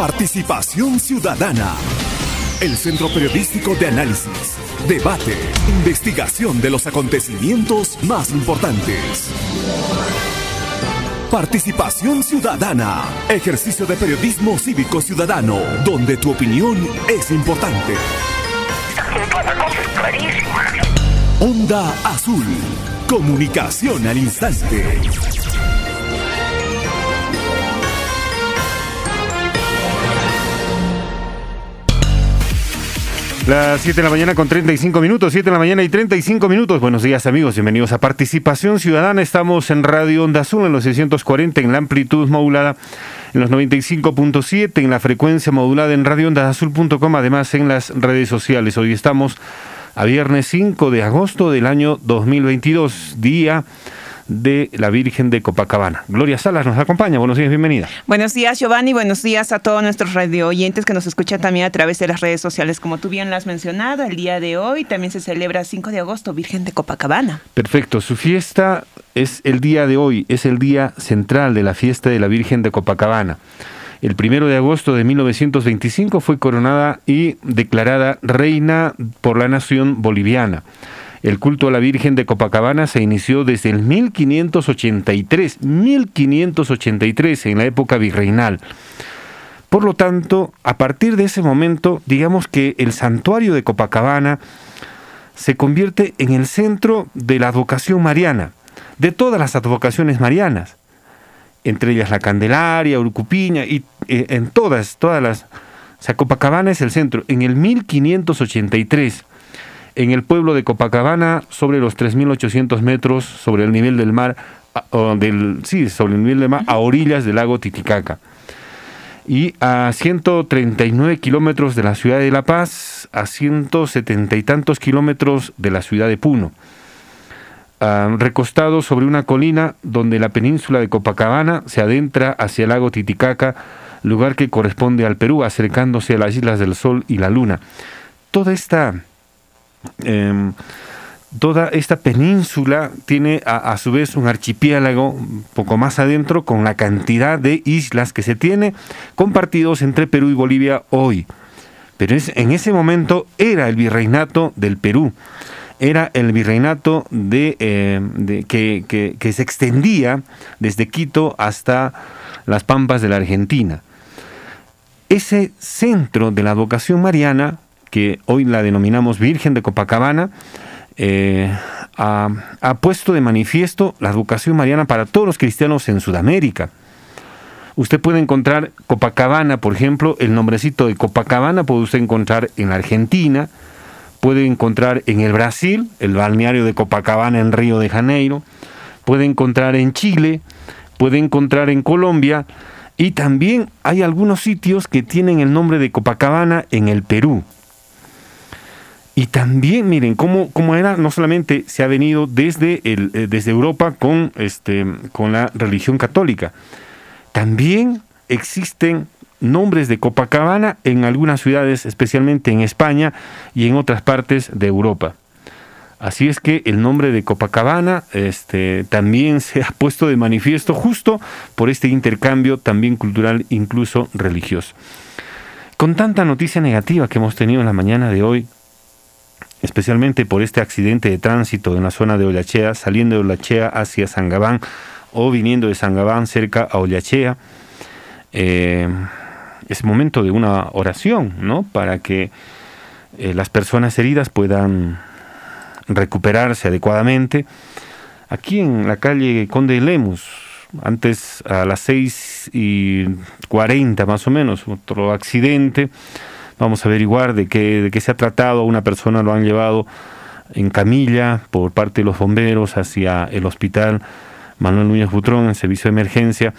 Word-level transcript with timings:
Participación 0.00 0.98
Ciudadana. 0.98 1.74
El 2.62 2.74
centro 2.78 3.12
periodístico 3.12 3.74
de 3.74 3.88
análisis, 3.88 4.56
debate, 4.88 5.36
investigación 5.68 6.58
de 6.62 6.70
los 6.70 6.86
acontecimientos 6.86 8.02
más 8.04 8.30
importantes. 8.30 9.30
Participación 11.30 12.22
Ciudadana. 12.22 13.04
Ejercicio 13.28 13.84
de 13.84 13.96
periodismo 13.96 14.58
cívico 14.58 15.02
ciudadano, 15.02 15.58
donde 15.84 16.16
tu 16.16 16.30
opinión 16.30 16.78
es 17.06 17.30
importante. 17.30 17.94
Onda 21.40 21.92
Azul. 22.04 22.46
Comunicación 23.06 24.06
al 24.06 24.16
instante. 24.16 24.98
Las 33.46 33.80
7 33.80 33.96
de 33.96 34.02
la 34.04 34.10
mañana 34.10 34.34
con 34.34 34.48
35 34.48 35.00
minutos, 35.00 35.32
7 35.32 35.46
de 35.46 35.52
la 35.52 35.58
mañana 35.58 35.82
y 35.82 35.88
35 35.88 36.48
minutos. 36.48 36.80
Buenos 36.80 37.02
días 37.02 37.26
amigos, 37.26 37.54
bienvenidos 37.54 37.92
a 37.92 37.98
Participación 37.98 38.78
Ciudadana. 38.78 39.22
Estamos 39.22 39.70
en 39.70 39.82
Radio 39.82 40.24
Onda 40.24 40.40
Azul 40.40 40.66
en 40.66 40.72
los 40.72 40.84
640 40.84 41.60
en 41.60 41.72
la 41.72 41.78
amplitud 41.78 42.28
modulada, 42.28 42.76
en 43.32 43.40
los 43.40 43.50
95.7 43.50 44.82
en 44.82 44.90
la 44.90 45.00
frecuencia 45.00 45.50
modulada 45.50 45.94
en 45.94 46.04
radioondazul.com, 46.04 47.16
además 47.16 47.54
en 47.54 47.66
las 47.66 47.90
redes 47.90 48.28
sociales. 48.28 48.76
Hoy 48.78 48.92
estamos 48.92 49.36
a 49.94 50.04
viernes 50.04 50.46
5 50.46 50.90
de 50.90 51.02
agosto 51.02 51.50
del 51.50 51.66
año 51.66 51.98
2022, 52.02 53.16
día 53.18 53.64
de 54.30 54.70
la 54.72 54.90
Virgen 54.90 55.28
de 55.28 55.42
Copacabana. 55.42 56.04
Gloria 56.08 56.38
Salas 56.38 56.64
nos 56.64 56.78
acompaña. 56.78 57.18
Buenos 57.18 57.36
días, 57.36 57.50
bienvenida. 57.50 57.88
Buenos 58.06 58.32
días, 58.32 58.58
Giovanni. 58.60 58.92
Buenos 58.92 59.22
días 59.22 59.50
a 59.52 59.58
todos 59.58 59.82
nuestros 59.82 60.14
radio 60.14 60.48
oyentes 60.48 60.84
que 60.84 60.94
nos 60.94 61.06
escuchan 61.06 61.40
también 61.40 61.66
a 61.66 61.70
través 61.70 61.98
de 61.98 62.06
las 62.06 62.20
redes 62.20 62.40
sociales. 62.40 62.78
Como 62.78 62.98
tú 62.98 63.08
bien 63.08 63.28
lo 63.28 63.36
has 63.36 63.46
mencionado, 63.46 64.04
el 64.04 64.14
día 64.14 64.38
de 64.38 64.56
hoy 64.56 64.84
también 64.84 65.10
se 65.10 65.20
celebra 65.20 65.64
5 65.64 65.90
de 65.90 65.98
agosto, 65.98 66.32
Virgen 66.32 66.64
de 66.64 66.72
Copacabana. 66.72 67.42
Perfecto. 67.54 68.00
Su 68.00 68.16
fiesta 68.16 68.84
es 69.16 69.40
el 69.42 69.60
día 69.60 69.86
de 69.88 69.96
hoy, 69.96 70.26
es 70.28 70.46
el 70.46 70.58
día 70.58 70.94
central 70.96 71.52
de 71.52 71.64
la 71.64 71.74
fiesta 71.74 72.08
de 72.08 72.20
la 72.20 72.28
Virgen 72.28 72.62
de 72.62 72.70
Copacabana. 72.70 73.38
El 74.00 74.14
primero 74.14 74.46
de 74.46 74.56
agosto 74.56 74.94
de 74.94 75.04
1925 75.04 76.20
fue 76.20 76.38
coronada 76.38 77.00
y 77.04 77.36
declarada 77.42 78.18
reina 78.22 78.94
por 79.20 79.36
la 79.36 79.48
nación 79.48 80.00
boliviana. 80.00 80.62
El 81.22 81.38
culto 81.38 81.68
a 81.68 81.70
la 81.70 81.80
Virgen 81.80 82.14
de 82.14 82.24
Copacabana 82.24 82.86
se 82.86 83.02
inició 83.02 83.44
desde 83.44 83.68
el 83.68 83.82
1583, 83.82 85.60
1583 85.62 87.46
en 87.46 87.58
la 87.58 87.64
época 87.64 87.98
virreinal. 87.98 88.58
Por 89.68 89.84
lo 89.84 89.92
tanto, 89.94 90.52
a 90.64 90.78
partir 90.78 91.16
de 91.16 91.24
ese 91.24 91.42
momento, 91.42 92.02
digamos 92.06 92.48
que 92.48 92.74
el 92.78 92.92
santuario 92.92 93.52
de 93.52 93.62
Copacabana 93.62 94.38
se 95.34 95.56
convierte 95.56 96.14
en 96.18 96.32
el 96.32 96.46
centro 96.46 97.06
de 97.14 97.38
la 97.38 97.48
advocación 97.48 98.02
mariana, 98.02 98.52
de 98.98 99.12
todas 99.12 99.38
las 99.38 99.54
advocaciones 99.56 100.20
marianas, 100.20 100.76
entre 101.64 101.92
ellas 101.92 102.10
la 102.10 102.18
Candelaria, 102.18 102.98
Urcupiña 102.98 103.64
y 103.64 103.84
eh, 104.08 104.26
en 104.30 104.50
todas, 104.50 104.96
todas 104.96 105.22
las... 105.22 105.42
O 105.42 106.02
sea, 106.02 106.16
Copacabana 106.16 106.70
es 106.70 106.80
el 106.80 106.90
centro. 106.90 107.24
En 107.28 107.42
el 107.42 107.56
1583, 107.56 109.24
en 110.02 110.12
el 110.12 110.22
pueblo 110.22 110.54
de 110.54 110.64
Copacabana, 110.64 111.42
sobre 111.50 111.78
los 111.78 111.94
3.800 111.94 112.80
metros 112.80 113.24
sobre 113.26 113.64
el 113.64 113.72
nivel 113.72 113.98
del 113.98 114.14
mar, 114.14 114.34
del, 115.18 115.60
sí, 115.64 115.90
sobre 115.90 116.14
el 116.14 116.22
nivel 116.22 116.40
del 116.40 116.48
mar, 116.48 116.62
a 116.66 116.78
orillas 116.78 117.26
del 117.26 117.36
lago 117.36 117.60
Titicaca. 117.60 118.18
Y 119.28 119.54
a 119.60 119.90
139 119.92 121.18
kilómetros 121.18 121.74
de 121.74 121.82
la 121.82 121.94
ciudad 121.94 122.18
de 122.18 122.30
La 122.30 122.42
Paz, 122.42 123.08
a 123.12 123.26
170 123.26 124.36
y 124.36 124.42
tantos 124.42 124.80
kilómetros 124.80 125.52
de 125.58 125.70
la 125.70 125.82
ciudad 125.82 126.08
de 126.08 126.16
Puno. 126.16 126.52
Uh, 127.82 128.16
recostado 128.16 128.80
sobre 128.80 129.06
una 129.06 129.24
colina 129.24 129.74
donde 129.82 130.18
la 130.18 130.30
península 130.30 130.80
de 130.80 130.88
Copacabana 130.88 131.62
se 131.66 131.82
adentra 131.82 132.32
hacia 132.32 132.62
el 132.62 132.70
lago 132.70 132.90
Titicaca, 132.90 133.54
lugar 134.02 134.34
que 134.34 134.48
corresponde 134.48 135.04
al 135.04 135.16
Perú, 135.16 135.44
acercándose 135.44 136.14
a 136.14 136.18
las 136.18 136.34
Islas 136.34 136.58
del 136.58 136.74
Sol 136.74 137.04
y 137.06 137.18
la 137.18 137.28
Luna. 137.28 137.60
Toda 138.30 138.52
esta 138.52 138.94
Em, 140.04 140.52
toda 141.38 141.68
esta 141.68 141.96
península 141.96 142.90
tiene 143.06 143.40
a, 143.46 143.76
su 143.78 143.92
vez 143.92 144.16
un 144.16 144.26
archipiélago 144.26 145.16
poco 145.54 145.76
más 145.76 145.98
adentro 145.98 146.44
con 146.44 146.64
la 146.64 146.74
cantidad 146.74 147.38
de 147.38 147.62
islas 147.64 148.12
que 148.12 148.22
se 148.22 148.34
tiene 148.34 148.74
compartidos 149.14 149.82
entre 149.82 150.06
Perú 150.06 150.30
y 150.30 150.34
Bolivia 150.34 150.82
hoy. 150.90 151.26
Pero 151.96 152.16
en 152.16 152.50
ese 152.50 152.72
momento 152.72 153.26
era 153.38 153.68
el 153.68 153.76
virreinato 153.76 154.52
del 154.56 154.76
Perú, 154.78 155.12
era 155.78 156.10
el 156.14 156.32
virreinato 156.32 157.06
de, 157.10 157.56
em, 157.58 158.42
que, 158.44 159.14
que 159.18 159.32
se 159.32 159.42
extendía 159.42 160.22
desde 160.58 160.88
Quito 160.88 161.34
hasta 161.38 161.92
las 162.46 162.64
pampas 162.64 163.02
de 163.02 163.08
la 163.08 163.16
Argentina. 163.16 163.82
Ese 165.08 165.52
centro 165.58 166.30
de 166.30 166.42
la 166.42 166.54
vocación 166.54 167.02
mariana 167.02 167.58
que 167.90 168.20
hoy 168.26 168.44
la 168.44 168.62
denominamos 168.62 169.18
Virgen 169.18 169.54
de 169.54 169.62
Copacabana, 169.62 170.30
eh, 170.96 171.50
ha, 171.96 172.74
puesto 172.80 173.12
de 173.12 173.20
manifiesto 173.20 173.94
la 174.00 174.10
educación 174.10 174.56
mariana 174.56 174.86
para 174.86 175.06
todos 175.06 175.26
los 175.26 175.38
cristianos 175.38 175.88
en 175.88 176.00
Sudamérica. 176.00 176.70
Usted 177.76 178.00
puede 178.00 178.18
encontrar 178.18 178.72
Copacabana, 178.86 179.58
por 179.58 179.74
ejemplo, 179.74 180.16
el 180.18 180.34
nombrecito 180.34 180.86
de 180.86 180.96
Copacabana 180.96 181.64
puede 181.64 181.82
usted 181.82 181.98
encontrar 181.98 182.50
en 182.56 182.70
la 182.70 182.76
Argentina, 182.76 183.48
puede 184.20 184.46
encontrar 184.46 185.02
en 185.06 185.20
el 185.20 185.32
Brasil, 185.32 185.88
el 186.00 186.14
balneario 186.14 186.64
de 186.64 186.74
Copacabana 186.74 187.40
en 187.40 187.52
Río 187.52 187.78
de 187.78 187.88
Janeiro, 187.88 188.42
puede 189.04 189.24
encontrar 189.24 189.76
en 189.76 189.92
Chile, 189.92 190.40
puede 190.98 191.18
encontrar 191.18 191.70
en 191.70 191.82
Colombia 191.82 192.44
y 192.96 193.12
también 193.12 193.70
hay 193.82 194.02
algunos 194.02 194.42
sitios 194.42 194.86
que 194.86 195.02
tienen 195.02 195.40
el 195.40 195.52
nombre 195.52 195.78
de 195.78 195.90
Copacabana 195.90 196.66
en 196.70 196.88
el 196.88 197.02
Perú. 197.02 197.42
Y 199.14 199.26
también, 199.26 199.88
miren, 199.88 200.14
cómo, 200.14 200.50
cómo 200.52 200.76
era, 200.76 200.96
no 200.96 201.10
solamente 201.10 201.64
se 201.66 201.82
ha 201.82 201.86
venido 201.86 202.26
desde, 202.26 202.80
el, 202.84 203.10
eh, 203.14 203.26
desde 203.28 203.50
Europa 203.50 203.92
con, 203.98 204.32
este, 204.36 204.86
con 205.12 205.32
la 205.32 205.50
religión 205.54 205.98
católica, 205.98 206.52
también 207.32 208.02
existen 208.28 209.08
nombres 209.40 209.88
de 209.88 209.98
Copacabana 209.98 210.76
en 210.84 211.04
algunas 211.04 211.40
ciudades, 211.40 211.86
especialmente 211.86 212.50
en 212.50 212.60
España 212.60 213.12
y 213.54 213.66
en 213.66 213.76
otras 213.76 214.02
partes 214.02 214.50
de 214.52 214.66
Europa. 214.66 215.14
Así 215.98 216.28
es 216.28 216.40
que 216.40 216.62
el 216.64 216.80
nombre 216.80 217.12
de 217.12 217.24
Copacabana 217.24 218.04
este, 218.12 218.84
también 218.88 219.42
se 219.42 219.62
ha 219.62 219.68
puesto 219.76 220.06
de 220.06 220.16
manifiesto 220.16 220.72
justo 220.72 221.20
por 221.54 221.68
este 221.68 221.88
intercambio 221.88 222.56
también 222.56 222.96
cultural, 222.96 223.44
incluso 223.50 224.08
religioso. 224.14 224.74
Con 225.76 225.94
tanta 225.94 226.24
noticia 226.24 226.62
negativa 226.62 227.06
que 227.06 227.18
hemos 227.18 227.34
tenido 227.34 227.60
en 227.60 227.66
la 227.66 227.74
mañana 227.74 228.10
de 228.10 228.22
hoy, 228.22 228.46
especialmente 229.62 230.26
por 230.26 230.42
este 230.42 230.60
accidente 230.60 231.10
de 231.10 231.18
tránsito 231.18 231.76
en 231.76 231.82
la 231.82 231.90
zona 231.90 232.16
de 232.18 232.24
Ollachea, 232.24 232.74
saliendo 232.74 233.16
de 233.16 233.22
Ollachea 233.22 233.68
hacia 233.68 234.06
Sangabán 234.06 234.60
o 235.12 235.30
viniendo 235.30 235.68
de 235.68 235.74
Sangabán 235.74 236.26
cerca 236.26 236.62
a 236.70 236.78
Ollachea. 236.78 237.36
Eh, 238.32 238.88
es 239.68 239.84
momento 239.84 240.22
de 240.22 240.30
una 240.30 240.68
oración, 240.72 241.34
¿no? 241.40 241.64
Para 241.64 241.98
que 241.98 242.30
eh, 243.18 243.34
las 243.34 243.50
personas 243.50 243.98
heridas 243.98 244.30
puedan 244.30 244.98
recuperarse 245.88 246.68
adecuadamente. 246.68 247.44
Aquí 248.28 248.60
en 248.60 248.86
la 248.86 248.96
calle 248.96 249.48
Conde 249.48 249.80
Lemus, 249.80 250.24
antes 250.82 251.42
a 251.46 251.64
las 251.64 251.80
6 251.80 252.50
y 252.52 253.04
40 253.48 254.06
más 254.06 254.26
o 254.26 254.30
menos, 254.30 254.66
otro 254.68 255.12
accidente 255.12 255.90
Vamos 256.60 256.84
a 256.84 256.88
averiguar 256.88 257.34
de 257.34 257.48
qué, 257.48 257.82
de 257.82 257.90
qué 257.90 258.00
se 258.00 258.10
ha 258.10 258.16
tratado. 258.16 258.62
Una 258.64 258.84
persona 258.84 259.22
lo 259.22 259.32
han 259.32 259.44
llevado 259.44 259.86
en 260.52 260.70
camilla 260.70 261.40
por 261.50 261.72
parte 261.72 262.02
de 262.02 262.04
los 262.04 262.18
bomberos 262.18 262.76
hacia 262.76 263.24
el 263.24 263.46
hospital 263.46 264.02
Manuel 264.58 264.88
Núñez 264.88 265.10
Butrón 265.10 265.48
en 265.48 265.54
servicio 265.54 265.84
de 265.84 265.94
emergencia 265.94 266.54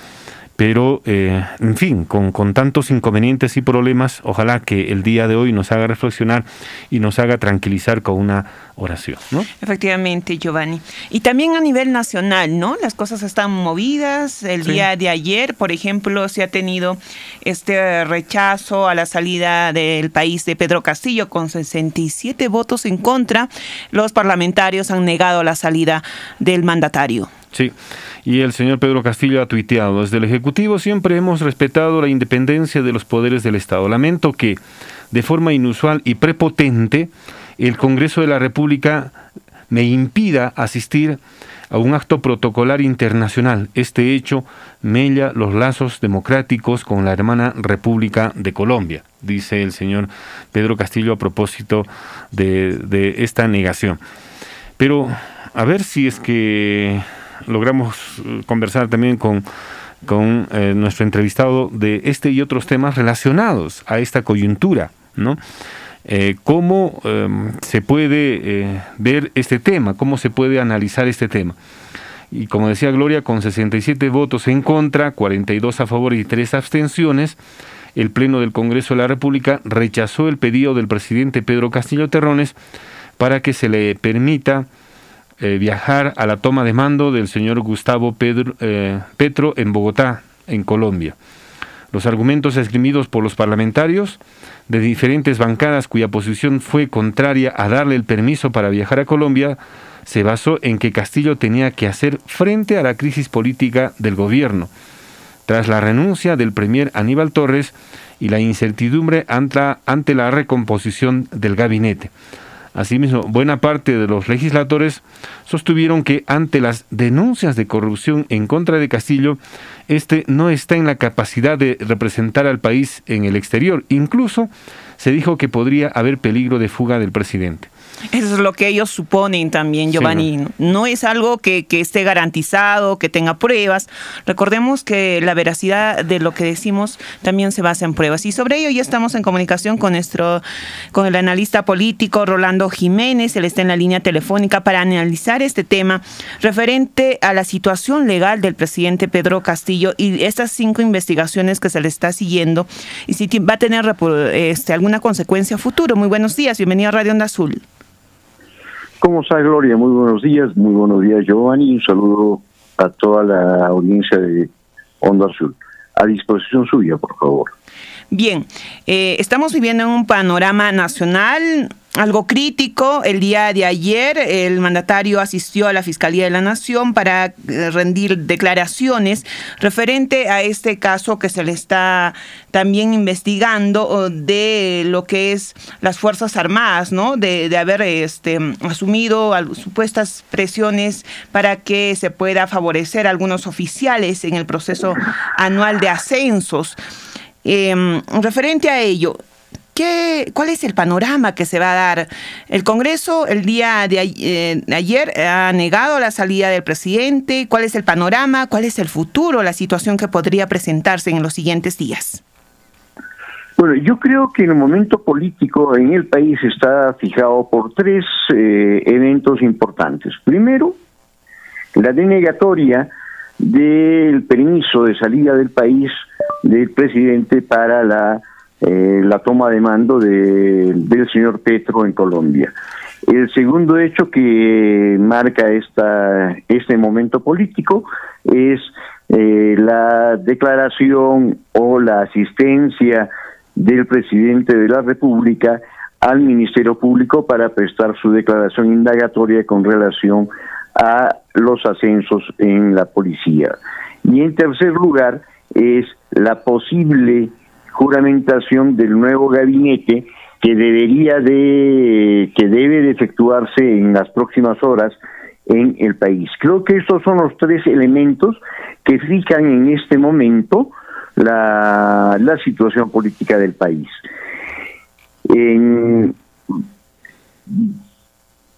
pero 0.62 1.02
eh, 1.06 1.44
en 1.60 1.75
fin, 1.75 2.06
con, 2.06 2.31
con, 2.31 2.54
tantos 2.54 2.92
inconvenientes 2.92 3.58
y 3.58 3.63
problemas, 3.63 4.22
ojalá 4.24 4.60
que 4.60 4.92
el 4.92 5.02
día 5.02 5.28
de 5.28 5.36
hoy 5.36 5.52
nos 5.52 5.72
haga 5.72 5.88
reflexionar 5.88 6.44
y 6.92 7.00
nos 7.00 7.18
haga 7.18 7.40
tranquilizar 7.40 8.04
con 8.04 8.19
una 8.19 8.46
oración, 8.75 9.18
¿no? 9.31 9.44
Efectivamente, 9.60 10.38
Giovanni. 10.38 10.80
Y 11.10 11.22
también 11.22 11.56
a 11.56 11.62
nivel 11.62 11.92
nacional, 11.92 12.60
¿no? 12.60 12.78
Las 12.80 12.94
cosas 12.94 13.24
están 13.24 13.50
movidas. 13.50 14.44
El 14.44 14.63
día 14.63 14.96
de 14.96 15.10
ayer, 15.10 15.56
por 15.56 15.72
ejemplo, 15.72 16.30
se 16.30 16.44
ha 16.44 16.48
tenido 16.48 16.96
este 17.44 18.06
rechazo 18.06 18.88
a 18.88 18.94
la 18.94 19.08
salida 19.08 19.74
del 19.74 20.12
país 20.12 20.46
de 20.46 20.56
Pedro 20.56 20.84
Castillo 20.84 21.28
con 21.28 21.50
67 21.50 22.48
votos 22.50 22.86
en 22.86 22.98
contra. 22.98 23.50
Los 23.90 24.12
parlamentarios 24.12 24.92
han 24.92 25.06
negado 25.06 25.44
la 25.44 25.56
salida 25.56 26.04
del 26.38 26.62
mandatario. 26.62 27.30
Sí, 27.51 27.71
y 28.24 28.39
el 28.39 28.53
señor 28.53 28.80
Pedro 28.80 29.03
Castillo 29.03 29.42
ha 29.42 29.45
tuiteado, 29.45 30.01
desde 30.01 30.18
el 30.18 30.24
Ejecutivo 30.24 30.80
siempre 30.80 31.18
hemos 31.18 31.42
respetado 31.42 32.01
la 32.01 32.07
independencia 32.07 32.81
de 32.81 32.94
los 32.94 33.03
poderes 33.03 33.44
del 33.44 33.56
Estado. 33.56 33.89
Lamento 33.89 34.31
que, 34.31 34.57
de 35.12 35.21
forma 35.21 35.51
inusual 35.51 36.01
y 36.06 36.15
prepotente, 36.15 37.09
el 37.57 37.77
Congreso 37.77 38.21
de 38.21 38.27
la 38.27 38.39
República 38.39 39.12
me 39.69 39.83
impida 39.83 40.53
asistir 40.56 41.19
a 41.69 41.77
un 41.77 41.94
acto 41.94 42.21
protocolar 42.21 42.81
internacional. 42.81 43.69
Este 43.75 44.13
hecho 44.13 44.44
mella 44.81 45.31
los 45.33 45.53
lazos 45.53 46.00
democráticos 46.01 46.83
con 46.83 47.06
la 47.06 47.13
hermana 47.13 47.53
República 47.56 48.33
de 48.36 48.53
Colombia, 48.53 49.03
dice 49.21 49.62
el 49.62 49.71
señor 49.71 50.09
Pedro 50.51 50.75
Castillo 50.77 51.13
a 51.13 51.18
propósito 51.18 51.86
de, 52.31 52.77
de 52.77 53.24
esta 53.24 53.48
negación. 53.48 54.00
Pero 54.77 55.09
a 55.53 55.65
ver 55.65 55.83
si 55.83 56.07
es 56.07 56.19
que 56.19 57.01
logramos 57.47 57.95
eh, 58.25 58.41
conversar 58.45 58.88
también 58.88 59.17
con, 59.17 59.43
con 60.05 60.47
eh, 60.51 60.73
nuestro 60.75 61.05
entrevistado 61.05 61.69
de 61.71 62.01
este 62.05 62.31
y 62.31 62.41
otros 62.41 62.65
temas 62.65 62.95
relacionados 62.95 63.83
a 63.88 63.99
esta 63.99 64.21
coyuntura, 64.21 64.91
¿no? 65.15 65.38
Eh, 66.03 66.35
cómo 66.43 66.99
em, 67.03 67.51
se 67.61 67.81
puede 67.81 68.81
ver 68.97 69.31
este 69.35 69.59
tema, 69.59 69.93
cómo 69.93 70.17
se 70.17 70.31
puede 70.31 70.59
analizar 70.59 71.07
este 71.07 71.27
tema. 71.27 71.55
Y 72.31 72.47
como 72.47 72.69
decía 72.69 72.89
Gloria, 72.91 73.21
con 73.21 73.41
67 73.41 74.09
votos 74.09 74.47
en 74.47 74.61
contra, 74.63 75.11
42 75.11 75.79
a 75.79 75.85
favor 75.85 76.13
y 76.13 76.23
3 76.23 76.55
abstenciones, 76.55 77.38
el 77.93 78.09
Pleno 78.09 78.39
del 78.39 78.51
Congreso 78.51 78.93
de 78.93 78.99
la 78.99 79.07
República 79.07 79.61
rechazó 79.63 80.27
el 80.27 80.38
pedido 80.38 80.73
del 80.73 80.88
presidente 80.88 81.41
Pedro 81.41 81.69
Castillo 81.69 82.09
Terrones 82.09 82.55
para 83.17 83.41
que 83.41 83.53
se 83.53 83.69
le 83.69 83.95
permita 83.95 84.65
eh, 85.41 85.57
viajar 85.57 86.13
a 86.17 86.25
la 86.25 86.38
toma 86.38 86.63
de 86.63 86.73
mando 86.73 87.11
del 87.11 87.27
señor 87.27 87.59
Gustavo 87.59 88.13
Pedro, 88.13 88.55
eh, 88.59 88.99
Petro 89.17 89.53
en 89.57 89.73
Bogotá, 89.73 90.21
en 90.47 90.63
Colombia. 90.63 91.15
Los 91.91 92.05
argumentos 92.05 92.55
esgrimidos 92.57 93.07
por 93.07 93.23
los 93.23 93.35
parlamentarios 93.35 94.19
de 94.69 94.79
diferentes 94.79 95.38
bancadas 95.38 95.88
cuya 95.88 96.07
posición 96.07 96.61
fue 96.61 96.88
contraria 96.88 97.53
a 97.55 97.67
darle 97.67 97.95
el 97.95 98.03
permiso 98.03 98.51
para 98.51 98.69
viajar 98.69 98.99
a 98.99 99.05
Colombia 99.05 99.57
se 100.05 100.23
basó 100.23 100.59
en 100.61 100.77
que 100.77 100.91
Castillo 100.91 101.38
tenía 101.38 101.71
que 101.71 101.88
hacer 101.88 102.19
frente 102.25 102.77
a 102.77 102.83
la 102.83 102.95
crisis 102.95 103.29
política 103.29 103.93
del 103.97 104.15
gobierno, 104.15 104.69
tras 105.45 105.67
la 105.67 105.81
renuncia 105.81 106.35
del 106.35 106.53
premier 106.53 106.91
Aníbal 106.93 107.31
Torres 107.31 107.73
y 108.19 108.29
la 108.29 108.39
incertidumbre 108.39 109.25
ante 109.27 110.15
la 110.15 110.31
recomposición 110.31 111.27
del 111.31 111.55
gabinete. 111.55 112.11
Asimismo, 112.73 113.23
buena 113.23 113.57
parte 113.57 113.97
de 113.97 114.07
los 114.07 114.29
legisladores 114.29 115.01
sostuvieron 115.45 116.03
que 116.03 116.23
ante 116.27 116.62
las 116.62 116.85
denuncias 116.89 117.57
de 117.57 117.68
corrupción 117.68 118.25
en 118.29 118.47
contra 118.47 118.77
de 118.77 118.88
Castillo, 118.88 119.38
este 119.89 120.23
no 120.27 120.50
está 120.50 120.75
en 120.75 120.85
la 120.85 120.95
capacidad 120.95 121.57
de 121.57 121.77
representar 121.81 122.47
al 122.47 122.59
país 122.59 123.03
en 123.07 123.25
el 123.25 123.35
exterior. 123.35 123.83
Incluso 123.89 124.50
se 124.95 125.12
dijo 125.12 125.38
que 125.38 125.50
podría 125.50 125.89
haber 125.89 126.18
peligro 126.18 126.59
de 126.59 126.69
fuga 126.69 126.97
del 126.97 127.12
presidente. 127.12 127.68
Eso 128.12 128.33
es 128.36 128.39
lo 128.39 128.53
que 128.53 128.68
ellos 128.68 128.89
suponen 128.89 129.51
también, 129.51 129.92
Giovanni. 129.92 130.45
no. 130.57 130.86
es 130.86 131.03
algo 131.03 131.38
que, 131.38 131.65
esté 131.69 132.03
garantizado, 132.03 132.98
que 132.98 133.09
tenga 133.09 133.38
pruebas. 133.38 133.88
Recordemos 134.25 134.83
que 134.83 135.19
la 135.21 135.33
veracidad 135.33 136.03
de 136.03 136.19
lo 136.19 136.33
que 136.33 136.44
decimos 136.44 137.00
también 137.21 137.51
se 137.51 137.62
basa 137.62 137.86
en 137.86 137.94
pruebas. 137.94 138.25
Y 138.25 138.31
sobre 138.31 138.57
ello 138.57 138.69
ya 138.69 138.81
estamos 138.81 139.15
en 139.15 139.21
comunicación 139.21 139.77
con 139.77 139.94
nuestro, 139.94 140.42
con 140.92 141.06
el 141.06 141.15
analista 141.15 141.65
político 141.65 142.25
Rolando 142.25 142.69
Jiménez. 142.69 143.36
Él 143.36 143.45
está 143.45 143.62
en 143.62 143.69
la 143.69 143.75
línea 143.75 144.00
telefónica 144.00 144.63
para 144.63 144.81
analizar 144.81 145.42
este 145.42 145.63
tema 145.63 146.01
referente 146.42 147.19
a 147.21 147.33
la 147.33 147.44
situación 147.44 148.07
legal 148.07 148.42
del 148.42 148.56
presidente 148.56 149.07
Pedro 149.07 149.44
Castillo 149.44 149.94
y 149.98 150.24
estas 150.24 150.51
cinco 150.51 150.81
investigaciones 150.81 151.59
que 151.59 151.69
se 151.69 151.81
le 151.81 151.88
está 151.88 152.12
siguiendo 152.12 152.68
y 153.07 153.13
si 153.13 153.27
va 153.39 153.56
a 153.56 153.57
tener 153.57 153.95
este, 154.33 154.74
alguna 154.74 155.00
consecuencia 155.00 155.57
futuro. 155.57 155.95
Muy 155.95 156.07
buenos 156.07 156.36
días, 156.36 156.57
bienvenido 156.57 156.89
a 156.89 156.92
Radio 156.92 157.12
Onda 157.12 157.25
Azul. 157.25 157.62
¿Cómo 159.01 159.21
está 159.21 159.39
Gloria? 159.39 159.75
Muy 159.77 159.92
buenos 159.94 160.21
días, 160.21 160.56
muy 160.56 160.75
buenos 160.75 161.01
días 161.01 161.25
Giovanni, 161.25 161.74
un 161.74 161.81
saludo 161.81 162.39
a 162.77 162.88
toda 162.88 163.24
la 163.24 163.65
audiencia 163.65 164.19
de 164.19 164.48
Onda 165.00 165.25
Azul. 165.25 165.56
A 165.95 166.06
disposición 166.06 166.68
suya, 166.68 166.98
por 166.98 167.18
favor. 167.18 167.50
Bien, 168.12 168.45
eh, 168.86 169.15
estamos 169.18 169.53
viviendo 169.53 169.86
en 169.86 169.89
un 169.89 170.06
panorama 170.06 170.71
nacional 170.71 171.69
algo 171.95 172.25
crítico. 172.25 173.03
El 173.03 173.19
día 173.19 173.51
de 173.53 173.65
ayer 173.65 174.17
el 174.17 174.59
mandatario 174.59 175.19
asistió 175.19 175.67
a 175.67 175.73
la 175.73 175.83
Fiscalía 175.83 176.25
de 176.25 176.29
la 176.29 176.41
Nación 176.41 176.93
para 176.93 177.33
eh, 177.47 177.69
rendir 177.71 178.17
declaraciones 178.17 179.25
referente 179.59 180.29
a 180.29 180.41
este 180.41 180.79
caso 180.79 181.19
que 181.19 181.29
se 181.29 181.43
le 181.43 181.51
está 181.51 182.13
también 182.51 182.93
investigando 182.93 184.09
de 184.09 184.83
lo 184.85 185.03
que 185.03 185.33
es 185.33 185.53
las 185.81 185.97
Fuerzas 185.97 186.38
Armadas, 186.38 186.91
¿no? 186.91 187.17
De, 187.17 187.55
haber 187.57 187.81
este, 187.81 188.39
asumido 188.61 189.33
supuestas 189.53 190.23
presiones 190.29 191.05
para 191.31 191.57
que 191.57 191.95
se 191.95 192.09
pueda 192.09 192.47
favorecer 192.47 193.05
a 193.05 193.09
algunos 193.09 193.45
oficiales 193.45 194.23
en 194.23 194.35
el 194.35 194.45
proceso 194.45 194.95
anual 195.38 195.79
de 195.79 195.89
ascensos. 195.89 196.75
Em, 197.43 198.01
referente 198.21 198.69
a 198.69 198.81
ello, 198.81 199.17
¿Qué, 199.73 200.31
¿Cuál 200.33 200.50
es 200.50 200.63
el 200.63 200.73
panorama 200.73 201.33
que 201.33 201.45
se 201.45 201.59
va 201.59 201.71
a 201.71 201.75
dar? 201.75 202.07
El 202.50 202.63
Congreso 202.63 203.25
el 203.27 203.45
día 203.45 203.88
de, 203.88 204.13
eh, 204.19 204.62
ayer 204.73 205.18
ha 205.19 205.51
negado 205.53 206.00
la 206.00 206.12
salida 206.12 206.50
del 206.50 206.63
presidente. 206.63 207.47
¿Cuál 207.50 207.63
es 207.63 207.75
el 207.75 207.83
panorama? 207.83 208.47
¿Cuál 208.47 208.65
es 208.65 208.79
el 208.79 208.89
futuro, 208.89 209.44
la 209.44 209.53
situación 209.53 209.97
que 209.97 210.07
podría 210.07 210.47
presentarse 210.47 211.09
en 211.09 211.23
los 211.23 211.33
siguientes 211.33 211.77
días? 211.77 212.23
Bueno, 213.57 213.75
yo 213.75 214.00
creo 214.00 214.31
que 214.33 214.44
el 214.44 214.56
momento 214.56 215.03
político 215.03 215.77
en 215.77 215.94
el 215.94 216.07
país 216.07 216.39
está 216.44 216.94
fijado 216.95 217.47
por 217.50 217.74
tres 217.74 218.03
eh, 218.33 218.81
eventos 218.85 219.41
importantes. 219.41 220.13
Primero, 220.24 220.75
la 221.75 221.94
denegatoria 221.94 222.89
del 223.38 224.24
permiso 224.24 224.83
de 224.83 224.95
salida 224.95 225.35
del 225.35 225.50
país 225.50 225.91
del 226.44 226.71
presidente 226.71 227.41
para 227.41 227.83
la 227.83 228.21
eh, 228.62 229.02
la 229.04 229.19
toma 229.19 229.50
de 229.50 229.60
mando 229.60 230.00
de, 230.00 230.74
del 230.75 231.10
señor 231.12 231.40
Petro 231.40 231.86
en 231.86 231.94
Colombia. 231.94 232.54
El 233.08 233.31
segundo 233.34 233.78
hecho 233.80 234.12
que 234.12 234.98
marca 235.00 235.52
esta, 235.52 236.36
este 236.48 236.78
momento 236.78 237.22
político 237.22 237.84
es 238.24 238.62
eh, 239.10 239.56
la 239.58 240.16
declaración 240.18 241.40
o 241.54 241.80
la 241.80 242.02
asistencia 242.02 243.10
del 243.56 243.88
presidente 243.88 244.56
de 244.56 244.68
la 244.68 244.82
República 244.82 245.60
al 246.00 246.20
Ministerio 246.20 246.75
Público 246.75 247.25
para 247.25 247.50
prestar 247.50 247.96
su 248.01 248.12
declaración 248.12 248.68
indagatoria 248.68 249.46
con 249.46 249.63
relación 249.63 250.30
a 250.75 251.10
los 251.34 251.65
ascensos 251.65 252.24
en 252.38 252.75
la 252.75 252.86
policía. 252.86 253.56
Y 254.03 254.22
en 254.22 254.36
tercer 254.36 254.72
lugar 254.72 255.22
es 255.53 255.86
la 256.12 256.44
posible 256.44 257.30
juramentación 257.72 258.75
del 258.75 259.00
nuevo 259.00 259.30
gabinete 259.30 260.06
que 260.42 260.56
debería 260.56 261.20
de 261.20 262.32
que 262.36 262.48
debe 262.48 262.82
de 262.82 262.92
efectuarse 262.92 263.62
en 263.62 263.94
las 263.94 264.10
próximas 264.10 264.62
horas 264.63 264.92
en 265.46 265.75
el 265.80 265.96
país. 265.96 266.30
Creo 266.40 266.63
que 266.63 266.78
estos 266.78 267.04
son 267.04 267.18
los 267.18 267.38
tres 267.38 267.66
elementos 267.68 268.40
que 268.84 269.00
fijan 269.00 269.46
en 269.46 269.70
este 269.70 269.98
momento 269.98 270.72
la, 271.16 272.18
la 272.20 272.38
situación 272.38 272.90
política 272.90 273.38
del 273.38 273.54
país. 273.54 273.88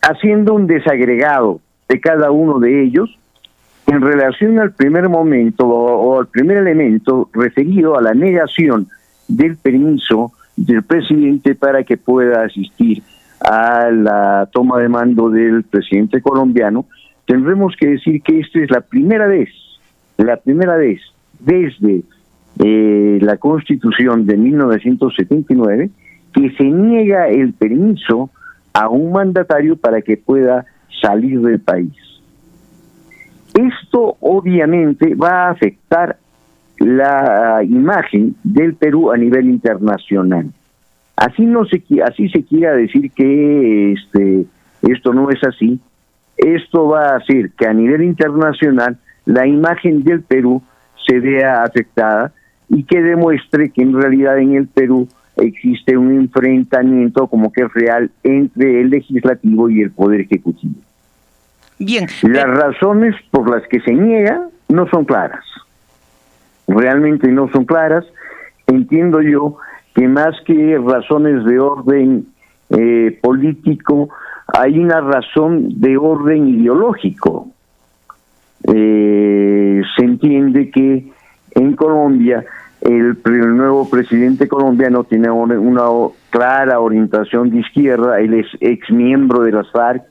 haciendo 0.01 0.53
un 0.53 0.67
desagregado 0.67 1.61
de 1.87 1.99
cada 2.01 2.31
uno 2.31 2.59
de 2.59 2.83
ellos, 2.83 3.17
en 3.87 4.01
relación 4.01 4.59
al 4.59 4.71
primer 4.71 5.09
momento 5.09 5.67
o 5.67 6.19
al 6.19 6.27
primer 6.27 6.57
elemento 6.57 7.29
referido 7.33 7.97
a 7.97 8.01
la 8.01 8.13
negación 8.13 8.87
del 9.27 9.57
permiso 9.57 10.31
del 10.55 10.83
presidente 10.83 11.55
para 11.55 11.83
que 11.83 11.97
pueda 11.97 12.43
asistir 12.43 13.01
a 13.39 13.89
la 13.91 14.49
toma 14.51 14.79
de 14.79 14.89
mando 14.89 15.29
del 15.29 15.63
presidente 15.63 16.21
colombiano, 16.21 16.85
tendremos 17.25 17.75
que 17.77 17.87
decir 17.87 18.21
que 18.21 18.39
esta 18.39 18.59
es 18.59 18.71
la 18.71 18.81
primera 18.81 19.27
vez, 19.27 19.49
la 20.17 20.37
primera 20.37 20.77
vez 20.77 21.01
desde 21.39 22.03
eh, 22.59 23.19
la 23.21 23.37
constitución 23.37 24.25
de 24.25 24.37
1979 24.37 25.89
que 26.33 26.51
se 26.51 26.63
niega 26.63 27.27
el 27.27 27.53
permiso 27.53 28.29
a 28.73 28.89
un 28.89 29.11
mandatario 29.11 29.75
para 29.75 30.01
que 30.01 30.17
pueda 30.17 30.65
salir 31.01 31.39
del 31.41 31.59
país. 31.59 31.93
Esto 33.53 34.17
obviamente 34.19 35.13
va 35.15 35.47
a 35.47 35.51
afectar 35.51 36.17
la 36.83 37.63
imagen 37.63 38.35
del 38.43 38.75
Perú 38.75 39.11
a 39.11 39.17
nivel 39.17 39.49
internacional. 39.49 40.51
Así 41.15 41.45
no 41.45 41.65
se 41.65 41.81
así 42.03 42.29
se 42.29 42.43
quiera 42.43 42.73
decir 42.73 43.11
que 43.11 43.93
este 43.93 44.45
esto 44.81 45.13
no 45.13 45.29
es 45.29 45.43
así. 45.43 45.79
esto 46.37 46.87
va 46.87 47.09
a 47.09 47.17
hacer 47.17 47.51
que 47.51 47.67
a 47.67 47.73
nivel 47.73 48.03
internacional 48.03 48.97
la 49.25 49.47
imagen 49.47 50.03
del 50.03 50.21
Perú 50.21 50.61
se 51.07 51.19
vea 51.19 51.63
afectada 51.63 52.33
y 52.69 52.83
que 52.83 53.01
demuestre 53.01 53.69
que 53.69 53.81
en 53.81 53.93
realidad 53.93 54.39
en 54.39 54.55
el 54.55 54.67
Perú 54.67 55.07
existe 55.37 55.95
un 55.95 56.11
enfrentamiento 56.11 57.27
como 57.27 57.51
que 57.51 57.63
es 57.63 57.73
real 57.73 58.11
entre 58.23 58.81
el 58.81 58.89
legislativo 58.89 59.69
y 59.69 59.81
el 59.81 59.91
poder 59.91 60.21
ejecutivo. 60.21 60.75
Bien. 61.79 62.07
Las 62.23 62.45
razones 62.45 63.15
por 63.31 63.49
las 63.49 63.67
que 63.67 63.79
se 63.81 63.93
niega 63.93 64.47
no 64.69 64.87
son 64.89 65.05
claras. 65.05 65.43
Realmente 66.67 67.31
no 67.31 67.49
son 67.49 67.65
claras. 67.65 68.05
Entiendo 68.67 69.21
yo 69.21 69.57
que 69.93 70.07
más 70.07 70.35
que 70.45 70.77
razones 70.77 71.45
de 71.45 71.59
orden 71.59 72.27
eh, 72.69 73.19
político, 73.21 74.09
hay 74.47 74.79
una 74.79 75.01
razón 75.01 75.79
de 75.79 75.97
orden 75.97 76.47
ideológico. 76.47 77.47
Eh, 78.63 79.81
se 79.95 80.05
entiende 80.05 80.71
que 80.71 81.11
en 81.51 81.75
Colombia 81.75 82.45
el, 82.83 83.17
nuevo 83.55 83.89
presidente 83.89 84.47
colombiano 84.47 85.03
tiene 85.03 85.29
una, 85.29 85.83
clara 86.29 86.79
orientación 86.79 87.49
de 87.49 87.59
izquierda, 87.59 88.19
él 88.19 88.33
es 88.33 88.47
ex 88.59 88.89
miembro 88.91 89.41
de 89.41 89.51
las 89.51 89.71
FARC 89.71 90.03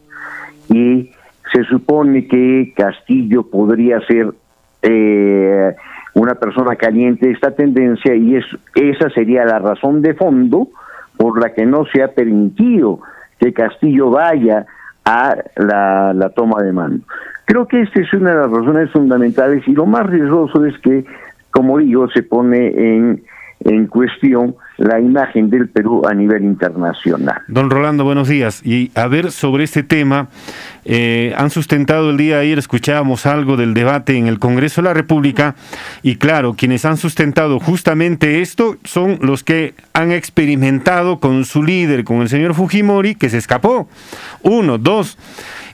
y 0.69 1.11
se 1.53 1.65
supone 1.65 2.27
que 2.27 2.73
Castillo 2.75 3.43
podría 3.43 4.01
ser 4.07 4.33
eh, 4.83 5.75
una 6.15 6.35
persona 6.35 6.77
caliente 6.77 7.31
esta 7.31 7.53
tendencia 7.53 8.15
y 8.15 8.37
es, 8.37 8.45
esa 8.75 9.11
sería 9.11 9.45
la 9.45 9.59
razón 9.59 10.03
de 10.03 10.15
fondo 10.15 10.69
por 11.17 11.41
la 11.41 11.53
que 11.53 11.67
no 11.67 11.85
se 11.87 12.03
ha 12.03 12.09
permitido 12.09 13.01
que 13.39 13.53
Castillo 13.53 14.11
vaya 14.11 14.67
a 15.05 15.37
la, 15.57 16.13
la 16.15 16.31
toma 16.31 16.63
de 16.63 16.73
mando. 16.73 17.05
Creo 17.45 17.67
que 17.67 17.83
esta 17.83 18.01
es 18.01 18.13
una 18.13 18.31
de 18.31 18.37
las 18.37 18.51
razones 18.51 18.91
fundamentales 18.91 19.67
y 19.67 19.73
lo 19.73 19.87
más 19.87 20.07
riesgoso 20.07 20.65
es 20.65 20.79
que 20.79 21.05
como 21.53 21.79
digo, 21.79 22.09
se 22.09 22.25
pone 22.25 22.69
en, 22.69 23.23
en 23.65 23.87
cuestión 23.87 24.55
la 24.79 25.01
imagen 25.01 25.51
del 25.51 25.69
Perú 25.69 26.03
a 26.09 26.15
nivel 26.15 26.45
internacional. 26.45 27.43
Don 27.49 27.71
Rolando, 27.71 28.05
buenos 28.05 28.29
días. 28.29 28.65
Y 28.65 28.91
a 28.95 29.07
ver 29.07 29.31
sobre 29.31 29.65
este 29.65 29.83
tema, 29.83 30.29
eh, 30.85 31.35
han 31.37 31.51
sustentado 31.51 32.11
el 32.11 32.17
día 32.17 32.37
de 32.37 32.43
ayer, 32.43 32.59
escuchábamos 32.59 33.27
algo 33.27 33.57
del 33.57 33.75
debate 33.75 34.17
en 34.17 34.27
el 34.27 34.39
Congreso 34.39 34.83
de 34.83 34.89
la 34.89 34.95
República, 34.95 35.55
y 36.03 36.17
claro, 36.17 36.55
quienes 36.55 36.85
han 36.85 36.97
sustentado 36.97 37.61
justamente 37.61 38.41
esto 38.41 38.77
son 38.85 39.19
los 39.21 39.45
que 39.45 39.75
han 39.93 40.13
experimentado 40.13 41.21
con 41.21 41.45
su 41.45 41.63
líder, 41.63 42.05
con 42.05 42.23
el 42.23 42.29
señor 42.29 42.55
Fujimori, 42.55 43.15
que 43.15 43.31
se 43.31 43.39
escapó. 43.39 43.89
Uno, 44.43 44.79
dos. 44.79 45.19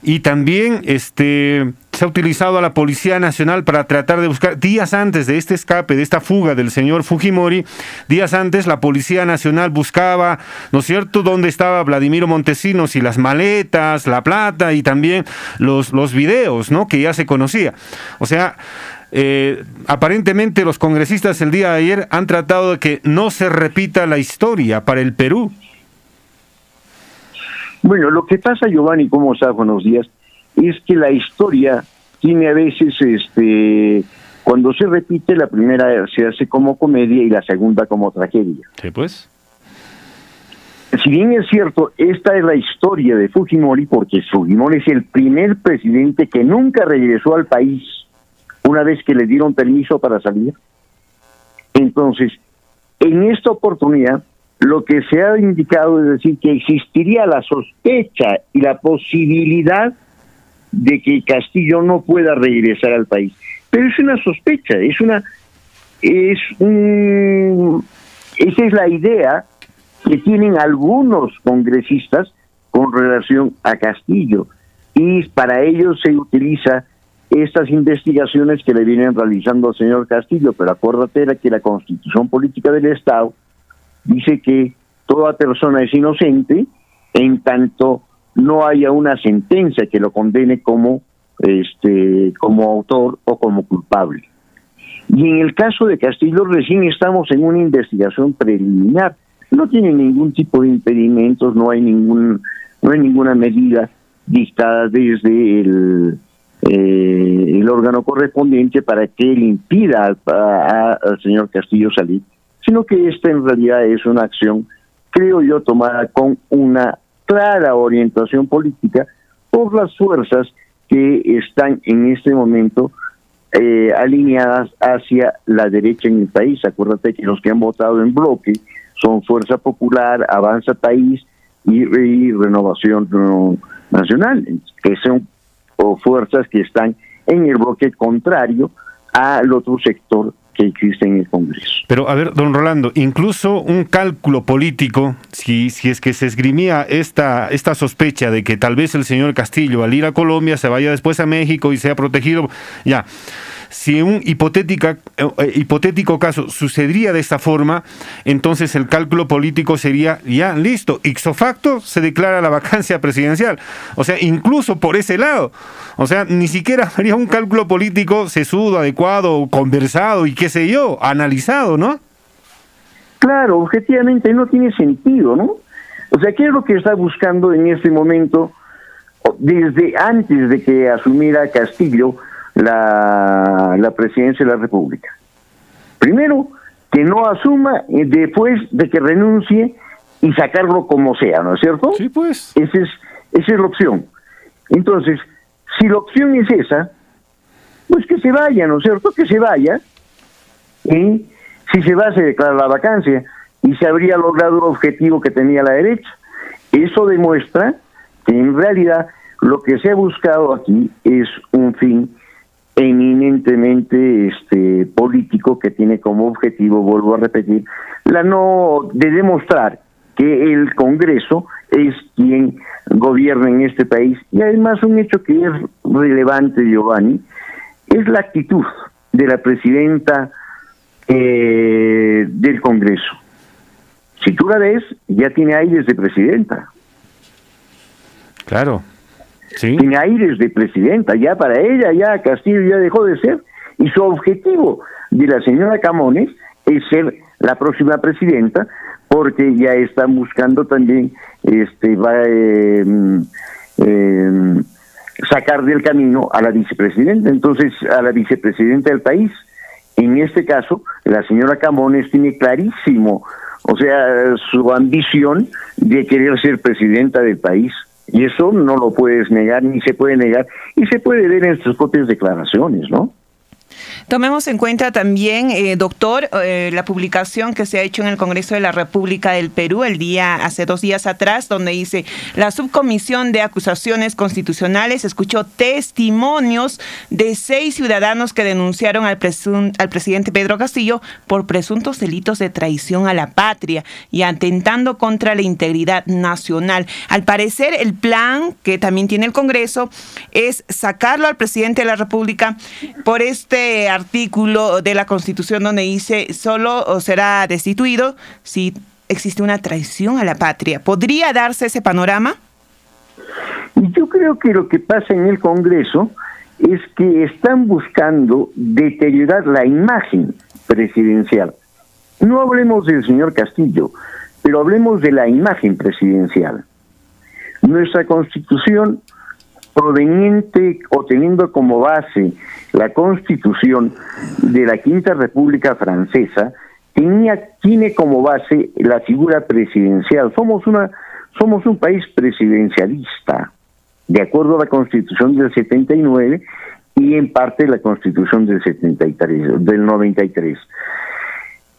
Y 0.03 0.21
también 0.21 0.83
este 0.85 1.73
se 1.99 2.05
ha 2.05 2.09
utilizado 2.09 2.59
a 2.59 2.63
la 2.63 2.75
Policía 2.75 3.19
Nacional 3.19 3.65
para 3.65 3.83
tratar 3.83 4.21
de 4.21 4.29
buscar, 4.29 4.61
días 4.61 4.95
antes 4.95 5.27
de 5.27 5.37
este 5.37 5.55
escape, 5.55 5.97
de 5.97 6.03
esta 6.03 6.21
fuga 6.21 6.55
del 6.55 6.71
señor 6.71 7.03
Fujimori, 7.03 7.65
días 8.07 8.35
antes 8.35 8.69
la 8.69 8.79
Policía 8.79 9.25
Nacional 9.25 9.71
buscaba, 9.71 10.39
¿no 10.71 10.79
es 10.79 10.85
cierto?, 10.85 11.25
dónde 11.25 11.49
estaba 11.49 11.83
Vladimiro 11.83 12.29
Montesinos 12.29 12.95
y 12.95 13.01
las 13.01 13.19
maletas, 13.19 14.07
la 14.07 14.23
plata 14.23 14.75
y 14.75 14.85
también 14.85 15.25
los, 15.59 15.93
los 15.93 16.13
videos, 16.15 16.71
¿no?, 16.71 16.87
que 16.87 17.01
ya 17.01 17.13
se 17.15 17.27
conocía. 17.27 17.75
O 18.21 18.27
sea, 18.27 18.57
eh, 19.11 19.65
aparentemente 19.89 20.65
los 20.65 20.79
congresistas 20.79 21.41
el 21.41 21.51
día 21.51 21.73
de 21.73 21.79
ayer 21.79 22.09
han 22.13 22.29
tratado 22.29 22.71
de 22.71 22.79
que 22.79 23.01
no 23.03 23.31
se 23.31 23.49
repita 23.49 24.07
la 24.07 24.19
historia 24.19 24.85
para 24.85 25.01
el 25.01 25.15
Perú. 25.15 25.51
Bueno, 27.83 28.09
lo 28.13 28.25
que 28.25 28.39
pasa, 28.39 28.69
Giovanni, 28.69 29.09
¿cómo 29.09 29.35
está? 29.35 29.51
Buenos 29.51 29.83
días 29.83 30.09
es 30.67 30.81
que 30.87 30.97
la 30.97 31.11
historia 31.11 31.85
tiene 32.21 32.49
a 32.49 32.53
veces, 32.53 32.95
este, 33.01 34.03
cuando 34.45 34.73
se 34.73 34.87
repite, 34.87 35.37
la 35.37 35.47
primera 35.47 36.07
se 36.15 36.27
hace 36.27 36.47
como 36.49 36.77
comedia 36.77 37.23
y 37.23 37.31
la 37.31 37.43
segunda 37.43 37.87
como 37.87 38.11
tragedia. 38.11 38.67
Sí, 38.81 38.91
pues. 38.91 39.29
Si 41.03 41.11
bien 41.11 41.33
es 41.33 41.47
cierto, 41.49 41.93
esta 41.99 42.37
es 42.37 42.43
la 42.43 42.55
historia 42.55 43.15
de 43.15 43.29
Fujimori, 43.29 43.87
porque 43.87 44.23
Fujimori 44.33 44.79
es 44.79 44.89
el 44.89 45.05
primer 45.05 45.57
presidente 45.57 46.29
que 46.29 46.43
nunca 46.43 46.85
regresó 46.85 47.37
al 47.37 47.47
país 47.47 47.83
una 48.65 48.83
vez 48.83 49.03
que 49.05 49.15
le 49.15 49.27
dieron 49.27 49.55
permiso 49.55 49.99
para 49.99 50.21
salir. 50.21 50.55
Entonces, 51.75 52.33
en 53.01 53.31
esta 53.31 53.51
oportunidad, 53.51 54.25
lo 54.61 54.85
que 54.85 55.03
se 55.11 55.23
ha 55.23 55.39
indicado 55.39 56.01
es 56.01 56.11
decir 56.11 56.39
que 56.39 56.53
existiría 56.53 57.27
la 57.27 57.43
sospecha 57.43 58.41
y 58.53 58.61
la 58.61 58.79
posibilidad 58.79 59.95
de 60.73 61.01
que 61.01 61.23
Castillo 61.23 61.83
no 61.83 62.03
pueda 62.03 62.35
regresar 62.35 62.93
al 62.93 63.07
país. 63.07 63.33
Pero 63.71 63.89
es 63.89 63.99
una 63.99 64.23
sospecha, 64.23 64.79
es 64.79 65.01
una 65.01 65.23
es 66.01 66.39
un 66.59 67.85
esa 68.37 68.65
es 68.65 68.73
la 68.73 68.89
idea 68.89 69.45
que 70.05 70.19
tienen 70.19 70.59
algunos 70.59 71.33
congresistas 71.43 72.33
con 72.71 72.93
relación 72.93 73.55
a 73.65 73.77
Castillo 73.77 74.47
y 74.95 75.25
para 75.29 75.63
ello 75.63 75.95
se 75.97 76.15
utiliza 76.17 76.85
estas 77.31 77.69
investigaciones 77.69 78.63
que 78.65 78.73
le 78.73 78.85
vienen 78.85 79.15
realizando 79.15 79.69
al 79.69 79.75
señor 79.75 80.07
Castillo, 80.07 80.53
pero 80.53 80.71
acuérdate 80.71 81.27
que 81.37 81.51
la 81.51 81.61
Constitución 81.61 82.29
Política 82.29 82.73
del 82.73 82.87
Estado 82.87 83.35
dice 84.05 84.41
que 84.41 84.73
toda 85.07 85.37
persona 85.37 85.83
es 85.83 85.93
inocente 85.93 86.67
en 87.15 87.41
tanto 87.43 88.03
no 88.39 88.67
haya 88.67 88.93
una 88.93 89.17
sentencia 89.17 89.87
que 89.87 89.99
lo 89.99 90.13
condene 90.13 90.63
como 90.63 91.03
este 91.41 92.33
como 92.39 92.71
autor 92.71 93.19
o 93.25 93.39
como 93.39 93.65
culpable. 93.65 94.23
Y 95.09 95.29
en 95.29 95.39
el 95.39 95.55
caso 95.55 95.87
de 95.87 95.99
Castillo 95.99 96.45
recién 96.45 96.85
estamos 96.85 97.31
en 97.31 97.45
una 97.45 97.59
investigación 97.59 98.33
preliminar. 98.33 99.17
No 99.51 99.69
tiene 99.69 99.93
ningún 99.93 100.33
tipo 100.33 100.63
de 100.63 100.69
impedimentos, 100.69 101.55
no 101.57 101.71
hay 101.71 101.81
ningún 101.81 102.41
no 102.81 102.93
hay 102.93 103.01
ninguna 103.01 103.35
medida 103.35 103.91
dictada 104.27 104.89
desde 104.89 105.61
el 105.61 106.19
eh, 106.63 107.59
el 107.61 107.69
órgano 107.69 108.03
correspondiente 108.03 108.83
para 108.83 109.07
que 109.09 109.33
él 109.33 109.43
impida 109.43 110.17
al 110.27 111.21
señor 111.23 111.51
Castillo 111.51 111.91
salir, 111.91 112.23
sino 112.65 112.85
que 112.85 113.09
esta 113.09 113.31
en 113.31 113.45
realidad 113.45 113.85
es 113.85 114.05
una 114.07 114.23
acción, 114.23 114.67
creo 115.11 115.41
yo, 115.43 115.61
tomada 115.61 116.07
con 116.09 116.39
una 116.51 116.99
clara 117.29 117.75
orientación 117.75 118.47
política 118.47 119.07
por 119.51 119.75
las 119.75 119.95
fuerzas 119.97 120.49
que 120.89 121.21
están 121.39 121.81
en 121.85 122.13
este 122.13 122.35
momento 122.35 122.91
eh, 123.53 123.93
alineadas 123.95 124.71
hacia 124.81 125.35
la 125.45 125.69
derecha 125.69 126.09
en 126.09 126.23
el 126.23 126.29
país. 126.29 126.59
Acuérdate 126.65 127.13
que 127.13 127.23
los 127.25 127.41
que 127.43 127.51
han 127.51 127.61
votado 127.61 128.03
en 128.03 128.15
bloque 128.15 128.55
son 128.95 129.23
Fuerza 129.23 129.59
Popular, 129.59 130.27
Avanza 130.29 130.73
País 130.73 131.23
y, 131.65 131.85
Renovación 131.85 133.09
Nacional, 133.91 134.47
que 134.83 134.97
son 134.97 135.29
fuerzas 136.03 136.49
que 136.49 136.63
están 136.63 136.97
en 137.27 137.47
el 137.47 137.57
bloque 137.57 137.93
contrario 137.93 138.71
al 139.13 139.53
otro 139.53 139.77
sector 139.85 140.33
que 140.59 140.67
existe 140.67 141.07
en 141.07 141.19
el 141.19 141.29
Congreso. 141.29 141.71
Pero 141.87 142.09
a 142.09 142.15
ver, 142.15 142.35
don 142.35 142.53
Rolando, 142.53 142.93
incluso 142.95 143.61
un 143.61 143.85
cálculo 143.85 144.45
político, 144.45 145.17
si, 145.33 145.71
si 145.71 145.89
es 145.89 146.01
que 146.01 146.13
se 146.13 146.27
esgrimía 146.27 146.83
esta, 146.83 147.49
esta 147.49 147.75
sospecha 147.75 148.31
de 148.31 148.43
que 148.43 148.57
tal 148.57 148.77
vez 148.77 148.95
el 148.95 149.05
señor 149.05 149.35
Castillo 149.35 149.85
al 149.85 149.95
ir 149.95 150.05
a 150.05 150.13
Colombia 150.13 150.57
se 150.57 150.69
vaya 150.69 150.91
después 150.91 151.21
a 151.21 151.27
México 151.27 151.73
y 151.73 151.77
sea 151.77 151.95
protegido, 151.95 152.51
ya 152.85 153.05
si 153.71 154.01
un 154.03 154.21
hipotética, 154.25 154.99
eh, 155.17 155.29
eh, 155.39 155.53
hipotético 155.55 156.19
caso 156.19 156.49
sucedería 156.49 157.13
de 157.13 157.21
esta 157.21 157.39
forma, 157.39 157.85
entonces 158.25 158.75
el 158.75 158.89
cálculo 158.89 159.29
político 159.29 159.77
sería 159.77 160.21
ya 160.25 160.55
listo, 160.55 161.01
ixo 161.03 161.35
facto 161.35 161.81
se 161.81 162.01
declara 162.01 162.41
la 162.41 162.49
vacancia 162.49 163.01
presidencial. 163.03 163.59
O 163.97 164.05
sea, 164.05 164.17
incluso 164.21 164.77
por 164.77 164.97
ese 164.97 165.19
lado. 165.19 165.53
O 165.97 166.07
sea, 166.07 166.25
ni 166.25 166.49
siquiera 166.49 166.91
haría 166.97 167.17
un 167.17 167.27
cálculo 167.27 167.67
político 167.67 168.29
sesudo, 168.29 168.79
adecuado, 168.79 169.47
conversado 169.51 170.27
y 170.27 170.35
qué 170.35 170.49
sé 170.49 170.69
yo, 170.69 170.99
analizado, 171.03 171.77
¿no? 171.77 171.99
Claro, 173.19 173.59
objetivamente 173.59 174.33
no 174.33 174.47
tiene 174.47 174.73
sentido, 174.73 175.35
¿no? 175.35 175.57
O 176.11 176.21
sea, 176.21 176.33
¿qué 176.33 176.47
es 176.47 176.53
lo 176.53 176.65
que 176.65 176.75
está 176.75 176.95
buscando 176.95 177.53
en 177.53 177.67
este 177.67 177.91
momento, 177.91 178.53
desde 179.39 179.95
antes 179.97 180.49
de 180.49 180.63
que 180.63 180.89
asumiera 180.89 181.51
Castillo, 181.51 182.17
la, 182.59 183.77
la 183.79 183.91
presidencia 183.93 184.45
de 184.45 184.53
la 184.53 184.59
República. 184.59 185.09
Primero, 185.99 186.49
que 186.91 187.05
no 187.05 187.27
asuma 187.27 187.85
eh, 187.89 188.05
después 188.05 188.61
de 188.71 188.91
que 188.91 188.99
renuncie 188.99 189.75
y 190.21 190.33
sacarlo 190.33 190.87
como 190.87 191.15
sea, 191.15 191.43
¿no 191.43 191.55
es 191.55 191.61
cierto? 191.61 191.93
Sí, 191.97 192.09
pues. 192.09 192.53
Esa 192.57 192.79
es, 192.79 192.89
esa 193.33 193.53
es 193.53 193.59
la 193.59 193.67
opción. 193.67 194.07
Entonces, 194.71 195.21
si 195.79 195.89
la 195.89 195.99
opción 195.99 196.35
es 196.35 196.51
esa, 196.51 196.91
pues 197.89 198.05
que 198.07 198.19
se 198.19 198.33
vaya, 198.33 198.67
¿no 198.67 198.79
es 198.79 198.83
cierto? 198.83 199.13
Que 199.13 199.27
se 199.27 199.39
vaya. 199.39 199.81
Y 200.85 201.27
si 201.73 201.83
se 201.83 201.95
va, 201.95 202.13
se 202.13 202.23
declara 202.23 202.55
la 202.55 202.67
vacancia 202.67 203.23
y 203.63 203.75
se 203.77 203.87
habría 203.87 204.17
logrado 204.17 204.59
el 204.59 204.65
objetivo 204.65 205.21
que 205.21 205.31
tenía 205.31 205.63
la 205.63 205.73
derecha. 205.73 206.09
Eso 206.73 207.07
demuestra 207.07 207.77
que 208.27 208.33
en 208.33 208.57
realidad 208.57 209.07
lo 209.41 209.63
que 209.63 209.79
se 209.79 209.91
ha 209.91 209.95
buscado 209.95 210.55
aquí 210.55 210.91
es 211.05 211.29
un 211.53 211.75
fin 211.75 212.18
eminentemente 212.79 214.29
este 214.29 214.87
político 214.87 215.59
que 215.59 215.71
tiene 215.71 215.99
como 216.01 216.29
objetivo, 216.29 216.83
vuelvo 216.83 217.15
a 217.15 217.19
repetir, 217.19 217.65
la 218.05 218.23
no 218.23 218.89
de 218.93 219.11
demostrar 219.11 219.81
que 220.17 220.53
el 220.53 220.75
Congreso 220.75 221.47
es 221.71 221.95
quien 222.17 222.59
gobierna 222.87 223.49
en 223.49 223.63
este 223.63 223.85
país 223.85 224.19
y 224.31 224.43
además 224.43 224.83
un 224.83 224.99
hecho 224.99 225.23
que 225.23 225.35
es 225.35 225.53
relevante, 225.85 226.65
Giovanni, 226.65 227.21
es 227.87 228.07
la 228.09 228.21
actitud 228.21 228.65
de 229.13 229.27
la 229.27 229.39
presidenta 229.39 230.31
eh, 231.07 232.27
del 232.29 232.61
Congreso. 232.61 233.13
Si 234.25 234.35
tú 234.35 234.49
la 234.49 234.59
ves, 234.59 234.85
ya 235.07 235.31
tiene 235.31 235.55
aires 235.55 235.87
de 235.87 235.95
presidenta. 235.95 236.69
Claro. 238.45 238.83
¿Sí? 239.57 239.77
Aires 239.99 240.39
de 240.39 240.51
presidenta. 240.51 241.15
Ya 241.17 241.37
para 241.37 241.61
ella, 241.61 241.93
ya 241.93 242.23
Castillo 242.23 242.61
ya 242.63 242.77
dejó 242.77 243.05
de 243.05 243.19
ser. 243.19 243.39
Y 243.79 243.89
su 243.91 244.03
objetivo 244.03 244.81
de 245.11 245.27
la 245.27 245.41
señora 245.43 245.79
Camones 245.79 246.31
es 246.67 246.83
ser 246.91 247.15
la 247.39 247.55
próxima 247.55 247.99
presidenta, 247.99 248.67
porque 249.09 249.57
ya 249.57 249.75
están 249.75 250.15
buscando 250.17 250.67
también 250.67 251.13
este 251.45 251.97
va 251.97 252.23
eh, 252.27 252.85
sacar 255.29 255.65
del 255.65 255.83
camino 255.83 256.29
a 256.33 256.43
la 256.43 256.51
vicepresidenta. 256.51 257.31
Entonces, 257.31 257.73
a 257.91 258.03
la 258.03 258.13
vicepresidenta 258.13 258.91
del 258.91 259.01
país, 259.01 259.31
en 259.97 260.19
este 260.19 260.45
caso, 260.45 260.83
la 261.05 261.23
señora 261.27 261.57
Camones 261.57 262.11
tiene 262.11 262.37
clarísimo, 262.39 263.25
o 263.63 263.77
sea, 263.77 264.37
su 264.51 264.73
ambición 264.73 265.49
de 265.77 266.07
querer 266.07 266.41
ser 266.41 266.61
presidenta 266.61 267.21
del 267.21 267.39
país. 267.39 267.73
Y 268.09 268.25
eso 268.25 268.53
no 268.53 268.77
lo 268.77 268.93
puedes 268.93 269.31
negar, 269.31 269.63
ni 269.63 269.81
se 269.83 269.95
puede 269.95 270.17
negar, 270.17 270.47
y 270.77 270.87
se 270.87 270.99
puede 270.99 271.29
ver 271.29 271.47
en 271.47 271.63
sus 271.63 271.77
propias 271.77 272.09
declaraciones, 272.09 272.91
¿no? 272.91 273.13
Tomemos 274.09 274.47
en 274.47 274.59
cuenta 274.59 274.93
también, 274.93 275.51
eh, 275.51 275.77
doctor, 275.77 276.29
eh, 276.33 276.71
la 276.73 276.85
publicación 276.85 277.55
que 277.55 277.67
se 277.67 277.79
ha 277.79 277.83
hecho 277.83 278.03
en 278.03 278.09
el 278.09 278.17
Congreso 278.17 278.55
de 278.55 278.61
la 278.61 278.73
República 278.73 279.33
del 279.33 279.51
Perú 279.51 279.85
el 279.85 279.99
día, 279.99 280.37
hace 280.37 280.67
dos 280.67 280.81
días 280.81 281.07
atrás, 281.07 281.49
donde 281.49 281.73
dice, 281.73 282.05
la 282.35 282.51
subcomisión 282.51 283.33
de 283.33 283.43
acusaciones 283.43 284.15
constitucionales 284.15 285.05
escuchó 285.05 285.45
testimonios 285.45 286.81
de 287.11 287.35
seis 287.35 287.75
ciudadanos 287.75 288.33
que 288.33 288.45
denunciaron 288.45 289.05
al, 289.05 289.19
al 289.79 289.89
presidente 289.89 290.33
Pedro 290.33 290.59
Castillo 290.59 291.03
por 291.27 291.47
presuntos 291.47 291.99
delitos 291.99 292.39
de 292.39 292.51
traición 292.51 293.09
a 293.09 293.15
la 293.15 293.31
patria 293.31 293.85
y 294.11 294.23
atentando 294.23 294.99
contra 294.99 295.35
la 295.35 295.43
integridad 295.43 296.05
nacional. 296.07 296.87
Al 297.09 297.25
parecer, 297.25 297.75
el 297.79 297.95
plan 297.95 298.55
que 298.63 298.79
también 298.79 299.09
tiene 299.09 299.27
el 299.27 299.33
Congreso 299.33 299.91
es 300.33 300.65
sacarlo 300.69 301.27
al 301.27 301.37
presidente 301.37 301.83
de 301.83 301.87
la 301.87 301.97
República 301.97 302.57
por 303.05 303.23
este 303.23 303.68
artículo 303.89 304.83
de 304.83 304.95
la 304.95 305.07
Constitución 305.07 305.63
donde 305.63 305.83
dice 305.83 306.33
solo 306.33 307.01
será 307.01 307.47
destituido 307.47 308.17
si 308.43 308.75
existe 309.09 309.43
una 309.43 309.59
traición 309.59 310.19
a 310.19 310.25
la 310.25 310.35
patria. 310.35 310.81
¿Podría 310.81 311.33
darse 311.33 311.67
ese 311.67 311.83
panorama? 311.83 312.37
Yo 313.75 314.09
creo 314.09 314.39
que 314.39 314.53
lo 314.53 314.69
que 314.69 314.79
pasa 314.79 315.15
en 315.15 315.27
el 315.27 315.39
Congreso 315.39 316.11
es 316.59 316.81
que 316.97 317.25
están 317.25 317.69
buscando 317.69 318.51
deteriorar 318.55 319.47
la 319.47 319.65
imagen 319.65 320.35
presidencial. 320.67 321.55
No 322.21 322.41
hablemos 322.41 322.85
del 322.87 323.05
señor 323.07 323.33
Castillo, 323.33 323.93
pero 324.43 324.61
hablemos 324.61 325.01
de 325.01 325.13
la 325.13 325.29
imagen 325.29 325.77
presidencial. 325.77 326.65
Nuestra 327.63 328.05
constitución 328.07 329.01
proveniente 329.73 330.81
o 330.91 331.05
teniendo 331.05 331.53
como 331.53 331.79
base 331.79 332.33
la 332.79 332.91
constitución 332.91 333.93
de 334.41 334.65
la 334.65 334.79
Quinta 334.79 335.13
República 335.13 335.75
Francesa, 335.75 336.53
tenía, 336.95 337.49
tiene 337.61 337.93
como 337.93 338.23
base 338.23 338.71
la 338.77 339.01
figura 339.01 339.41
presidencial. 339.49 340.33
Somos, 340.37 340.65
una, 340.69 340.89
somos 341.37 341.67
un 341.67 341.77
país 341.77 342.05
presidencialista, 342.15 343.51
de 344.07 344.23
acuerdo 344.23 344.57
a 344.57 344.65
la 344.65 344.71
constitución 344.71 345.35
del 345.35 345.53
79 345.53 346.41
y 346.95 347.15
en 347.15 347.33
parte 347.33 347.67
la 347.67 347.79
constitución 347.79 348.47
del 348.47 348.63
73, 348.63 349.65
del 349.65 349.85
93. 349.85 350.57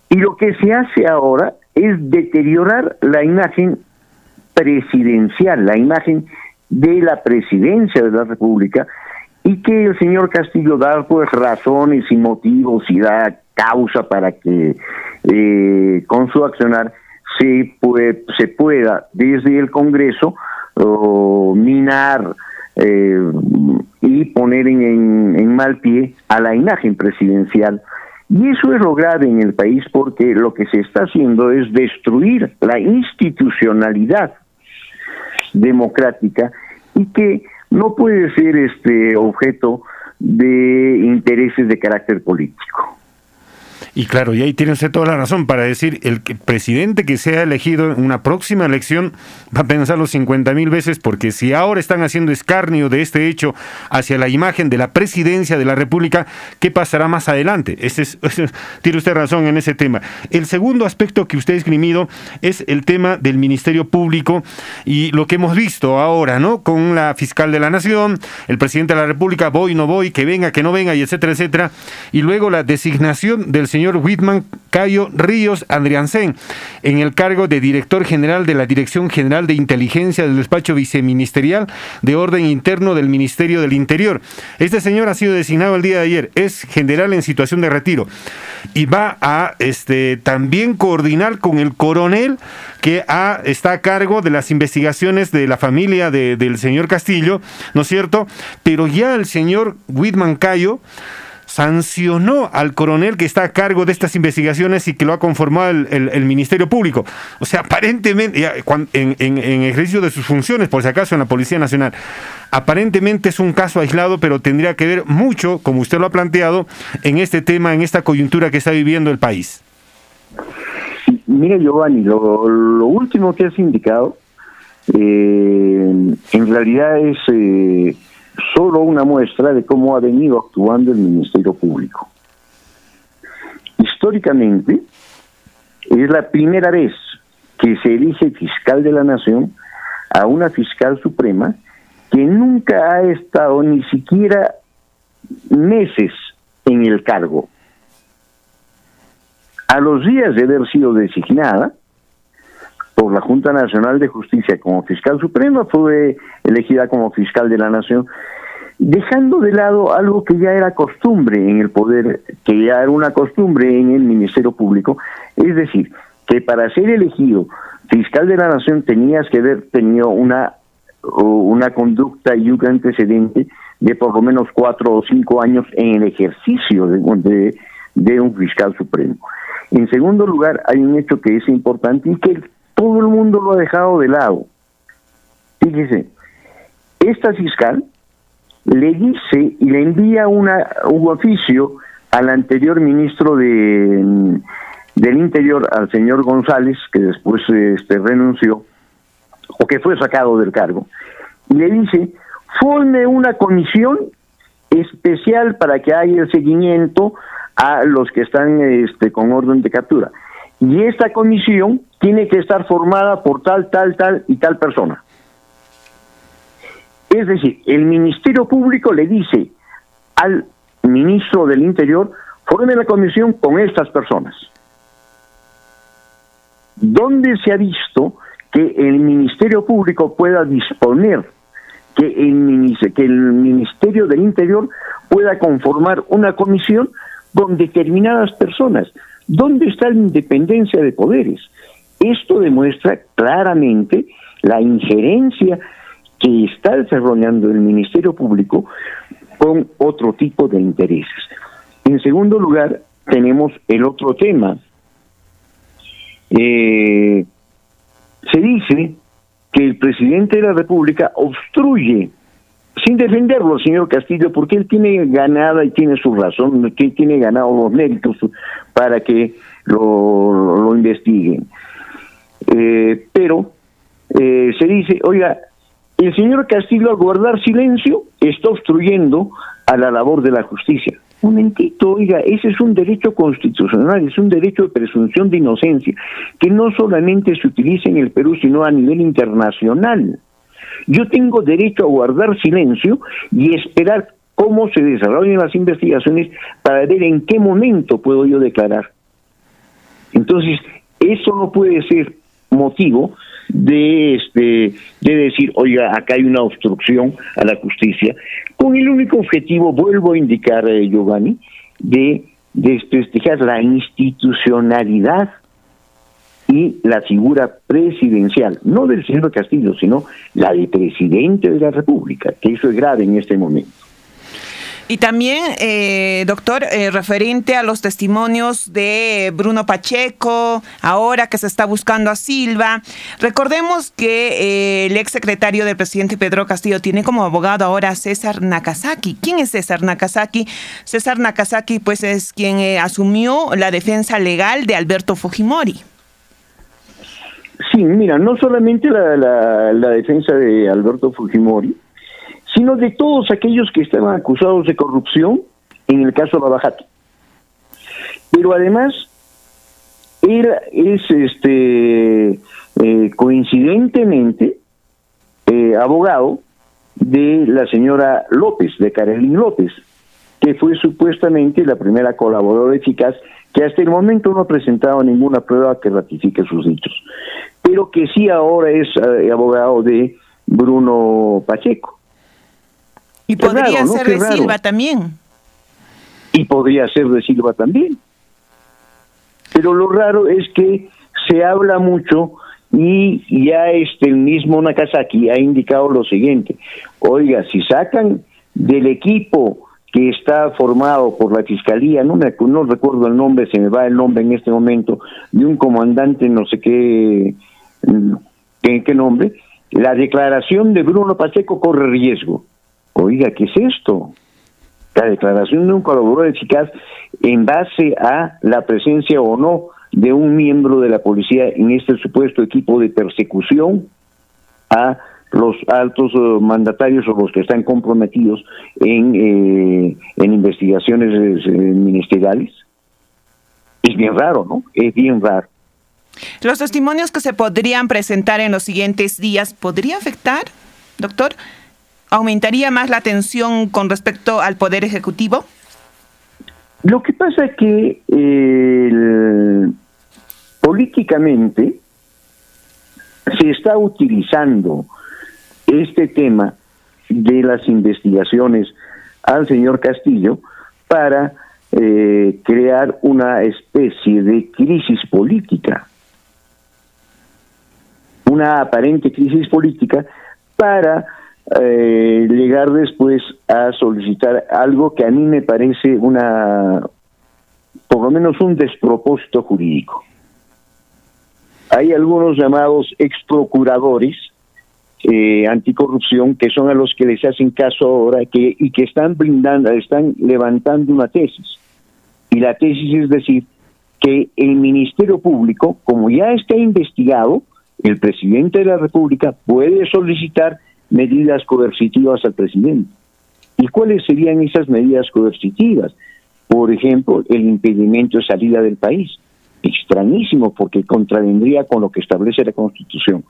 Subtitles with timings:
[0.10, 3.80] Y lo que se hace ahora es deteriorar la imagen
[4.54, 6.26] presidencial, la imagen
[6.70, 8.86] de la presidencia de la República
[9.43, 14.75] y que el señor Castillo da pues razones y motivos y da causa para que
[15.23, 16.93] eh, con su accionar
[17.39, 17.75] se,
[18.38, 20.36] se pueda desde el Congreso
[21.56, 22.36] minar
[22.75, 23.32] eh,
[24.02, 27.82] y poner en, en mal pie a la imagen presidencial.
[28.30, 31.71] Y eso es lo grave en el país porque lo que se está haciendo es
[31.73, 34.34] destruir la institucionalidad
[35.54, 36.52] democrática
[36.95, 39.82] y que no puede ser este objeto
[40.20, 42.99] de intereses de carácter político.
[43.96, 47.44] Y claro, y ahí tiene usted toda la razón para decir, el presidente que sea
[47.44, 49.13] elegido en una próxima elección
[49.56, 53.56] va a pensarlo 50 mil veces, porque si ahora están haciendo escarnio de este hecho
[53.89, 56.28] hacia la imagen de la presidencia de la República,
[56.60, 57.78] ¿qué pasará más adelante?
[57.86, 58.18] Ese es,
[58.82, 60.02] tiene usted razón en ese tema.
[60.30, 62.10] El segundo aspecto que usted ha esgrimido
[62.42, 64.44] es el tema del Ministerio Público
[64.86, 66.63] y lo que hemos visto ahora, ¿no?
[66.63, 70.26] Con la fiscal de la Nación, el presidente de la República, voy, no voy, que
[70.26, 71.72] venga, que no venga, y etcétera, etcétera.
[72.12, 76.36] Y luego la designación del señor Whitman Cayo Ríos Andriansen
[76.84, 81.68] en el cargo de director general de la Dirección General de Inteligencia del despacho viceministerial
[82.02, 84.22] de orden interno del Ministerio del Interior.
[84.60, 88.08] Este señor ha sido designado el día de ayer, es general en situación de retiro
[88.74, 92.38] y va a este, también coordinar con el coronel
[92.82, 93.04] que
[93.46, 97.42] está a cargo de las investigaciones de la familia del señor Castillo,
[97.74, 98.28] ¿no es cierto?
[98.64, 100.80] Pero ya el señor Whitman Cayo
[101.50, 105.72] sancionó al coronel que está a cargo de estas investigaciones y que lo ha conformado
[105.72, 107.06] el, Ministerio Público.
[107.40, 108.46] O sea, aparentemente,
[108.94, 111.92] en, en, ejercicio de sus funciones, por si acaso, en la Policía Nacional,
[112.52, 116.68] aparentemente es un caso aislado, pero tendría que ver mucho, como usted lo ha planteado,
[117.02, 119.64] en este tema, en esta coyuntura que está viviendo el país.
[121.26, 124.18] Mire, Giovanni, lo, último que has indicado,
[124.94, 127.18] eh, en realidad es...
[127.34, 127.96] Eh,
[128.56, 132.10] solo una muestra de cómo ha venido actuando el Ministerio Público.
[133.78, 134.82] Históricamente,
[135.89, 136.93] es la primera vez
[137.58, 139.54] que se elige fiscal de la nación
[140.10, 141.56] a una fiscal suprema
[142.12, 144.56] que nunca ha estado ni siquiera
[145.49, 146.12] meses
[146.65, 147.49] en el cargo.
[149.67, 151.73] A los días de haber sido designada,
[153.00, 157.70] por la Junta Nacional de Justicia como fiscal suprema, fue elegida como fiscal de la
[157.70, 158.08] Nación,
[158.78, 163.12] dejando de lado algo que ya era costumbre en el poder, que ya era una
[163.12, 164.98] costumbre en el Ministerio Público,
[165.38, 165.94] es decir,
[166.28, 167.48] que para ser elegido
[167.90, 170.56] fiscal de la Nación tenías que haber tenido una,
[171.02, 173.48] una conducta y un antecedente
[173.80, 177.56] de por lo menos cuatro o cinco años en el ejercicio de,
[177.96, 179.16] de un fiscal supremo.
[179.72, 182.42] En segundo lugar, hay un hecho que es importante y que
[182.80, 184.46] todo el mundo lo ha dejado de lado.
[185.60, 186.08] Fíjese,
[187.02, 187.84] esta fiscal
[188.63, 191.74] le dice y le envía una, un oficio
[192.12, 194.39] al anterior ministro de,
[194.96, 198.63] del Interior, al señor González, que después este, renunció,
[199.60, 200.88] o que fue sacado del cargo,
[201.50, 202.13] y le dice,
[202.62, 204.00] forme una comisión
[204.70, 207.13] especial para que haya el seguimiento
[207.58, 210.12] a los que están este, con orden de captura.
[210.60, 215.04] Y esta comisión tiene que estar formada por tal, tal, tal y tal persona.
[217.10, 219.50] Es decir, el Ministerio Público le dice
[220.15, 220.45] al
[220.84, 222.12] ministro del Interior,
[222.45, 224.36] forme la comisión con estas personas.
[226.76, 228.15] ¿Dónde se ha visto
[228.52, 231.30] que el Ministerio Público pueda disponer
[231.95, 234.69] que el, que el Ministerio del Interior
[235.10, 236.89] pueda conformar una comisión
[237.34, 238.88] con determinadas personas?
[239.32, 241.39] ¿Dónde está la independencia de poderes?
[242.00, 244.08] Esto demuestra claramente
[244.42, 245.60] la injerencia
[246.20, 248.65] que está desarrollando el Ministerio Público
[249.38, 251.13] con otro tipo de intereses.
[251.86, 254.58] En segundo lugar, tenemos el otro tema.
[256.32, 257.24] Eh,
[258.34, 258.96] se dice
[259.54, 262.10] que el presidente de la República obstruye,
[262.86, 267.72] sin defenderlo, señor Castillo, porque él tiene ganada y tiene su razón, tiene ganado los
[267.72, 268.18] méritos
[268.74, 271.48] para que lo, lo investiguen.
[272.48, 273.52] Eh, pero
[274.20, 275.38] eh, se dice, oiga,
[275.98, 279.32] el señor Castillo al guardar silencio está obstruyendo
[279.65, 280.98] a la labor de la justicia.
[281.22, 285.94] Un momentito, oiga, ese es un derecho constitucional, es un derecho de presunción de inocencia,
[286.39, 290.18] que no solamente se utiliza en el Perú, sino a nivel internacional.
[290.88, 293.00] Yo tengo derecho a guardar silencio
[293.32, 296.30] y esperar cómo se desarrollan las investigaciones
[296.62, 298.92] para ver en qué momento puedo yo declarar.
[300.13, 300.60] Entonces,
[301.00, 302.13] eso no puede ser
[302.50, 303.15] motivo
[303.50, 308.15] de este de decir oiga acá hay una obstrucción a la justicia
[308.56, 311.38] con el único objetivo vuelvo a indicar eh, Giovanni
[311.80, 315.30] de desprestigiar la institucionalidad
[316.50, 322.34] y la figura presidencial, no del señor Castillo, sino la del presidente de la República,
[322.42, 323.70] que eso es grave en este momento.
[324.88, 331.46] Y también, eh, doctor, eh, referente a los testimonios de Bruno Pacheco, ahora que se
[331.46, 332.82] está buscando a Silva,
[333.20, 337.96] recordemos que eh, el ex secretario del presidente Pedro Castillo tiene como abogado ahora a
[337.96, 339.16] César Nakazaki.
[339.22, 340.48] ¿Quién es César Nakazaki?
[340.86, 345.84] César Nakazaki, pues, es quien asumió la defensa legal de Alberto Fujimori.
[347.72, 351.76] Sí, mira, no solamente la, defensa de Alberto Fujimori,
[352.54, 355.42] sino de todos aquellos que estaban acusados de corrupción
[355.88, 356.84] en el caso Babajati.
[358.32, 358.94] Pero además,
[360.22, 362.40] él es este
[362.82, 364.58] eh, coincidentemente
[365.46, 366.40] eh, abogado
[366.96, 369.72] de la señora López, de Carolín López,
[370.40, 373.16] que fue supuestamente la primera colaboradora eficaz
[373.54, 376.94] que hasta el momento no ha presentado ninguna prueba que ratifique sus dichos,
[377.70, 382.00] pero que sí ahora es eh, abogado de Bruno Pacheco.
[383.28, 385.12] Y podría ser de Silva también.
[386.34, 387.98] Y podría ser de Silva también.
[389.54, 390.90] Pero lo raro es que
[391.28, 392.34] se habla mucho
[392.72, 396.56] y ya este el mismo Nakazaki ha indicado lo siguiente,
[397.00, 403.08] oiga, si sacan del equipo que está formado por la fiscalía, no, me, no recuerdo
[403.08, 405.00] el nombre, se me va el nombre en este momento,
[405.32, 407.34] de un comandante no sé qué,
[408.62, 409.34] qué, qué nombre,
[409.72, 412.44] la declaración de Bruno Pacheco corre riesgo.
[412.94, 414.12] Oiga, ¿qué es esto?
[414.96, 416.70] La declaración de un colaborador eficaz
[417.22, 421.98] en base a la presencia o no de un miembro de la policía en este
[421.98, 423.88] supuesto equipo de persecución
[424.70, 424.98] a
[425.32, 428.44] los altos eh, mandatarios o los que están comprometidos
[428.80, 432.52] en, eh, en investigaciones eh, ministeriales.
[433.84, 434.63] Es bien raro, ¿no?
[434.74, 435.48] Es bien raro.
[436.42, 440.46] Los testimonios que se podrían presentar en los siguientes días, ¿podría afectar,
[440.98, 441.36] doctor,
[442.12, 445.46] ¿Aumentaría más la tensión con respecto al Poder Ejecutivo?
[446.82, 448.02] Lo que pasa es que
[450.62, 451.76] políticamente
[453.40, 454.86] se está utilizando
[455.68, 456.56] este tema
[457.10, 458.68] de las investigaciones
[459.22, 460.40] al señor Castillo
[460.88, 461.34] para
[461.72, 465.88] eh, crear una especie de crisis política,
[468.30, 470.06] una aparente crisis política
[470.56, 471.06] para
[471.60, 476.82] eh, llegar después a solicitar algo que a mí me parece una,
[477.88, 480.04] por lo menos un despropósito jurídico.
[481.72, 484.15] Hay algunos llamados ex procuradores
[485.04, 489.15] eh, anticorrupción que son a los que les hacen caso ahora que, y que están
[489.15, 491.58] brindando, están levantando una tesis.
[492.30, 493.44] Y la tesis es decir
[494.02, 497.44] que el Ministerio Público, como ya está investigado,
[497.84, 500.58] el presidente de la República puede solicitar
[500.89, 502.89] medidas coercitivas al presidente.
[503.58, 505.94] ¿Y cuáles serían esas medidas coercitivas?
[506.48, 509.20] Por ejemplo, el impedimento de salida del país
[509.62, 513.24] extrañísimo porque contravendría con lo que establece la Constitución.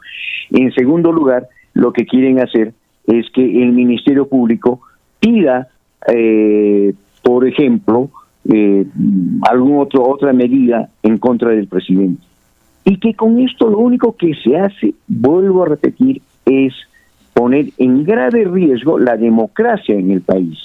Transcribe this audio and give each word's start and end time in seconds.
En 0.51 0.71
segundo 0.73 1.11
lugar, 1.11 1.47
lo 1.73 1.91
que 1.91 2.05
quieren 2.05 2.39
hacer 2.39 2.73
es 3.07 3.29
que 3.31 3.41
el 3.41 3.71
Ministerio 3.71 4.27
Público 4.27 4.81
pida, 5.19 5.69
eh, 6.13 6.93
por 7.23 7.47
ejemplo, 7.47 8.09
eh, 8.51 8.85
alguna 9.49 9.87
otra 9.99 10.33
medida 10.33 10.89
en 11.03 11.17
contra 11.17 11.49
del 11.49 11.67
presidente. 11.67 12.28
Y 12.83 12.97
que 12.97 13.13
con 13.13 13.39
esto 13.39 13.69
lo 13.69 13.79
único 13.79 14.15
que 14.15 14.33
se 14.35 14.57
hace, 14.57 14.93
vuelvo 15.07 15.63
a 15.63 15.67
repetir, 15.67 16.21
es 16.45 16.73
poner 17.33 17.67
en 17.77 18.03
grave 18.03 18.45
riesgo 18.45 18.99
la 18.99 19.15
democracia 19.15 19.95
en 19.95 20.11
el 20.11 20.21
país. 20.21 20.57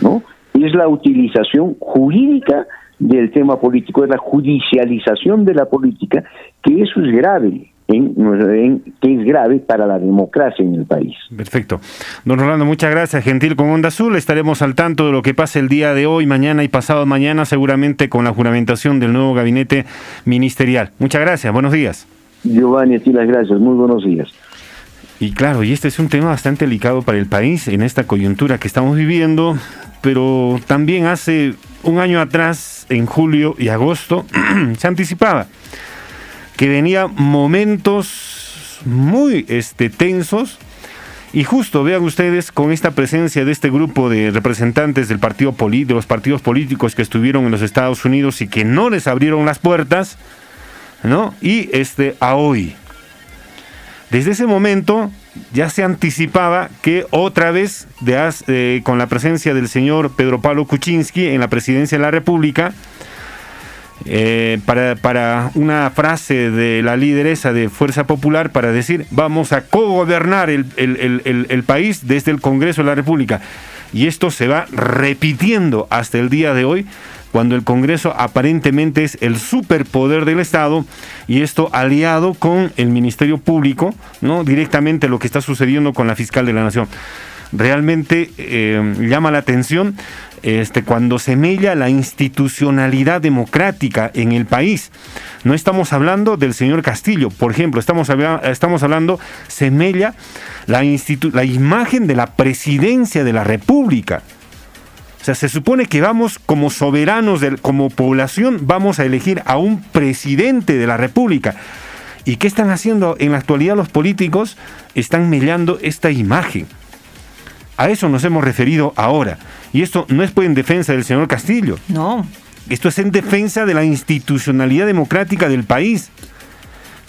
¿No? 0.00 0.22
Es 0.54 0.74
la 0.74 0.88
utilización 0.88 1.76
jurídica 1.80 2.66
del 2.98 3.30
tema 3.32 3.58
político, 3.60 4.04
es 4.04 4.10
la 4.10 4.18
judicialización 4.18 5.44
de 5.44 5.54
la 5.54 5.66
política, 5.66 6.24
que 6.62 6.80
eso 6.80 7.00
es 7.00 7.12
grave. 7.12 7.73
En, 7.86 8.82
que 9.00 9.14
es 9.14 9.24
grave 9.26 9.58
para 9.58 9.86
la 9.86 9.98
democracia 9.98 10.64
en 10.64 10.74
el 10.74 10.86
país. 10.86 11.14
Perfecto. 11.36 11.80
Don 12.24 12.38
Rolando, 12.38 12.64
muchas 12.64 12.90
gracias. 12.90 13.22
Gentil 13.22 13.56
con 13.56 13.68
Onda 13.68 13.88
Azul. 13.88 14.16
Estaremos 14.16 14.62
al 14.62 14.74
tanto 14.74 15.06
de 15.06 15.12
lo 15.12 15.20
que 15.20 15.34
pase 15.34 15.58
el 15.58 15.68
día 15.68 15.92
de 15.92 16.06
hoy, 16.06 16.26
mañana 16.26 16.64
y 16.64 16.68
pasado 16.68 17.04
mañana, 17.04 17.44
seguramente 17.44 18.08
con 18.08 18.24
la 18.24 18.32
juramentación 18.32 19.00
del 19.00 19.12
nuevo 19.12 19.34
gabinete 19.34 19.84
ministerial. 20.24 20.92
Muchas 20.98 21.20
gracias. 21.20 21.52
Buenos 21.52 21.72
días. 21.72 22.06
Giovanni, 22.42 22.96
a 22.96 22.98
ti 23.00 23.12
las 23.12 23.26
gracias. 23.26 23.58
Muy 23.58 23.74
buenos 23.74 24.04
días. 24.04 24.28
Y 25.20 25.32
claro, 25.32 25.62
y 25.62 25.72
este 25.72 25.88
es 25.88 25.98
un 25.98 26.08
tema 26.08 26.26
bastante 26.26 26.64
delicado 26.64 27.02
para 27.02 27.18
el 27.18 27.26
país 27.26 27.68
en 27.68 27.82
esta 27.82 28.04
coyuntura 28.04 28.58
que 28.58 28.66
estamos 28.66 28.96
viviendo, 28.96 29.56
pero 30.02 30.58
también 30.66 31.06
hace 31.06 31.54
un 31.82 31.98
año 31.98 32.20
atrás, 32.20 32.86
en 32.88 33.06
julio 33.06 33.54
y 33.58 33.68
agosto, 33.68 34.24
se 34.78 34.86
anticipaba 34.86 35.46
que 36.56 36.68
venía 36.68 37.06
momentos 37.06 38.80
muy 38.84 39.44
este, 39.48 39.90
tensos. 39.90 40.58
Y 41.32 41.42
justo 41.42 41.82
vean 41.82 42.02
ustedes 42.02 42.52
con 42.52 42.70
esta 42.70 42.92
presencia 42.92 43.44
de 43.44 43.50
este 43.50 43.68
grupo 43.68 44.08
de 44.08 44.30
representantes 44.30 45.08
del 45.08 45.18
partido 45.18 45.52
de 45.58 45.94
los 45.94 46.06
partidos 46.06 46.40
políticos 46.42 46.94
que 46.94 47.02
estuvieron 47.02 47.44
en 47.44 47.50
los 47.50 47.62
Estados 47.62 48.04
Unidos 48.04 48.40
y 48.40 48.46
que 48.46 48.64
no 48.64 48.88
les 48.88 49.08
abrieron 49.08 49.44
las 49.44 49.58
puertas, 49.58 50.16
¿no? 51.02 51.34
Y 51.40 51.70
este 51.72 52.14
a 52.20 52.36
hoy. 52.36 52.76
Desde 54.10 54.30
ese 54.30 54.46
momento 54.46 55.10
ya 55.52 55.70
se 55.70 55.82
anticipaba 55.82 56.68
que 56.82 57.04
otra 57.10 57.50
vez, 57.50 57.88
de, 58.00 58.30
eh, 58.46 58.80
con 58.84 58.98
la 58.98 59.08
presencia 59.08 59.54
del 59.54 59.68
señor 59.68 60.12
Pedro 60.14 60.40
Pablo 60.40 60.66
Kuczynski 60.66 61.26
en 61.26 61.40
la 61.40 61.48
presidencia 61.48 61.98
de 61.98 62.02
la 62.02 62.12
República, 62.12 62.72
eh, 64.06 64.60
para, 64.66 64.96
para, 64.96 65.50
una 65.54 65.90
frase 65.90 66.50
de 66.50 66.82
la 66.82 66.96
lideresa 66.96 67.52
de 67.52 67.68
Fuerza 67.68 68.04
Popular 68.06 68.50
para 68.50 68.70
decir 68.70 69.06
vamos 69.10 69.52
a 69.52 69.62
cogobernar 69.62 70.50
el, 70.50 70.66
el, 70.76 71.46
el, 71.48 71.62
país 71.62 72.06
desde 72.06 72.30
el 72.30 72.40
Congreso 72.40 72.82
de 72.82 72.88
la 72.88 72.94
República. 72.94 73.40
Y 73.92 74.06
esto 74.06 74.30
se 74.30 74.48
va 74.48 74.66
repitiendo 74.72 75.86
hasta 75.88 76.18
el 76.18 76.28
día 76.28 76.52
de 76.52 76.64
hoy, 76.64 76.86
cuando 77.32 77.54
el 77.54 77.64
Congreso 77.64 78.14
aparentemente 78.16 79.04
es 79.04 79.16
el 79.20 79.38
superpoder 79.38 80.24
del 80.24 80.40
Estado 80.40 80.84
y 81.26 81.42
esto 81.42 81.70
aliado 81.72 82.34
con 82.34 82.72
el 82.76 82.88
Ministerio 82.88 83.38
Público, 83.38 83.94
¿no? 84.20 84.44
Directamente 84.44 85.08
lo 85.08 85.18
que 85.18 85.26
está 85.26 85.40
sucediendo 85.40 85.92
con 85.92 86.06
la 86.06 86.16
fiscal 86.16 86.44
de 86.46 86.52
la 86.52 86.64
Nación. 86.64 86.88
Realmente 87.52 88.30
eh, 88.38 88.94
llama 89.00 89.30
la 89.30 89.38
atención 89.38 89.96
este, 90.44 90.84
cuando 90.84 91.18
se 91.18 91.36
mella 91.36 91.74
la 91.74 91.88
institucionalidad 91.88 93.22
democrática 93.22 94.10
en 94.12 94.32
el 94.32 94.44
país. 94.44 94.92
No 95.42 95.54
estamos 95.54 95.94
hablando 95.94 96.36
del 96.36 96.52
señor 96.52 96.82
Castillo, 96.82 97.30
por 97.30 97.50
ejemplo, 97.50 97.80
estamos, 97.80 98.10
hablando, 98.10 99.18
se 99.48 99.70
mella 99.70 100.14
la, 100.66 100.82
la 101.32 101.44
imagen 101.44 102.06
de 102.06 102.14
la 102.14 102.26
presidencia 102.26 103.24
de 103.24 103.32
la 103.32 103.42
República. 103.42 104.22
O 105.22 105.24
sea, 105.24 105.34
se 105.34 105.48
supone 105.48 105.86
que 105.86 106.02
vamos 106.02 106.38
como 106.38 106.68
soberanos, 106.68 107.40
como 107.62 107.88
población, 107.88 108.66
vamos 108.66 108.98
a 108.98 109.06
elegir 109.06 109.42
a 109.46 109.56
un 109.56 109.82
presidente 109.82 110.76
de 110.76 110.86
la 110.86 110.98
República. 110.98 111.54
¿Y 112.26 112.36
qué 112.36 112.46
están 112.46 112.68
haciendo 112.68 113.16
en 113.18 113.32
la 113.32 113.38
actualidad 113.38 113.76
los 113.76 113.88
políticos? 113.88 114.58
Están 114.94 115.30
mellando 115.30 115.78
esta 115.80 116.10
imagen. 116.10 116.66
A 117.76 117.88
eso 117.88 118.08
nos 118.08 118.24
hemos 118.24 118.44
referido 118.44 118.92
ahora. 118.96 119.38
Y 119.72 119.82
esto 119.82 120.06
no 120.08 120.22
es 120.22 120.30
pues 120.30 120.46
en 120.46 120.54
defensa 120.54 120.92
del 120.92 121.04
señor 121.04 121.28
Castillo. 121.28 121.78
No. 121.88 122.26
Esto 122.68 122.88
es 122.88 122.98
en 122.98 123.10
defensa 123.10 123.66
de 123.66 123.74
la 123.74 123.84
institucionalidad 123.84 124.86
democrática 124.86 125.48
del 125.48 125.64
país. 125.64 126.10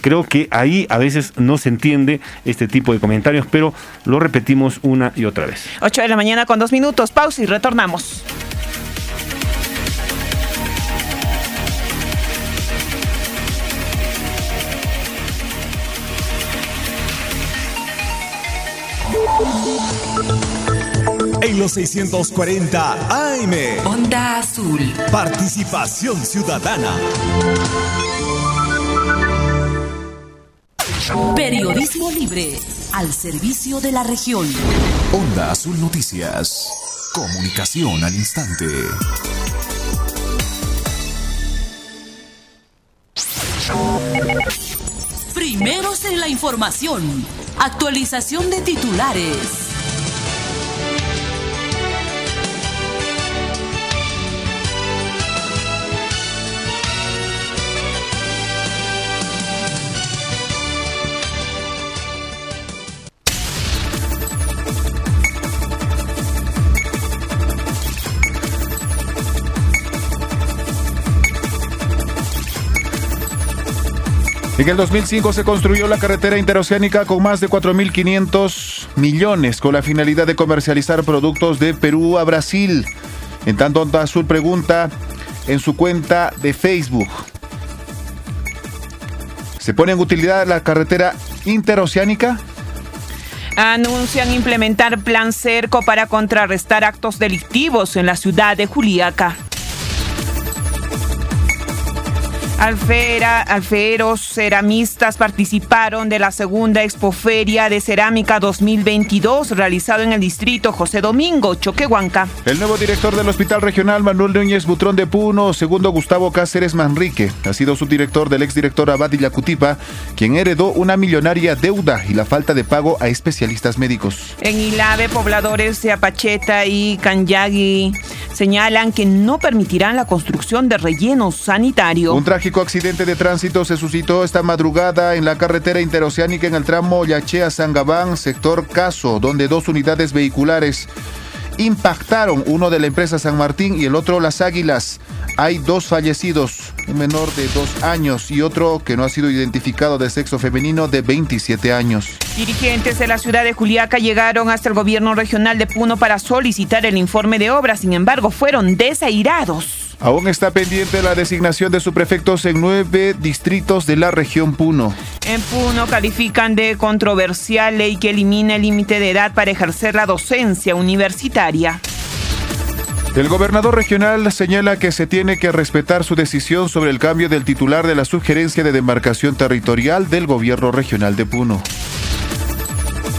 Creo 0.02 0.24
que 0.24 0.48
ahí 0.52 0.86
a 0.90 0.98
veces 0.98 1.34
no 1.38 1.58
se 1.58 1.70
entiende 1.70 2.20
este 2.44 2.68
tipo 2.68 2.94
de 2.94 3.00
comentarios, 3.00 3.48
pero 3.50 3.74
lo 4.04 4.20
repetimos 4.20 4.80
una 4.84 5.12
y 5.16 5.26
otra 5.26 5.46
vez. 5.46 5.68
8 5.82 6.02
de 6.02 6.08
la 6.08 6.16
mañana 6.16 6.46
con 6.46 6.60
dos 6.60 6.72
minutos, 6.72 7.12
pausa 7.12 7.42
y 7.42 7.46
retornamos. 7.46 8.24
En 21.42 21.60
los 21.60 21.74
640 21.74 22.94
AM. 23.10 23.54
Onda 23.86 24.40
Azul. 24.40 24.94
Participación 25.12 26.26
ciudadana. 26.26 26.98
Periodismo 31.36 32.10
libre 32.10 32.58
al 32.94 33.14
servicio 33.14 33.80
de 33.80 33.92
la 33.92 34.04
región. 34.04 34.48
Onda 35.14 35.52
Azul 35.52 35.80
Noticias. 35.80 36.68
Comunicación 37.14 38.04
al 38.04 38.16
instante. 38.16 38.66
Primeros 45.34 46.06
en 46.06 46.20
la 46.20 46.28
información. 46.28 47.45
Actualización 47.58 48.50
de 48.50 48.62
titulares. 48.62 49.65
En 74.66 74.72
el 74.72 74.78
2005 74.78 75.32
se 75.32 75.44
construyó 75.44 75.88
la 75.88 76.00
carretera 76.00 76.40
interoceánica 76.40 77.06
con 77.06 77.22
más 77.22 77.40
de 77.40 77.48
4.500 77.48 78.88
millones 78.96 79.62
con 79.62 79.76
la 79.76 79.84
finalidad 79.84 80.26
de 80.26 80.36
comercializar 80.36 81.04
productos 81.04 81.60
de 81.60 81.76
Perú 81.76 82.18
a 82.18 82.24
Brasil. 82.24 82.84
En 83.46 83.58
tanto, 83.58 83.84
Onda 83.84 84.02
Azul 84.02 84.26
pregunta 84.26 84.90
en 85.46 85.60
su 85.60 85.76
cuenta 85.76 86.34
de 86.42 86.52
Facebook. 86.54 87.08
¿Se 89.60 89.76
pone 89.76 89.92
en 89.92 90.00
utilidad 90.00 90.48
la 90.48 90.64
carretera 90.64 91.14
interoceánica? 91.46 92.40
Anuncian 93.58 94.34
implementar 94.34 94.98
plan 94.98 95.32
cerco 95.32 95.82
para 95.86 96.08
contrarrestar 96.08 96.84
actos 96.86 97.20
delictivos 97.20 97.96
en 97.98 98.08
la 98.08 98.16
ciudad 98.16 98.58
de 98.58 98.66
Juliaca. 98.66 99.36
Alfera, 102.58 103.42
alferos 103.42 104.22
ceramistas 104.22 105.18
participaron 105.18 106.08
de 106.08 106.20
la 106.20 106.32
segunda 106.32 106.84
expoferia 106.84 107.68
de 107.68 107.82
cerámica 107.82 108.40
2022 108.40 109.52
realizado 109.52 110.04
en 110.04 110.14
el 110.14 110.22
distrito 110.22 110.72
José 110.72 111.02
Domingo, 111.02 111.56
Choquehuanca. 111.56 112.30
El 112.46 112.58
nuevo 112.58 112.78
director 112.78 113.14
del 113.14 113.28
Hospital 113.28 113.62
Regional 113.62 114.04
Manuel 114.04 114.32
Núñez 114.32 114.66
Butrón 114.66 114.96
de 114.96 115.06
Puno, 115.06 115.54
segundo 115.54 115.90
Gustavo 115.90 116.32
Cáceres 116.32 116.76
Manrique, 116.76 117.30
ha 117.44 117.54
sido 117.54 117.76
subdirector 117.76 118.30
del 118.30 118.42
exdirector 118.42 118.90
Abad 118.90 119.12
Yacutipa, 119.12 119.78
quien 120.16 120.38
heredó 120.38 120.72
una 120.72 120.96
millonaria 120.96 121.56
deuda 121.56 122.06
y 122.08 122.14
la 122.14 122.24
falta 122.24 122.54
de 122.54 122.64
pago 122.64 122.98
a 123.02 123.10
especialistas 123.10 123.78
médicos. 123.78 124.34
En 124.40 124.58
Ilave, 124.58 125.10
pobladores 125.10 125.82
de 125.82 125.92
Apacheta 125.92 126.66
y 126.66 126.98
Canyagui 127.02 127.92
señalan 128.34 128.92
que 128.92 129.06
no 129.06 129.40
permitirán 129.40 129.96
la 129.96 130.06
construcción 130.06 130.70
de 130.70 130.78
relleno 130.78 131.32
sanitario. 131.32 132.14
Un 132.14 132.24
trágico 132.46 132.62
accidente 132.62 133.06
de 133.06 133.16
tránsito 133.16 133.66
se 133.66 133.76
suscitó 133.76 134.24
esta 134.24 134.44
madrugada 134.44 135.16
en 135.16 135.26
la 135.26 135.36
carretera 135.36 135.82
interoceánica 135.82 136.46
en 136.46 136.54
el 136.54 136.64
tramo 136.64 137.04
Yachea-Sangabán, 137.04 138.18
sector 138.18 138.68
Caso, 138.68 139.20
donde 139.20 139.48
dos 139.48 139.68
unidades 139.68 140.14
vehiculares 140.14 140.88
impactaron, 141.58 142.44
uno 142.46 142.70
de 142.70 142.78
la 142.78 142.86
empresa 142.86 143.18
San 143.18 143.36
Martín 143.36 143.82
y 143.82 143.86
el 143.86 143.96
otro 143.96 144.20
Las 144.20 144.42
Águilas. 144.42 145.00
Hay 145.38 145.58
dos 145.58 145.88
fallecidos, 145.88 146.72
un 146.88 147.00
menor 147.00 147.34
de 147.34 147.48
dos 147.48 147.82
años 147.82 148.30
y 148.30 148.44
otro 148.44 148.80
que 148.86 148.96
no 148.96 149.04
ha 149.04 149.10
sido 149.10 149.32
identificado 149.32 149.98
de 149.98 150.12
sexo 150.12 150.38
femenino 150.38 150.88
de 150.88 151.02
27 151.02 151.74
años. 151.74 152.10
Dirigentes 152.38 153.00
de 153.00 153.08
la 153.08 153.18
ciudad 153.18 153.44
de 153.44 153.54
Juliaca 153.54 153.98
llegaron 153.98 154.52
hasta 154.52 154.70
el 154.70 154.76
gobierno 154.76 155.16
regional 155.16 155.58
de 155.58 155.66
Puno 155.66 155.98
para 155.98 156.20
solicitar 156.20 156.86
el 156.86 156.96
informe 156.96 157.40
de 157.40 157.50
obra, 157.50 157.76
sin 157.76 157.94
embargo 157.94 158.30
fueron 158.30 158.78
desairados. 158.78 159.85
Aún 160.00 160.28
está 160.28 160.52
pendiente 160.52 161.02
la 161.02 161.16
designación 161.16 161.72
de 161.72 161.80
subprefectos 161.80 162.46
en 162.46 162.62
nueve 162.62 163.16
distritos 163.18 163.86
de 163.86 163.96
la 163.96 164.12
región 164.12 164.54
Puno. 164.56 164.94
En 165.26 165.42
Puno 165.42 165.88
califican 165.88 166.56
de 166.56 166.78
controversial 166.78 167.78
ley 167.78 167.98
que 167.98 168.12
elimina 168.12 168.56
el 168.56 168.62
límite 168.62 169.00
de 169.00 169.12
edad 169.12 169.34
para 169.34 169.52
ejercer 169.52 169.96
la 169.96 170.06
docencia 170.06 170.76
universitaria. 170.76 171.80
El 173.16 173.30
gobernador 173.30 173.76
regional 173.76 174.30
señala 174.34 174.78
que 174.78 174.92
se 174.92 175.08
tiene 175.08 175.38
que 175.38 175.54
respetar 175.54 176.04
su 176.04 176.16
decisión 176.16 176.68
sobre 176.68 176.90
el 176.90 177.00
cambio 177.00 177.30
del 177.30 177.46
titular 177.46 177.88
de 177.88 177.96
la 177.96 178.04
sugerencia 178.04 178.62
de 178.62 178.74
demarcación 178.74 179.36
territorial 179.36 180.10
del 180.10 180.28
gobierno 180.28 180.74
regional 180.74 181.16
de 181.16 181.26
Puno. 181.26 181.64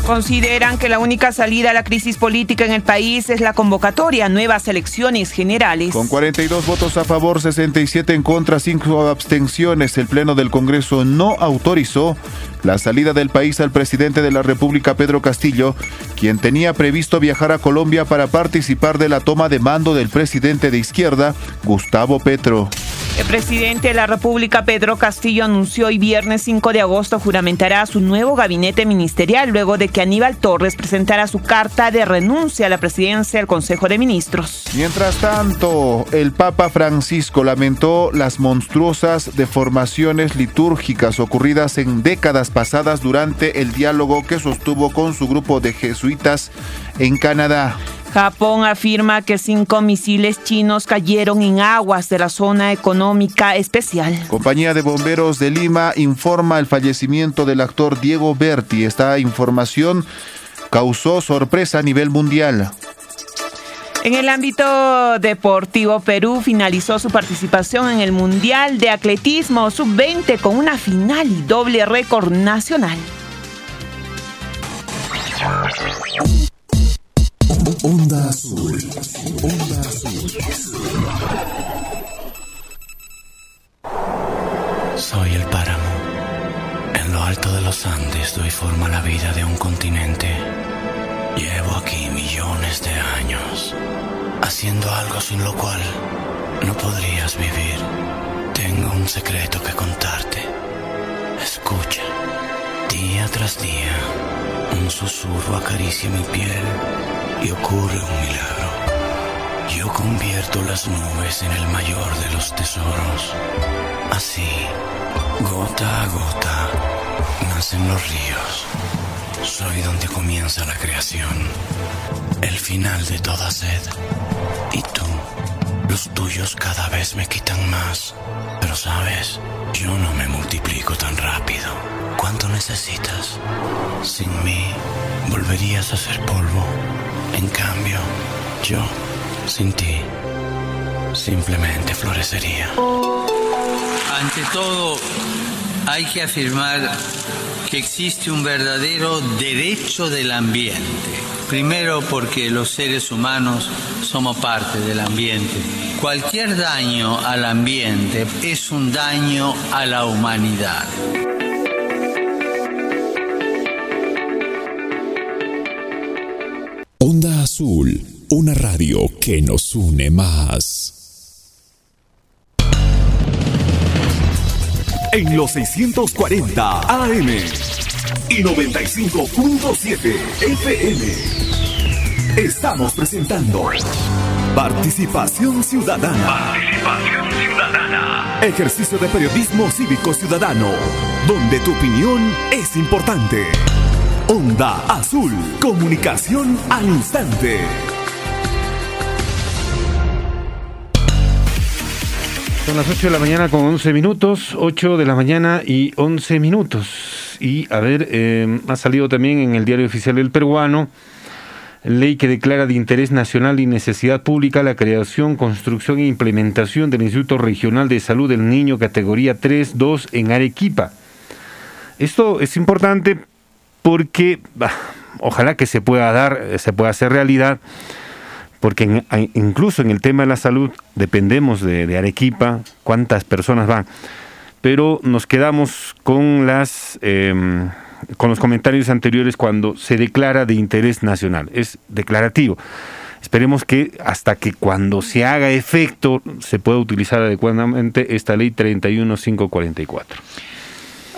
Consideran 0.07 0.79
que 0.79 0.89
la 0.89 1.01
única 1.01 1.33
salida 1.33 1.71
a 1.71 1.75
la 1.75 1.83
crisis 1.83 2.17
política 2.17 2.65
en 2.65 2.71
el 2.71 2.83
país 2.83 3.29
es 3.29 3.41
la 3.41 3.55
convocatoria 3.55 4.27
a 4.27 4.29
nuevas 4.29 4.69
elecciones 4.69 5.33
generales. 5.33 5.93
Con 5.93 6.07
42 6.07 6.65
votos 6.65 6.97
a 6.97 7.03
favor, 7.03 7.41
67 7.41 8.15
en 8.15 8.23
contra, 8.23 8.61
5 8.61 9.09
abstenciones, 9.09 9.99
el 9.99 10.07
Pleno 10.07 10.37
del 10.37 10.53
Congreso 10.53 11.05
no 11.05 11.33
autorizó 11.41 12.17
la 12.63 12.79
salida 12.79 13.15
del 13.15 13.31
país 13.31 13.59
al 13.59 13.73
presidente 13.73 14.23
de 14.23 14.31
la 14.31 14.43
República, 14.43 14.95
Pedro 14.95 15.23
Castillo, 15.23 15.75
quien 16.15 16.39
tenía 16.39 16.73
previsto 16.73 17.19
viajar 17.19 17.51
a 17.51 17.59
Colombia 17.59 18.05
para 18.05 18.29
participar 18.29 18.99
de 18.99 19.09
la 19.09 19.19
toma 19.19 19.49
de 19.49 19.59
mando 19.59 19.93
del 19.93 20.09
presidente 20.09 20.71
de 20.71 20.79
izquierda, 20.79 21.35
Gustavo 21.65 22.21
Petro. 22.21 22.71
El 23.19 23.25
presidente 23.25 23.89
de 23.89 23.95
la 23.95 24.07
República, 24.07 24.67
Pedro 24.67 24.99
Castillo, 24.99 25.45
anunció 25.45 25.87
hoy 25.87 25.97
viernes 25.97 26.43
5 26.43 26.75
de 26.75 26.83
agosto 26.83 27.19
juramentará 27.19 27.87
su 27.87 28.01
nuevo 28.01 28.37
gabinete 28.37 28.85
ministerial 28.85 29.49
luego 29.49 29.79
de 29.79 29.89
que 29.89 30.03
Aníbal 30.03 30.37
Torres 30.37 30.77
presentara 30.77 31.27
su 31.27 31.41
carta 31.41 31.91
de 31.91 32.05
renuncia 32.05 32.67
a 32.67 32.69
la 32.69 32.77
presidencia 32.77 33.41
del 33.41 33.47
Consejo 33.47 33.89
de 33.89 33.97
Ministros. 33.97 34.65
Mientras 34.75 35.17
tanto, 35.17 36.05
el 36.13 36.33
Papa 36.33 36.69
Francisco 36.69 37.43
lamentó 37.43 38.11
las 38.13 38.39
monstruosas 38.39 39.35
deformaciones 39.35 40.37
litúrgicas 40.37 41.19
ocurridas 41.19 41.79
en 41.79 42.03
décadas 42.03 42.51
pasadas 42.51 43.01
durante 43.01 43.63
el 43.63 43.73
diálogo 43.73 44.27
que 44.27 44.39
sostuvo 44.39 44.93
con 44.93 45.15
su 45.15 45.27
grupo 45.27 45.61
de 45.61 45.73
jesuitas 45.73 46.51
en 46.99 47.17
Canadá. 47.17 47.77
Japón 48.13 48.65
afirma 48.65 49.21
que 49.21 49.37
cinco 49.37 49.83
misiles 49.83 50.43
chinos 50.43 50.87
cayeron 50.87 51.43
en 51.43 51.61
aguas 51.61 52.09
de 52.09 52.19
la 52.19 52.31
zona 52.31 52.73
económica 52.73 53.57
especial. 53.57 54.27
Compañía 54.29 54.73
de 54.73 54.81
Bomberos 54.81 55.39
de 55.39 55.51
Lima 55.51 55.93
informa 55.97 56.59
el 56.59 56.67
fallecimiento 56.67 57.45
del 57.45 57.61
actor 57.61 58.01
Diego 58.01 58.35
Berti. 58.35 58.85
Esta 58.85 59.19
información 59.19 60.07
causó 60.71 61.21
sorpresa 61.21 61.81
a 61.81 61.83
nivel 61.83 62.09
mundial. 62.09 62.71
En 64.03 64.15
el 64.15 64.29
ámbito 64.29 65.19
deportivo, 65.19 66.01
Perú 66.01 66.41
finalizó 66.41 66.99
su 66.99 67.11
participación 67.11 67.91
en 67.91 68.01
el 68.01 68.13
Mundial 68.13 68.79
de 68.79 68.89
Atletismo 68.89 69.69
Sub-20 69.71 70.39
con 70.39 70.57
una 70.57 70.79
final 70.79 71.27
y 71.27 71.43
doble 71.43 71.85
récord 71.85 72.31
nacional. 72.31 72.97
Onda 77.67 78.29
Azul. 78.29 78.79
Onda 79.43 79.81
Azul. 79.81 80.31
Soy 84.97 85.35
el 85.35 85.45
páramo. 85.47 85.93
En 86.95 87.13
lo 87.13 87.25
alto 87.25 87.53
de 87.53 87.61
los 87.63 87.85
Andes 87.87 88.37
doy 88.37 88.51
forma 88.51 88.87
a 88.87 88.91
la 88.91 89.01
vida 89.01 89.33
de 89.33 89.45
un 89.45 89.57
continente. 89.57 90.29
Llevo 91.37 91.73
aquí 91.75 92.09
millones 92.11 92.83
de 92.85 92.93
años, 92.93 93.75
haciendo 94.43 94.89
algo 94.89 95.21
sin 95.21 95.43
lo 95.43 95.53
cual 95.57 95.81
no 96.65 96.73
podrías 96.75 97.37
vivir. 97.37 97.79
Tengo 98.55 98.93
un 98.93 99.09
secreto 99.09 99.61
que 99.61 99.73
contarte. 99.73 100.39
Escucha. 101.43 102.03
Día 102.91 103.27
tras 103.27 103.61
día, 103.61 103.97
un 104.81 104.89
susurro 104.89 105.57
acaricia 105.57 106.09
mi 106.09 106.23
piel 106.23 107.26
y 107.47 107.51
ocurre 107.53 107.99
un 107.99 108.21
milagro. 108.23 108.71
Yo 109.77 109.93
convierto 109.93 110.63
las 110.63 110.89
nubes 110.89 111.43
en 111.43 111.53
el 111.53 111.67
mayor 111.69 112.19
de 112.19 112.31
los 112.33 112.55
tesoros. 112.57 113.35
Así, 114.11 114.49
gota 115.41 116.03
a 116.03 116.07
gota, 116.07 116.71
nacen 117.49 117.87
los 117.89 118.03
ríos. 118.09 118.67
Soy 119.45 119.81
donde 119.83 120.09
comienza 120.09 120.65
la 120.65 120.75
creación, 120.75 121.37
el 122.43 122.59
final 122.59 123.05
de 123.07 123.19
toda 123.21 123.51
sed. 123.51 123.83
Y 124.73 124.83
tú, 124.83 125.07
los 125.89 126.09
tuyos 126.15 126.57
cada 126.57 126.89
vez 126.89 127.15
me 127.15 127.27
quitan 127.27 127.71
más. 127.71 128.15
Pero 128.61 128.75
sabes, 128.75 129.39
yo 129.73 129.97
no 129.97 130.13
me 130.15 130.27
multiplico 130.27 130.95
tan 130.97 131.17
rápido. 131.17 131.71
¿Cuánto 132.17 132.49
necesitas? 132.49 133.39
Sin 134.03 134.31
mí, 134.45 134.67
volverías 135.31 135.93
a 135.93 135.97
ser 135.97 136.19
polvo. 136.27 136.65
En 137.37 137.49
cambio, 137.49 137.99
yo, 138.65 138.83
sin 139.47 139.71
ti, 139.75 140.01
simplemente 141.13 141.95
florecería. 141.95 142.71
Ante 144.19 144.41
todo, 144.55 144.99
hay 145.87 146.07
que 146.07 146.23
afirmar 146.23 146.91
que 147.71 147.77
existe 147.77 148.31
un 148.31 148.43
verdadero 148.43 149.21
derecho 149.21 150.09
del 150.09 150.33
ambiente. 150.33 150.81
Primero 151.51 152.01
porque 152.01 152.51
los 152.51 152.71
seres 152.71 153.13
humanos 153.13 153.69
somos 154.01 154.39
parte 154.39 154.81
del 154.81 155.01
ambiente. 155.01 155.61
Cualquier 156.01 156.57
daño 156.57 157.19
al 157.19 157.45
ambiente 157.45 158.27
es 158.43 158.71
un 158.71 158.93
daño 158.93 159.55
a 159.73 159.85
la 159.85 160.07
humanidad. 160.07 160.87
Onda 167.17 167.45
Azul, 167.45 167.99
una 168.29 168.53
radio 168.53 169.09
que 169.19 169.41
nos 169.41 169.75
une 169.75 170.11
más. 170.11 170.93
En 175.13 175.35
los 175.35 175.53
640 175.53 176.81
AM 176.81 177.29
y 178.29 178.43
95.7 178.43 180.15
FM 180.43 181.07
estamos 182.37 182.93
presentando 182.93 183.71
Participación 184.55 185.65
Ciudadana. 185.65 186.27
Participación 186.27 187.31
Ciudadana. 187.33 188.41
Ejercicio 188.43 188.99
de 188.99 189.09
periodismo 189.09 189.71
cívico 189.71 190.13
ciudadano, 190.13 190.71
donde 191.27 191.61
tu 191.61 191.73
opinión 191.73 192.31
es 192.53 192.77
importante. 192.77 193.47
Onda 194.29 194.85
Azul, 194.89 195.31
comunicación 195.61 196.59
al 196.69 196.85
instante. 196.85 197.61
Son 202.67 202.77
las 202.77 202.91
8 202.91 203.07
de 203.07 203.13
la 203.13 203.21
mañana 203.21 203.49
con 203.49 203.61
11 203.61 203.93
minutos, 203.93 204.57
8 204.59 204.97
de 204.97 205.07
la 205.07 205.15
mañana 205.15 205.63
y 205.65 205.93
11 205.95 206.41
minutos. 206.41 207.37
Y 207.39 207.73
a 207.73 207.79
ver, 207.79 208.09
eh, 208.11 208.59
ha 208.67 208.75
salido 208.75 209.09
también 209.09 209.39
en 209.39 209.55
el 209.55 209.65
diario 209.65 209.87
oficial 209.87 210.17
del 210.17 210.33
peruano, 210.33 210.89
ley 211.85 212.17
que 212.17 212.27
declara 212.27 212.67
de 212.67 212.75
interés 212.75 213.13
nacional 213.13 213.61
y 213.61 213.67
necesidad 213.67 214.25
pública 214.25 214.65
la 214.65 214.75
creación, 214.75 215.37
construcción 215.37 216.01
e 216.01 216.07
implementación 216.09 216.91
del 216.91 217.03
Instituto 217.03 217.39
Regional 217.39 217.89
de 217.89 218.01
Salud 218.01 218.29
del 218.29 218.49
Niño 218.49 218.77
categoría 218.77 219.41
3-2 219.41 220.09
en 220.11 220.33
Arequipa. 220.33 220.91
Esto 222.01 222.41
es 222.41 222.57
importante 222.57 223.21
porque 223.87 224.41
ojalá 225.21 225.55
que 225.55 225.65
se 225.65 225.81
pueda 225.81 226.11
dar, 226.11 226.59
se 226.59 226.73
pueda 226.73 226.91
hacer 226.91 227.13
realidad 227.13 227.61
porque 228.59 229.05
incluso 229.35 229.81
en 229.81 229.93
el 229.93 230.01
tema 230.01 230.25
de 230.25 230.27
la 230.27 230.35
salud 230.35 230.73
dependemos 230.97 231.61
de, 231.61 231.97
Arequipa, 231.97 232.63
cuántas 232.83 233.23
personas 233.23 233.69
van, 233.69 233.87
pero 234.61 234.99
nos 235.05 235.29
quedamos 235.29 235.95
con 236.03 236.49
las 236.49 236.99
em, 237.01 237.71
con 238.17 238.29
los 238.29 238.41
comentarios 238.41 238.89
anteriores 238.89 239.37
cuando 239.37 239.77
se 239.77 239.97
declara 239.97 240.47
de 240.47 240.55
interés 240.55 241.05
nacional, 241.05 241.49
es 241.55 241.79
declarativo. 241.87 242.59
Esperemos 243.23 243.65
que 243.65 243.93
hasta 244.05 244.35
que 244.35 244.53
cuando 244.53 245.01
se 245.01 245.25
haga 245.25 245.51
efecto 245.51 246.23
se 246.41 246.59
pueda 246.59 246.79
utilizar 246.79 247.23
adecuadamente 247.23 248.17
esta 248.17 248.37
ley 248.37 248.51
31544. 248.51 250.21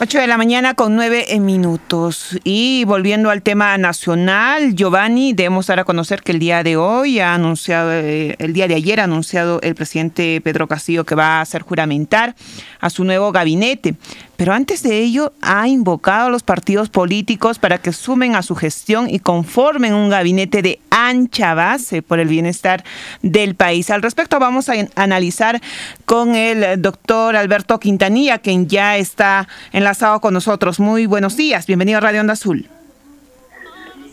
8 0.01 0.21
de 0.21 0.29
la 0.29 0.37
mañana 0.37 0.75
con 0.75 0.95
9 0.95 1.27
minutos. 1.41 2.39
Y 2.45 2.85
volviendo 2.85 3.31
al 3.31 3.43
tema 3.43 3.77
nacional, 3.79 4.77
Giovanni, 4.77 5.33
debemos 5.33 5.67
dar 5.67 5.81
a 5.81 5.85
conocer 5.85 6.23
que 6.23 6.31
el 6.31 6.39
día 6.39 6.63
de 6.63 6.77
hoy 6.77 7.19
ha 7.19 7.35
anunciado, 7.35 7.91
eh, 7.93 8.37
el 8.39 8.53
día 8.53 8.69
de 8.69 8.77
ayer 8.77 9.01
ha 9.01 9.05
anunciado 9.05 9.61
el 9.61 9.75
presidente 9.75 10.41
Pedro 10.41 10.69
Castillo 10.69 11.05
que 11.05 11.17
va 11.17 11.39
a 11.39 11.41
hacer 11.41 11.63
juramentar 11.63 12.37
a 12.79 12.91
su 12.91 13.03
nuevo 13.03 13.33
gabinete. 13.33 13.97
Pero 14.39 14.53
antes 14.53 14.85
de 14.85 15.01
ello 15.01 15.33
ha 15.43 15.67
invocado 15.67 16.29
a 16.29 16.31
los 16.31 16.45
partidos 16.45 16.91
políticos 16.91 17.59
para 17.59 17.79
que 17.79 17.93
sumen 17.93 18.37
a 18.37 18.43
su 18.43 18.55
gestión 18.55 19.11
y 19.11 19.19
conformen 19.19 19.95
un 19.95 20.11
gabinete 20.11 20.63
de 20.63 20.79
ancha 20.91 21.55
base 21.55 22.03
por 22.03 22.21
el 22.21 22.29
bienestar 22.29 22.85
del 23.21 23.57
país. 23.57 23.91
Al 23.91 24.01
respecto 24.01 24.39
vamos 24.39 24.69
a 24.69 24.75
analizar 24.95 25.61
con 26.05 26.37
el 26.37 26.81
doctor 26.81 27.35
Alberto 27.35 27.81
Quintanilla, 27.81 28.39
quien 28.39 28.69
ya 28.69 28.97
está 28.97 29.49
enlazado 29.73 30.21
con 30.21 30.35
nosotros. 30.35 30.79
Muy 30.79 31.07
buenos 31.07 31.37
días, 31.37 31.67
bienvenido 31.67 31.99
a 31.99 32.03
Radio 32.03 32.21
Onda 32.21 32.35
Azul. 32.35 32.67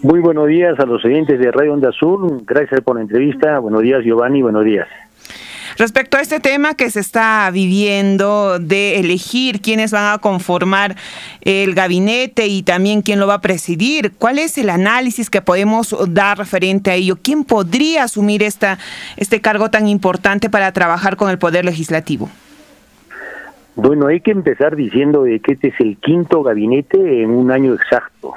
Muy 0.01 0.21
buenos 0.21 0.47
días 0.47 0.79
a 0.79 0.87
los 0.87 1.05
oyentes 1.05 1.39
de 1.39 1.51
Radio 1.51 1.73
Onda 1.73 1.89
Azul, 1.89 2.41
gracias 2.47 2.81
por 2.81 2.95
la 2.95 3.03
entrevista. 3.03 3.59
Buenos 3.59 3.83
días 3.83 4.03
Giovanni, 4.03 4.41
buenos 4.41 4.65
días. 4.65 4.87
Respecto 5.77 6.17
a 6.17 6.21
este 6.21 6.39
tema 6.39 6.75
que 6.75 6.89
se 6.89 7.01
está 7.01 7.49
viviendo 7.51 8.59
de 8.59 8.97
elegir 8.99 9.61
quiénes 9.61 9.91
van 9.91 10.13
a 10.13 10.19
conformar 10.19 10.95
el 11.41 11.75
gabinete 11.75 12.47
y 12.47 12.63
también 12.63 13.01
quién 13.01 13.19
lo 13.19 13.27
va 13.27 13.35
a 13.35 13.41
presidir, 13.41 14.13
¿cuál 14.17 14.39
es 14.39 14.57
el 14.57 14.69
análisis 14.69 15.29
que 15.29 15.41
podemos 15.41 15.93
dar 16.07 16.37
referente 16.37 16.91
a 16.91 16.95
ello? 16.95 17.17
¿Quién 17.21 17.43
podría 17.43 18.03
asumir 18.03 18.41
esta, 18.41 18.77
este 19.17 19.41
cargo 19.41 19.69
tan 19.69 19.89
importante 19.89 20.49
para 20.49 20.71
trabajar 20.71 21.17
con 21.17 21.29
el 21.29 21.37
Poder 21.37 21.65
Legislativo? 21.65 22.29
Bueno, 23.75 24.07
hay 24.07 24.21
que 24.21 24.31
empezar 24.31 24.77
diciendo 24.77 25.25
que 25.25 25.51
este 25.51 25.67
es 25.67 25.79
el 25.81 25.97
quinto 25.97 26.41
gabinete 26.41 27.21
en 27.21 27.31
un 27.31 27.51
año 27.51 27.73
exacto. 27.73 28.33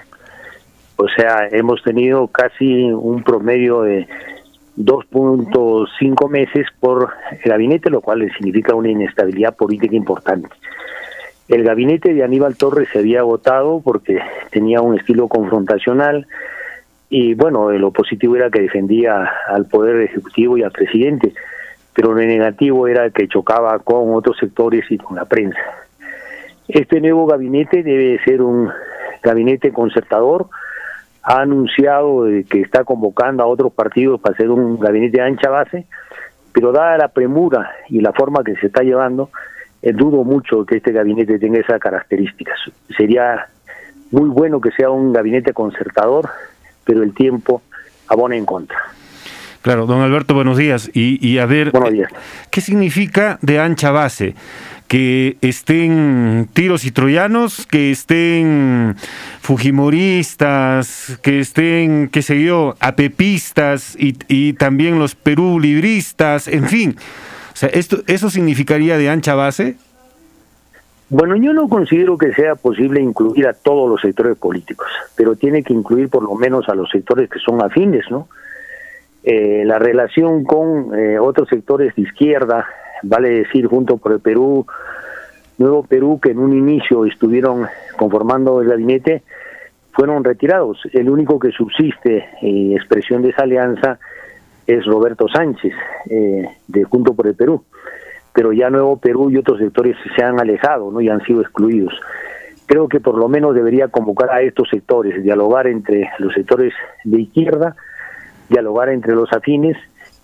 O 0.97 1.09
sea, 1.09 1.47
hemos 1.53 1.81
tenido 1.85 2.27
casi 2.27 2.91
un 2.91 3.23
promedio 3.23 3.83
de 3.83 4.09
2.5 4.79 6.31
meses 6.31 6.67
por 6.79 7.11
el 7.33 7.51
gabinete, 7.51 7.91
lo 7.91 8.01
cual 8.01 8.31
significa 8.37 8.75
una 8.75 8.91
inestabilidad 8.91 9.57
política 9.57 9.97
importante. 9.97 10.49
El 11.49 11.65
gabinete 11.65 12.15
de 12.15 12.23
Aníbal 12.23 12.57
Torres 12.57 12.89
se 12.93 13.01
había 13.01 13.21
agotado 13.21 13.81
porque 13.83 14.21
tenía 14.51 14.81
un 14.81 14.99
estilo 14.99 15.29
confrontacional 15.29 16.27
y 17.11 17.35
bueno, 17.35 17.71
lo 17.71 17.91
positivo 17.91 18.37
era 18.37 18.51
que 18.51 18.61
defendía 18.61 19.29
al 19.49 19.67
Poder 19.67 20.03
Ejecutivo 20.03 20.59
y 20.59 20.63
al 20.63 20.71
presidente, 20.71 21.33
pero 21.95 22.13
lo 22.13 22.21
negativo 22.21 22.87
era 22.87 23.11
que 23.11 23.29
chocaba 23.29 23.79
con 23.79 24.15
otros 24.15 24.37
sectores 24.39 24.85
y 24.91 24.99
con 24.99 25.17
la 25.17 25.25
prensa. 25.25 25.59
Este 26.69 27.01
nuevo 27.01 27.27
gabinete 27.27 27.83
debe 27.83 28.23
ser 28.25 28.43
un 28.43 28.71
gabinete 29.23 29.73
concertador, 29.73 30.49
ha 31.29 31.43
anunciado 31.43 32.25
que 32.49 32.63
está 32.63 32.85
convocando 32.85 33.43
a 33.43 33.47
otros 33.47 33.71
partidos 33.71 34.19
para 34.19 34.35
hacer 34.35 34.49
un 34.49 34.81
gabinete 34.81 35.19
de 35.19 35.25
ancha 35.25 35.51
base, 35.51 35.85
pero 36.55 36.73
dada 36.73 36.97
la 36.97 37.09
premura 37.09 37.71
y 37.91 38.01
la 38.01 38.15
forma 38.15 38.43
que 38.43 38.57
se 38.57 38.69
está 38.69 38.83
llevando, 38.83 39.29
eh, 39.83 39.93
dudo 39.93 40.25
mucho 40.25 40.65
que 40.65 40.79
este 40.79 40.91
gabinete 40.91 41.39
tenga 41.39 41.59
esas 41.59 41.79
características. 41.81 42.59
Sería 42.97 43.47
muy 44.11 44.31
bueno 44.31 44.59
que 44.59 44.71
sea 44.71 44.89
un 44.89 45.13
gabinete 45.13 45.53
concertador, 45.53 46.31
pero 46.87 47.03
el 47.03 47.13
tiempo 47.13 47.61
abona 48.09 48.35
en 48.35 48.47
contra. 48.47 48.79
Claro, 49.63 49.87
don 49.87 50.01
Alberto, 50.01 50.35
buenos 50.35 50.57
días. 50.57 50.91
Y, 50.95 51.25
y 51.27 51.39
a 51.39 51.47
ver, 51.47 51.73
¿qué 52.51 52.61
significa 52.61 53.39
de 53.43 53.59
ancha 53.59 53.91
base? 53.91 54.35
que 54.89 55.37
estén 55.43 56.49
tiros 56.55 56.87
y 56.87 56.91
troyanos, 56.91 57.67
que 57.67 57.91
estén 57.91 58.97
fujimoristas, 59.43 61.21
que 61.23 61.41
estén, 61.41 62.09
qué 62.09 62.23
sé 62.23 62.43
yo, 62.43 62.75
apepistas 62.81 63.95
y, 64.01 64.17
y 64.29 64.55
también 64.55 64.99
los 64.99 65.15
perú 65.15 65.61
libristas, 65.61 66.49
en 66.49 66.65
fin. 66.69 66.97
O 67.53 67.57
sea, 67.57 67.69
esto, 67.69 67.99
¿eso 68.07 68.31
significaría 68.31 68.97
de 68.97 69.11
ancha 69.11 69.35
base? 69.35 69.77
Bueno, 71.11 71.37
yo 71.37 71.53
no 71.53 71.69
considero 71.69 72.17
que 72.17 72.33
sea 72.33 72.55
posible 72.55 73.01
incluir 73.01 73.47
a 73.47 73.53
todos 73.53 73.91
los 73.91 74.01
sectores 74.01 74.39
políticos, 74.39 74.89
pero 75.17 75.37
tiene 75.37 75.63
que 75.63 75.75
incluir 75.75 76.09
por 76.09 76.23
lo 76.23 76.35
menos 76.35 76.67
a 76.69 76.75
los 76.75 76.91
sectores 76.91 77.29
que 77.29 77.39
son 77.39 77.63
afines, 77.63 78.05
¿no? 78.11 78.29
Eh, 79.23 79.65
la 79.65 79.79
relación 79.79 80.45
con 80.45 80.95
eh, 80.99 81.19
otros 81.19 81.49
sectores 81.49 81.95
de 81.97 82.03
izquierda, 82.03 82.67
vale 83.03 83.31
decir, 83.31 83.67
junto 83.67 83.97
por 83.97 84.13
el 84.13 84.21
Perú, 84.21 84.67
Nuevo 85.59 85.83
Perú, 85.83 86.21
que 86.23 86.31
en 86.31 86.39
un 86.39 86.57
inicio 86.57 87.05
estuvieron 87.05 87.67
conformando 87.97 88.61
el 88.61 88.69
gabinete, 88.69 89.23
fueron 89.93 90.23
retirados. 90.23 90.79
El 90.93 91.11
único 91.11 91.41
que 91.41 91.51
subsiste 91.51 92.29
en 92.41 92.73
expresión 92.73 93.23
de 93.23 93.31
esa 93.31 93.43
alianza 93.43 93.99
es 94.65 94.85
Roberto 94.87 95.27
Sánchez, 95.29 95.73
eh, 96.09 96.49
de 96.69 96.85
Junto 96.85 97.15
por 97.15 97.27
el 97.27 97.35
Perú. 97.35 97.65
Pero 98.33 98.53
ya 98.53 98.71
Nuevo 98.71 98.99
Perú 98.99 99.31
y 99.31 99.39
otros 99.39 99.59
sectores 99.59 99.97
se 100.15 100.23
han 100.23 100.39
alejado 100.39 100.93
¿no? 100.93 101.01
y 101.01 101.09
han 101.09 101.21
sido 101.23 101.41
excluidos. 101.41 101.93
Creo 102.67 102.87
que 102.87 103.01
por 103.01 103.19
lo 103.19 103.29
menos 103.29 103.55
debería 103.55 103.89
convocar 103.89 104.31
a 104.31 104.43
estos 104.43 104.69
sectores, 104.69 105.23
dialogar 105.25 105.67
entre 105.67 106.11
los 106.19 106.33
sectores 106.35 106.75
de 107.03 107.23
izquierda, 107.23 107.75
dialogar 108.49 108.89
entre 108.89 109.15
los 109.15 109.33
afines 109.33 109.77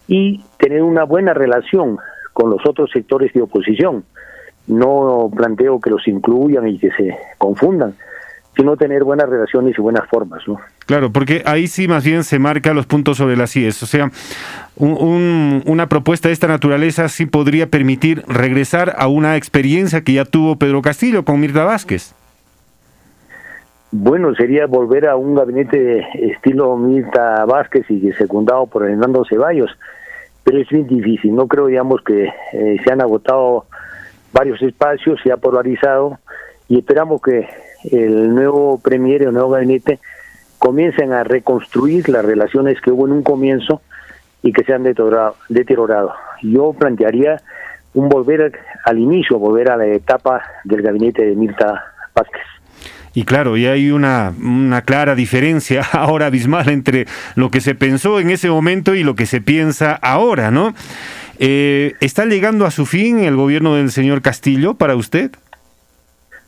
y 0.07 0.43
tener 0.59 0.83
una 0.83 1.05
buena 1.05 1.35
relación 1.35 1.99
con 2.33 2.51
los 2.51 2.67
otros 2.67 2.91
sectores 2.93 3.33
de 3.33 3.43
oposición. 3.43 4.05
No 4.67 5.31
planteo 5.35 5.81
que 5.81 5.91
los 5.91 6.07
incluyan 6.09 6.67
y 6.69 6.79
que 6.79 6.91
se 6.93 7.17
confundan, 7.39 7.95
sino 8.57 8.77
tener 8.77 9.05
buenas 9.05 9.29
relaciones 9.29 9.75
y 9.79 9.81
buenas 9.81 10.09
formas, 10.09 10.43
¿no? 10.47 10.59
Claro, 10.87 11.11
porque 11.11 11.43
ahí 11.47 11.67
sí 11.67 11.89
más 11.89 12.05
bien 12.05 12.25
se 12.25 12.39
marca 12.39 12.75
los 12.75 12.87
puntos 12.87 13.17
sobre 13.17 13.37
las 13.37 13.57
IES. 13.57 13.83
O 13.83 13.87
sea, 13.87 14.11
una 14.77 15.89
propuesta 15.89 16.29
de 16.29 16.35
esta 16.35 16.47
naturaleza 16.47 17.09
sí 17.09 17.27
podría 17.27 17.69
permitir 17.69 18.23
regresar 18.29 18.95
a 18.99 19.09
una 19.09 19.37
experiencia 19.37 20.03
que 20.03 20.15
ya 20.15 20.25
tuvo 20.25 20.57
Pedro 20.57 20.83
Castillo 20.83 21.25
con 21.25 21.41
Mirta 21.41 21.65
Vázquez. 21.65 22.15
Bueno, 23.97 24.35
sería 24.35 24.67
volver 24.67 25.07
a 25.07 25.15
un 25.15 25.37
gabinete 25.37 26.05
estilo 26.15 26.77
Mirta 26.77 27.45
Vázquez 27.45 27.89
y 27.89 28.11
secundado 28.15 28.67
por 28.67 28.83
Hernando 28.85 29.25
Ceballos 29.25 29.71
pero 30.43 30.59
es 30.59 30.69
bien 30.69 30.89
difícil. 30.89 31.33
No 31.33 31.47
creo, 31.47 31.69
digamos, 31.69 32.03
que 32.03 32.29
eh, 32.53 32.77
se 32.85 32.93
han 32.93 33.01
agotado 33.01 33.67
varios 34.33 34.61
espacios, 34.63 35.21
se 35.23 35.31
ha 35.31 35.37
polarizado 35.37 36.19
y 36.69 36.81
esperamos 36.81 37.23
que 37.23 37.49
el 37.93 38.35
nuevo 38.35 38.81
premier 38.83 39.23
y 39.23 39.27
el 39.27 39.33
nuevo 39.33 39.51
gabinete 39.51 40.01
comiencen 40.59 41.13
a 41.13 41.23
reconstruir 41.23 42.09
las 42.09 42.25
relaciones 42.25 42.81
que 42.81 42.91
hubo 42.91 43.07
en 43.07 43.13
un 43.13 43.23
comienzo 43.23 43.81
y 44.43 44.53
que 44.53 44.65
se 44.65 44.75
han 44.75 44.83
deteriorado. 44.83 46.15
Yo 46.43 46.73
plantearía 46.73 47.41
un 47.95 48.09
volver 48.09 48.59
al 48.85 48.99
inicio, 48.99 49.39
volver 49.39 49.71
a 49.71 49.77
la 49.77 49.87
etapa 49.87 50.43
del 50.65 50.83
gabinete 50.83 51.25
de 51.25 51.37
Mirta 51.37 51.85
Vázquez. 52.13 52.54
Y 53.15 53.25
claro, 53.25 53.57
y 53.57 53.67
hay 53.67 53.93
una, 53.93 54.33
una 54.43 54.83
clara 54.83 55.15
diferencia 55.15 55.83
ahora 55.93 56.27
abismal 56.27 56.69
entre 56.69 57.07
lo 57.37 57.51
que 57.51 57.61
se 57.61 57.75
pensó 57.75 58.19
en 58.19 58.31
ese 58.31 58.51
momento 58.51 58.95
y 58.95 59.05
lo 59.05 59.15
que 59.15 59.27
se 59.27 59.41
piensa 59.41 59.95
ahora, 59.95 60.51
¿no? 60.51 60.75
Eh, 61.39 61.95
¿Está 62.01 62.27
llegando 62.27 62.67
a 62.67 62.71
su 62.71 62.87
fin 62.87 63.21
el 63.21 63.37
gobierno 63.37 63.77
del 63.77 63.91
señor 63.91 64.21
Castillo 64.23 64.75
para 64.75 64.97
usted? 64.97 65.31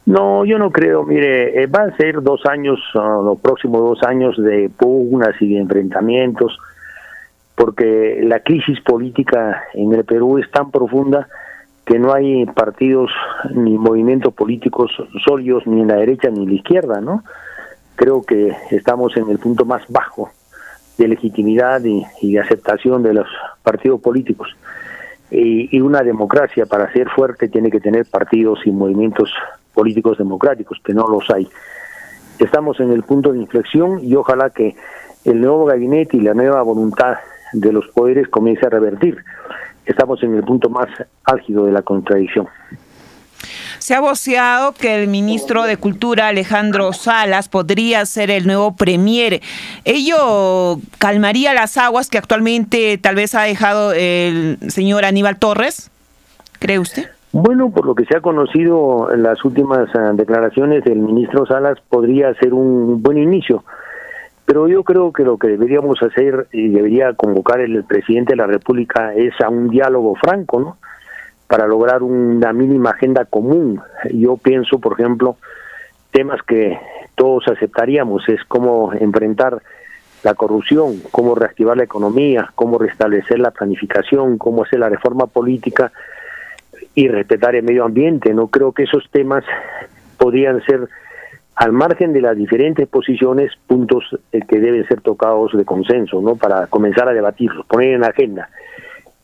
No, 0.06 0.44
yo 0.44 0.58
no 0.58 0.70
creo. 0.70 1.04
Mire, 1.04 1.62
eh, 1.62 1.66
van 1.66 1.90
a 1.90 1.96
ser 1.96 2.22
dos 2.22 2.46
años, 2.46 2.78
uh, 2.94 3.24
los 3.24 3.40
próximos 3.40 3.80
dos 3.80 4.02
años 4.04 4.36
de 4.36 4.70
pugnas 4.76 5.34
y 5.40 5.54
de 5.54 5.60
enfrentamientos, 5.60 6.56
porque 7.56 8.20
la 8.22 8.40
crisis 8.40 8.80
política 8.80 9.64
en 9.74 9.92
el 9.92 10.04
Perú 10.04 10.38
es 10.38 10.48
tan 10.52 10.70
profunda 10.70 11.28
que 11.86 12.00
no 12.00 12.12
hay 12.12 12.44
partidos 12.46 13.10
ni 13.54 13.78
movimientos 13.78 14.34
políticos 14.34 14.90
sólidos 15.24 15.66
ni 15.66 15.82
en 15.82 15.88
la 15.88 15.94
derecha 15.96 16.28
ni 16.28 16.42
en 16.42 16.48
la 16.48 16.54
izquierda, 16.54 17.00
¿no? 17.00 17.22
Creo 17.94 18.22
que 18.22 18.54
estamos 18.72 19.16
en 19.16 19.30
el 19.30 19.38
punto 19.38 19.64
más 19.64 19.82
bajo 19.88 20.30
de 20.98 21.06
legitimidad 21.06 21.82
y, 21.84 22.04
de 22.32 22.40
aceptación 22.40 23.04
de 23.04 23.14
los 23.14 23.28
partidos 23.62 24.00
políticos. 24.00 24.48
Y, 25.30 25.76
y, 25.76 25.80
una 25.80 26.02
democracia 26.02 26.66
para 26.66 26.92
ser 26.92 27.08
fuerte 27.10 27.48
tiene 27.48 27.70
que 27.70 27.80
tener 27.80 28.06
partidos 28.06 28.60
y 28.64 28.70
movimientos 28.72 29.32
políticos 29.72 30.18
democráticos, 30.18 30.78
que 30.84 30.92
no 30.92 31.06
los 31.06 31.30
hay. 31.30 31.48
Estamos 32.38 32.80
en 32.80 32.90
el 32.90 33.04
punto 33.04 33.32
de 33.32 33.38
inflexión 33.38 34.00
y 34.02 34.14
ojalá 34.16 34.50
que 34.50 34.74
el 35.24 35.40
nuevo 35.40 35.66
gabinete 35.66 36.16
y 36.16 36.20
la 36.20 36.34
nueva 36.34 36.62
voluntad 36.62 37.18
de 37.52 37.72
los 37.72 37.86
poderes 37.88 38.28
comience 38.28 38.66
a 38.66 38.70
revertir. 38.70 39.24
Estamos 39.86 40.22
en 40.22 40.34
el 40.34 40.42
punto 40.42 40.68
más 40.68 40.88
álgido 41.24 41.64
de 41.64 41.72
la 41.72 41.82
contradicción. 41.82 42.46
Se 43.78 43.94
ha 43.94 44.00
voceado 44.00 44.72
que 44.72 45.00
el 45.00 45.08
ministro 45.08 45.62
de 45.64 45.76
Cultura, 45.76 46.28
Alejandro 46.28 46.92
Salas, 46.92 47.48
podría 47.48 48.04
ser 48.06 48.30
el 48.30 48.46
nuevo 48.46 48.74
premier. 48.74 49.40
¿Ello 49.84 50.78
calmaría 50.98 51.54
las 51.54 51.76
aguas 51.76 52.10
que 52.10 52.18
actualmente 52.18 52.98
tal 52.98 53.14
vez 53.14 53.34
ha 53.34 53.42
dejado 53.42 53.92
el 53.92 54.58
señor 54.68 55.04
Aníbal 55.04 55.38
Torres? 55.38 55.90
¿Cree 56.58 56.78
usted? 56.78 57.10
Bueno, 57.32 57.70
por 57.70 57.84
lo 57.84 57.94
que 57.94 58.06
se 58.06 58.16
ha 58.16 58.20
conocido 58.20 59.12
en 59.12 59.22
las 59.22 59.44
últimas 59.44 59.88
eh, 59.94 59.98
declaraciones, 60.14 60.86
el 60.86 61.00
ministro 61.00 61.44
Salas 61.46 61.78
podría 61.88 62.32
ser 62.34 62.54
un 62.54 63.02
buen 63.02 63.18
inicio. 63.18 63.62
Pero 64.46 64.68
yo 64.68 64.84
creo 64.84 65.12
que 65.12 65.24
lo 65.24 65.38
que 65.38 65.48
deberíamos 65.48 66.00
hacer 66.02 66.46
y 66.52 66.68
debería 66.68 67.12
convocar 67.14 67.60
el 67.60 67.82
presidente 67.84 68.32
de 68.32 68.36
la 68.36 68.46
República 68.46 69.12
es 69.12 69.34
a 69.40 69.48
un 69.48 69.68
diálogo 69.68 70.14
franco, 70.14 70.60
¿no? 70.60 70.76
Para 71.48 71.66
lograr 71.66 72.02
una 72.04 72.52
mínima 72.52 72.90
agenda 72.90 73.24
común. 73.24 73.80
Yo 74.12 74.36
pienso, 74.36 74.78
por 74.78 74.92
ejemplo, 74.92 75.36
temas 76.12 76.40
que 76.42 76.78
todos 77.16 77.48
aceptaríamos, 77.48 78.28
es 78.28 78.42
cómo 78.44 78.92
enfrentar 78.92 79.60
la 80.22 80.34
corrupción, 80.34 81.02
cómo 81.10 81.34
reactivar 81.34 81.76
la 81.76 81.84
economía, 81.84 82.50
cómo 82.54 82.78
restablecer 82.78 83.40
la 83.40 83.50
planificación, 83.50 84.38
cómo 84.38 84.62
hacer 84.62 84.78
la 84.78 84.88
reforma 84.88 85.26
política 85.26 85.92
y 86.94 87.08
respetar 87.08 87.56
el 87.56 87.64
medio 87.64 87.84
ambiente. 87.84 88.32
No 88.32 88.48
creo 88.48 88.72
que 88.72 88.84
esos 88.84 89.08
temas 89.10 89.44
podrían 90.18 90.62
ser 90.64 90.88
al 91.56 91.72
margen 91.72 92.12
de 92.12 92.20
las 92.20 92.36
diferentes 92.36 92.86
posiciones, 92.86 93.50
puntos 93.66 94.04
eh, 94.30 94.40
que 94.46 94.60
deben 94.60 94.86
ser 94.86 95.00
tocados 95.00 95.52
de 95.56 95.64
consenso, 95.64 96.20
¿no? 96.20 96.36
Para 96.36 96.66
comenzar 96.66 97.08
a 97.08 97.14
debatirlos, 97.14 97.66
poner 97.66 97.94
en 97.94 98.02
la 98.02 98.08
agenda. 98.08 98.50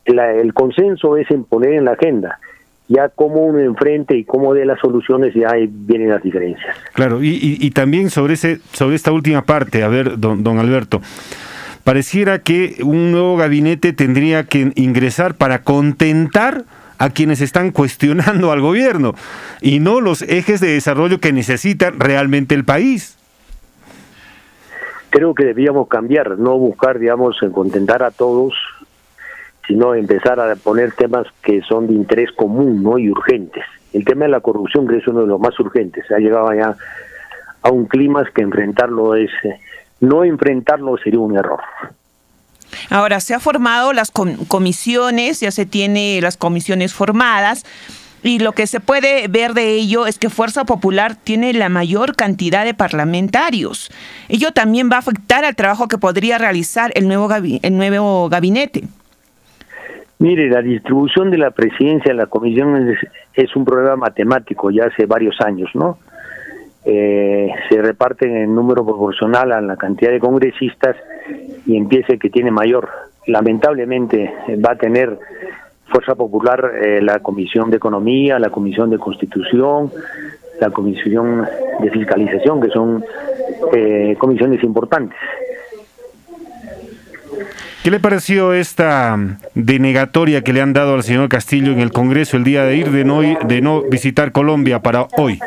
el 0.05 0.53
consenso 0.53 1.15
es 1.15 1.29
en 1.29 1.43
poner 1.43 1.73
en 1.73 1.85
la 1.85 1.91
agenda. 1.91 2.39
Ya 2.89 3.07
cómo 3.09 3.45
uno 3.45 3.59
enfrente 3.59 4.17
y 4.17 4.25
cómo 4.25 4.53
dé 4.53 4.65
las 4.65 4.79
soluciones, 4.79 5.33
ya 5.33 5.53
vienen 5.69 6.09
las 6.09 6.21
diferencias. 6.21 6.75
Claro, 6.93 7.19
y, 7.21 7.71
también 7.71 8.09
sobre, 8.09 8.33
esta 8.33 9.11
última 9.11 9.43
parte, 9.43 9.83
a 9.83 9.87
ver, 9.87 10.19
don 10.19 10.59
Alberto, 10.59 11.01
pareciera 11.83 12.39
que 12.39 12.75
un 12.83 13.11
nuevo 13.11 13.37
gabinete 13.37 13.93
tendría 13.93 14.43
que 14.43 14.73
ingresar 14.75 15.35
para 15.35 15.63
contentar 15.63 16.65
a 17.03 17.09
quienes 17.09 17.41
están 17.41 17.71
cuestionando 17.71 18.53
al 18.53 18.61
gobierno 18.61 19.13
y 19.61 19.81
no 19.81 19.99
los 19.99 20.21
ejes 20.21 20.61
de 20.61 20.69
desarrollo 20.69 21.19
que 21.19 21.33
necesita 21.33 21.91
realmente 21.91 22.55
el 22.55 22.63
país. 22.63 23.17
Creo 25.09 25.35
que 25.35 25.43
debíamos 25.43 25.89
cambiar, 25.89 26.39
no 26.39 26.57
buscar, 26.57 26.99
digamos, 26.99 27.35
contentar 27.53 28.03
a 28.03 28.11
todos, 28.11 28.53
sino 29.67 29.93
empezar 29.95 30.39
a 30.39 30.55
poner 30.55 30.93
temas 30.93 31.27
que 31.41 31.61
son 31.61 31.87
de 31.87 31.93
interés 31.93 32.31
común 32.31 32.81
¿no? 32.81 32.97
y 32.97 33.09
urgentes. 33.09 33.65
El 33.91 34.05
tema 34.05 34.23
de 34.23 34.31
la 34.31 34.39
corrupción 34.39 34.87
que 34.87 34.97
es 34.97 35.07
uno 35.07 35.21
de 35.21 35.27
los 35.27 35.41
más 35.41 35.59
urgentes. 35.59 36.09
Ha 36.09 36.19
llegado 36.19 36.53
ya 36.53 36.73
a 37.63 37.69
un 37.69 37.85
clima 37.85 38.23
que 38.33 38.43
enfrentarlo 38.43 39.15
es... 39.15 39.29
Eh, 39.43 39.59
no 39.99 40.23
enfrentarlo 40.23 40.97
sería 40.97 41.19
un 41.19 41.37
error. 41.37 41.61
Ahora, 42.89 43.19
se 43.19 43.33
ha 43.33 43.39
formado 43.39 43.93
las 43.93 44.11
comisiones, 44.11 45.39
ya 45.39 45.51
se 45.51 45.65
tiene 45.65 46.19
las 46.21 46.37
comisiones 46.37 46.93
formadas. 46.93 47.65
Y 48.23 48.39
lo 48.39 48.53
que 48.53 48.67
se 48.67 48.79
puede 48.79 49.27
ver 49.27 49.53
de 49.53 49.73
ello 49.73 50.07
es 50.07 50.17
que 50.17 50.29
Fuerza 50.29 50.63
Popular 50.63 51.15
tiene 51.15 51.51
la 51.53 51.67
mayor 51.67 52.15
cantidad 52.15 52.63
de 52.63 52.73
parlamentarios. 52.73 53.91
Ello 54.29 54.53
también 54.53 54.89
va 54.89 54.95
a 54.95 54.99
afectar 54.99 55.43
al 55.43 55.55
trabajo 55.55 55.89
que 55.89 55.97
podría 55.97 56.37
realizar 56.37 56.91
el 56.95 57.07
nuevo, 57.07 57.27
el 57.33 57.77
nuevo 57.77 58.29
gabinete. 58.29 58.83
Mire, 60.19 60.49
la 60.49 60.61
distribución 60.61 61.31
de 61.31 61.37
la 61.37 61.51
presidencia 61.51 62.13
de 62.13 62.17
la 62.17 62.27
comisión 62.27 62.89
es, 62.89 62.97
es 63.33 63.53
un 63.57 63.65
problema 63.65 63.97
matemático 63.97 64.71
ya 64.71 64.85
hace 64.85 65.05
varios 65.05 65.41
años, 65.41 65.69
¿no? 65.73 65.97
Eh, 66.85 67.49
se 67.69 67.81
reparten 67.81 68.35
en 68.35 68.55
número 68.55 68.85
proporcional 68.85 69.51
a 69.51 69.59
la 69.59 69.75
cantidad 69.75 70.11
de 70.11 70.19
congresistas 70.19 70.95
y 71.65 71.77
empiece 71.77 72.17
que 72.17 72.29
tiene 72.29 72.51
mayor. 72.51 72.89
Lamentablemente 73.27 74.33
va 74.65 74.73
a 74.73 74.75
tener 74.75 75.17
Fuerza 75.87 76.15
Popular 76.15 76.73
eh, 76.81 77.01
la 77.01 77.19
Comisión 77.19 77.69
de 77.69 77.77
Economía, 77.77 78.39
la 78.39 78.49
Comisión 78.49 78.89
de 78.89 78.97
Constitución, 78.97 79.91
la 80.59 80.69
Comisión 80.71 81.47
de 81.79 81.91
Fiscalización, 81.91 82.61
que 82.61 82.69
son 82.69 83.03
eh, 83.73 84.15
comisiones 84.17 84.63
importantes. 84.63 85.17
¿Qué 87.83 87.91
le 87.91 87.99
pareció 87.99 88.53
esta 88.53 89.17
denegatoria 89.55 90.41
que 90.41 90.53
le 90.53 90.61
han 90.61 90.71
dado 90.71 90.95
al 90.95 91.03
señor 91.03 91.27
Castillo 91.27 91.73
en 91.73 91.79
el 91.79 91.91
Congreso 91.91 92.37
el 92.37 92.45
día 92.45 92.63
de 92.63 92.77
ir 92.77 92.91
de 92.91 93.03
no, 93.03 93.21
de 93.21 93.61
no 93.61 93.81
visitar 93.81 94.31
Colombia 94.31 94.79
para 94.79 95.07
hoy? 95.17 95.39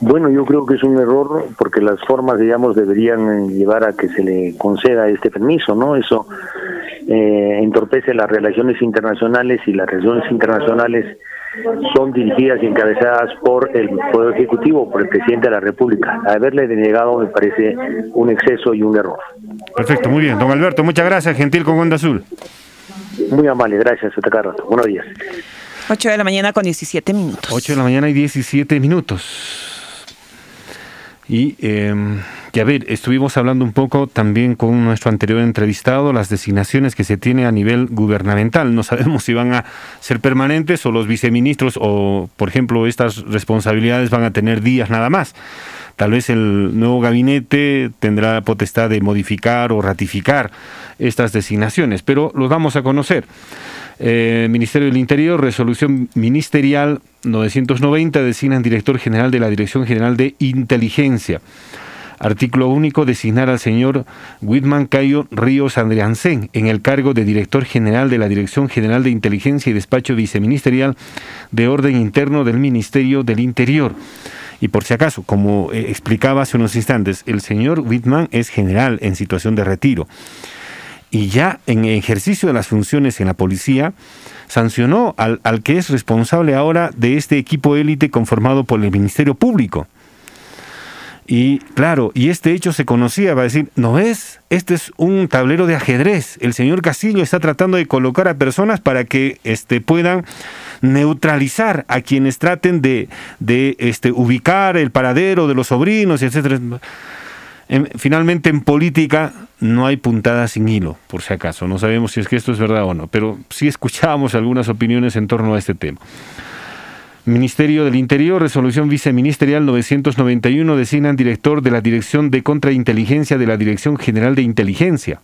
Bueno, 0.00 0.30
yo 0.30 0.44
creo 0.44 0.64
que 0.64 0.76
es 0.76 0.82
un 0.84 0.96
error 0.98 1.46
porque 1.58 1.80
las 1.80 2.00
formas, 2.06 2.38
digamos, 2.38 2.76
deberían 2.76 3.48
llevar 3.48 3.84
a 3.84 3.94
que 3.94 4.08
se 4.08 4.22
le 4.22 4.54
conceda 4.56 5.08
este 5.08 5.30
permiso, 5.30 5.74
¿no? 5.74 5.96
Eso 5.96 6.26
eh, 7.08 7.58
entorpece 7.62 8.14
las 8.14 8.30
relaciones 8.30 8.80
internacionales 8.80 9.60
y 9.66 9.72
las 9.72 9.88
relaciones 9.88 10.30
internacionales 10.30 11.18
son 11.94 12.12
dirigidas 12.12 12.62
y 12.62 12.66
encabezadas 12.66 13.30
por 13.42 13.76
el 13.76 13.88
Poder 14.12 14.34
Ejecutivo, 14.34 14.90
por 14.90 15.02
el 15.02 15.08
Presidente 15.08 15.48
de 15.48 15.52
la 15.52 15.60
República. 15.60 16.20
Haberle 16.26 16.68
denegado 16.68 17.18
me 17.18 17.26
parece 17.26 17.74
un 18.12 18.30
exceso 18.30 18.74
y 18.74 18.82
un 18.82 18.96
error. 18.96 19.18
Perfecto, 19.74 20.08
muy 20.08 20.22
bien. 20.22 20.38
Don 20.38 20.50
Alberto, 20.50 20.84
muchas 20.84 21.06
gracias, 21.06 21.36
gentil 21.36 21.64
con 21.64 21.78
Onda 21.78 21.96
Azul. 21.96 22.22
Muy 23.30 23.46
amable, 23.48 23.78
gracias, 23.78 24.12
hasta 24.16 24.30
cada 24.30 24.50
rato. 24.50 24.64
Buenos 24.66 24.86
días. 24.86 25.06
8 25.90 26.10
de 26.10 26.18
la 26.18 26.24
mañana 26.24 26.52
con 26.52 26.62
17 26.62 27.12
minutos. 27.14 27.50
8 27.50 27.72
de 27.72 27.76
la 27.76 27.82
mañana 27.82 28.08
y 28.08 28.12
17 28.12 28.78
minutos. 28.78 29.67
Y 31.28 31.56
eh, 31.60 31.94
a 32.60 32.64
ver, 32.64 32.84
estuvimos 32.88 33.36
hablando 33.36 33.64
un 33.64 33.72
poco 33.72 34.06
también 34.06 34.54
con 34.54 34.84
nuestro 34.84 35.10
anterior 35.10 35.40
entrevistado, 35.40 36.12
las 36.12 36.28
designaciones 36.28 36.94
que 36.94 37.04
se 37.04 37.16
tiene 37.16 37.46
a 37.46 37.52
nivel 37.52 37.86
gubernamental. 37.86 38.74
No 38.74 38.82
sabemos 38.82 39.24
si 39.24 39.34
van 39.34 39.52
a 39.52 39.64
ser 40.00 40.20
permanentes 40.20 40.84
o 40.86 40.92
los 40.92 41.06
viceministros 41.06 41.78
o, 41.80 42.28
por 42.36 42.48
ejemplo, 42.48 42.86
estas 42.86 43.18
responsabilidades 43.24 44.10
van 44.10 44.24
a 44.24 44.32
tener 44.32 44.62
días 44.62 44.90
nada 44.90 45.10
más. 45.10 45.34
Tal 45.96 46.12
vez 46.12 46.30
el 46.30 46.78
nuevo 46.78 47.00
gabinete 47.00 47.90
tendrá 47.98 48.34
la 48.34 48.40
potestad 48.42 48.88
de 48.88 49.00
modificar 49.00 49.72
o 49.72 49.82
ratificar 49.82 50.50
estas 50.98 51.32
designaciones, 51.32 52.02
pero 52.02 52.30
los 52.34 52.48
vamos 52.48 52.76
a 52.76 52.82
conocer. 52.82 53.24
Eh, 54.00 54.46
Ministerio 54.50 54.88
del 54.88 54.96
Interior, 54.96 55.40
resolución 55.40 56.08
ministerial 56.14 57.00
990, 57.24 58.22
designan 58.22 58.62
director 58.62 58.98
general 58.98 59.30
de 59.30 59.40
la 59.40 59.50
Dirección 59.50 59.86
General 59.86 60.16
de 60.16 60.36
Inteligencia. 60.38 61.40
Artículo 62.20 62.68
único, 62.68 63.04
designar 63.04 63.48
al 63.48 63.58
señor 63.58 64.04
Whitman 64.40 64.86
Cayo 64.86 65.26
Ríos 65.30 65.78
Andreansen 65.78 66.50
en 66.52 66.66
el 66.66 66.80
cargo 66.80 67.14
de 67.14 67.24
director 67.24 67.64
general 67.64 68.10
de 68.10 68.18
la 68.18 68.28
Dirección 68.28 68.68
General 68.68 69.04
de 69.04 69.10
Inteligencia 69.10 69.70
y 69.70 69.72
Despacho 69.72 70.16
Viceministerial 70.16 70.96
de 71.52 71.68
Orden 71.68 71.96
Interno 71.96 72.44
del 72.44 72.58
Ministerio 72.58 73.22
del 73.22 73.40
Interior. 73.40 73.94
Y 74.60 74.68
por 74.68 74.82
si 74.82 74.94
acaso, 74.94 75.22
como 75.22 75.72
eh, 75.72 75.86
explicaba 75.88 76.42
hace 76.42 76.56
unos 76.56 76.74
instantes, 76.74 77.22
el 77.26 77.40
señor 77.40 77.80
Whitman 77.80 78.28
es 78.32 78.48
general 78.48 78.98
en 79.02 79.14
situación 79.14 79.54
de 79.54 79.62
retiro 79.62 80.08
y 81.10 81.28
ya 81.28 81.60
en 81.66 81.84
ejercicio 81.84 82.46
de 82.46 82.52
las 82.52 82.68
funciones 82.68 83.20
en 83.20 83.26
la 83.26 83.34
policía, 83.34 83.92
sancionó 84.46 85.14
al, 85.16 85.40
al 85.42 85.62
que 85.62 85.78
es 85.78 85.90
responsable 85.90 86.54
ahora 86.54 86.90
de 86.96 87.16
este 87.16 87.38
equipo 87.38 87.76
élite 87.76 88.10
conformado 88.10 88.64
por 88.64 88.82
el 88.82 88.90
Ministerio 88.90 89.34
Público. 89.34 89.86
Y 91.30 91.58
claro, 91.74 92.10
y 92.14 92.30
este 92.30 92.52
hecho 92.52 92.72
se 92.72 92.86
conocía, 92.86 93.34
va 93.34 93.42
a 93.42 93.44
decir, 93.44 93.68
no 93.76 93.98
es, 93.98 94.40
este 94.48 94.72
es 94.72 94.92
un 94.96 95.28
tablero 95.28 95.66
de 95.66 95.76
ajedrez. 95.76 96.38
El 96.40 96.54
señor 96.54 96.80
Castillo 96.80 97.22
está 97.22 97.38
tratando 97.38 97.76
de 97.76 97.84
colocar 97.84 98.28
a 98.28 98.38
personas 98.38 98.80
para 98.80 99.04
que 99.04 99.38
este, 99.44 99.82
puedan 99.82 100.24
neutralizar 100.80 101.84
a 101.88 102.00
quienes 102.00 102.38
traten 102.38 102.80
de, 102.80 103.10
de 103.40 103.76
este, 103.78 104.10
ubicar 104.10 104.78
el 104.78 104.90
paradero 104.90 105.48
de 105.48 105.54
los 105.54 105.66
sobrinos, 105.66 106.22
etcétera. 106.22 106.60
Finalmente 107.96 108.50
en 108.50 108.60
política 108.62 109.32
no 109.60 109.86
hay 109.86 109.96
puntada 109.96 110.48
sin 110.48 110.68
hilo, 110.68 110.96
por 111.08 111.22
si 111.22 111.34
acaso. 111.34 111.66
No 111.68 111.78
sabemos 111.78 112.12
si 112.12 112.20
es 112.20 112.28
que 112.28 112.36
esto 112.36 112.52
es 112.52 112.58
verdad 112.58 112.84
o 112.84 112.94
no, 112.94 113.06
pero 113.06 113.38
sí 113.50 113.68
escuchamos 113.68 114.34
algunas 114.34 114.68
opiniones 114.68 115.16
en 115.16 115.26
torno 115.26 115.54
a 115.54 115.58
este 115.58 115.74
tema. 115.74 116.00
Ministerio 117.24 117.84
del 117.84 117.96
Interior, 117.96 118.40
resolución 118.40 118.88
viceministerial 118.88 119.66
991, 119.66 120.76
designan 120.76 121.14
director 121.14 121.60
de 121.60 121.70
la 121.70 121.82
Dirección 121.82 122.30
de 122.30 122.42
Contrainteligencia 122.42 123.36
de 123.36 123.46
la 123.46 123.58
Dirección 123.58 123.98
General 123.98 124.34
de 124.34 124.42
Inteligencia 124.42 125.20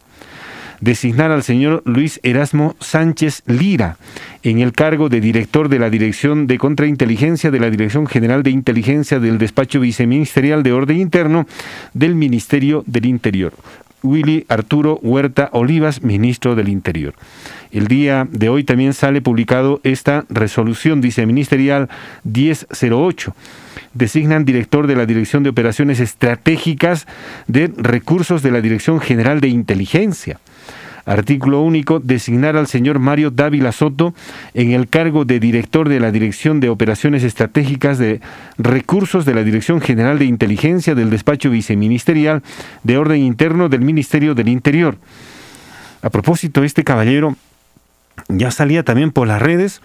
designar 0.85 1.30
al 1.30 1.43
señor 1.43 1.82
Luis 1.87 2.20
Erasmo 2.22 2.76
Sánchez 2.78 3.43
Lira 3.47 3.97
en 4.43 4.59
el 4.59 4.72
cargo 4.72 5.09
de 5.09 5.22
director 5.22 5.70
de 5.70 5.78
la 5.78 5.89
Dirección 5.89 6.47
de 6.47 6.59
Contrainteligencia 6.59 7.51
de 7.51 7.59
la 7.59 7.70
Dirección 7.70 8.07
General 8.07 8.43
de 8.43 8.51
Inteligencia 8.51 9.18
del 9.18 9.39
Despacho 9.39 9.80
Viceministerial 9.80 10.62
de 10.62 10.72
Orden 10.72 11.01
Interno 11.01 11.47
del 11.95 12.14
Ministerio 12.14 12.85
del 12.87 13.07
Interior. 13.07 13.55
Willy 14.03 14.45
Arturo 14.51 14.99
Huerta 15.03 15.49
Olivas, 15.53 16.03
ministro 16.03 16.55
del 16.55 16.68
Interior. 16.68 17.14
El 17.72 17.87
día 17.87 18.28
de 18.30 18.51
hoy 18.51 18.62
también 18.62 18.93
sale 18.93 19.22
publicado 19.22 19.80
esta 19.85 20.26
resolución 20.28 21.01
viceministerial 21.01 21.89
1008 22.24 23.35
designan 23.95 24.45
director 24.45 24.87
de 24.87 24.97
la 24.97 25.07
Dirección 25.07 25.43
de 25.43 25.51
Operaciones 25.51 26.01
Estratégicas 26.01 27.07
de 27.47 27.72
Recursos 27.76 28.43
de 28.43 28.51
la 28.51 28.61
Dirección 28.61 29.01
General 29.01 29.41
de 29.41 29.49
Inteligencia. 29.49 30.41
Artículo 31.07 31.61
único, 31.61 32.00
designar 32.00 32.57
al 32.57 32.66
señor 32.66 32.98
Mario 32.98 33.30
Dávila 33.30 33.72
Soto 33.72 34.14
en 34.55 34.72
el 34.72 34.88
cargo 34.88 35.24
de 35.24 35.38
director 35.38 35.88
de 35.88 36.00
la 36.00 36.11
Dirección 36.11 36.61
de 36.61 36.70
Operaciones 36.70 37.22
Estratégicas 37.22 37.98
de 37.98 38.20
Recursos 38.57 39.24
de 39.26 39.34
la 39.34 39.42
Dirección 39.42 39.80
General 39.80 40.18
de 40.18 40.24
Inteligencia 40.24 40.94
del 40.94 41.11
Despacho 41.11 41.50
Viceministerial 41.50 42.42
de 42.82 42.96
Orden 42.96 43.20
Interno 43.20 43.68
del 43.68 43.82
Ministerio 43.82 44.34
del 44.34 44.48
Interior. 44.48 44.96
A 46.00 46.11
propósito, 46.11 46.64
este 46.64 46.84
caballero 46.84 47.36
ya 48.28 48.50
salía 48.50 48.82
también 48.82 49.11
por 49.11 49.28
las 49.28 49.42
redes. 49.42 49.80